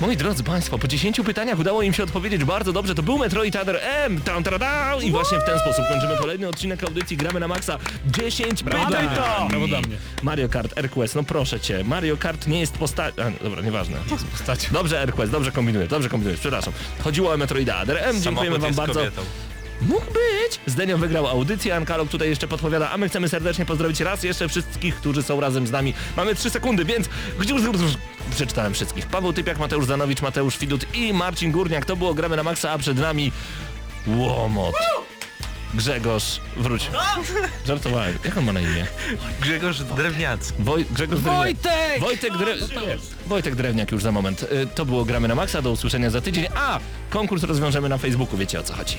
Moi 0.00 0.16
drodzy 0.16 0.42
Państwo, 0.42 0.78
po 0.78 0.88
10 0.88 1.20
pytaniach 1.24 1.58
udało 1.58 1.82
im 1.82 1.92
się 1.92 2.02
odpowiedzieć 2.04 2.44
bardzo 2.44 2.72
dobrze. 2.72 2.94
To 2.94 3.02
był 3.02 3.18
Metroid 3.18 3.56
ADRM. 3.56 4.20
Tam, 4.24 4.42
tam, 4.44 4.58
tam. 4.58 5.02
I 5.02 5.10
właśnie 5.10 5.38
w 5.38 5.44
ten 5.44 5.58
sposób 5.58 5.84
kończymy 5.88 6.16
kolejny 6.16 6.48
odcinek 6.48 6.84
audycji 6.84 7.16
Gramy 7.16 7.40
na 7.40 7.48
Maxa. 7.48 7.78
10 8.06 8.62
Brawo 8.62 8.86
dla 8.86 8.98
pytań. 8.98 9.14
mnie. 9.40 9.48
Brawo 9.50 9.66
dla 9.68 9.80
mnie. 9.80 9.96
Mario 10.22 10.48
Kart, 10.48 10.78
AirQuest, 10.78 11.14
no 11.14 11.22
proszę 11.22 11.60
cię. 11.60 11.84
Mario 11.84 12.16
Kart 12.16 12.46
nie 12.46 12.60
jest 12.60 12.72
postacią... 12.78 13.16
Dobra, 13.42 13.62
nieważne. 13.62 13.96
Postacią. 14.32 14.68
Dobrze, 14.72 15.00
AirQuest, 15.00 15.32
dobrze 15.32 15.52
kombinujesz, 15.52 15.88
dobrze 15.88 16.08
kombinujesz, 16.08 16.40
przepraszam. 16.40 16.72
Chodziło 17.04 17.32
o 17.32 17.36
Metroida 17.36 17.76
ADRM, 17.76 18.20
dziękujemy 18.20 18.22
Samochód 18.22 18.60
wam 18.60 18.66
jest 18.66 18.76
bardzo. 18.76 18.94
kobietą. 19.00 19.22
Mógł 19.88 20.06
być! 20.06 20.60
Zdenio 20.66 20.98
wygrał 20.98 21.26
audycję, 21.26 21.76
Ankalog 21.76 22.08
tutaj 22.08 22.28
jeszcze 22.28 22.48
podpowiada, 22.48 22.90
a 22.90 22.96
my 22.98 23.08
chcemy 23.08 23.28
serdecznie 23.28 23.66
pozdrowić 23.66 24.00
raz 24.00 24.22
jeszcze 24.22 24.48
wszystkich, 24.48 24.94
którzy 24.96 25.22
są 25.22 25.40
razem 25.40 25.66
z 25.66 25.70
nami. 25.70 25.94
Mamy 26.16 26.34
3 26.34 26.50
sekundy, 26.50 26.84
więc... 26.84 27.08
Przeczytałem 28.30 28.74
wszystkich. 28.74 29.06
Paweł 29.06 29.32
Typiak, 29.32 29.58
Mateusz 29.58 29.86
Zanowicz, 29.86 30.22
Mateusz 30.22 30.58
Widut 30.58 30.94
i 30.94 31.12
Marcin 31.12 31.52
Górniak. 31.52 31.84
To 31.84 31.96
było 31.96 32.14
Gramy 32.14 32.36
na 32.36 32.42
Maxa, 32.42 32.70
a 32.70 32.78
przed 32.78 32.98
nami... 32.98 33.32
Łomot. 34.06 34.74
Grzegorz, 35.74 36.40
wróć. 36.56 36.90
Żartowałem. 37.66 38.18
Jak 38.24 38.36
on 38.36 38.44
ma 38.44 38.52
na 38.52 38.60
imię? 38.60 38.86
Grzegorz 39.40 39.78
Drewniacki. 39.78 40.52
Woj... 40.58 40.86
Grzegorz 40.90 41.20
Drewniak. 41.20 41.36
Wojtek! 41.42 42.00
Wojtek, 42.00 42.36
Dre... 42.38 42.54
Wojtek 43.26 43.54
Drewniak 43.54 43.92
już 43.92 44.02
za 44.02 44.12
moment. 44.12 44.42
Y, 44.42 44.66
To 44.74 44.86
było 44.86 45.04
Gramy 45.04 45.28
na 45.28 45.34
Maxa, 45.34 45.62
do 45.62 45.70
usłyszenia 45.70 46.10
za 46.10 46.20
tydzień. 46.20 46.46
A, 46.54 46.80
konkurs 47.10 47.42
rozwiążemy 47.42 47.88
na 47.88 47.98
Facebooku, 47.98 48.38
wiecie 48.38 48.60
o 48.60 48.62
co 48.62 48.74
chodzi. 48.74 48.98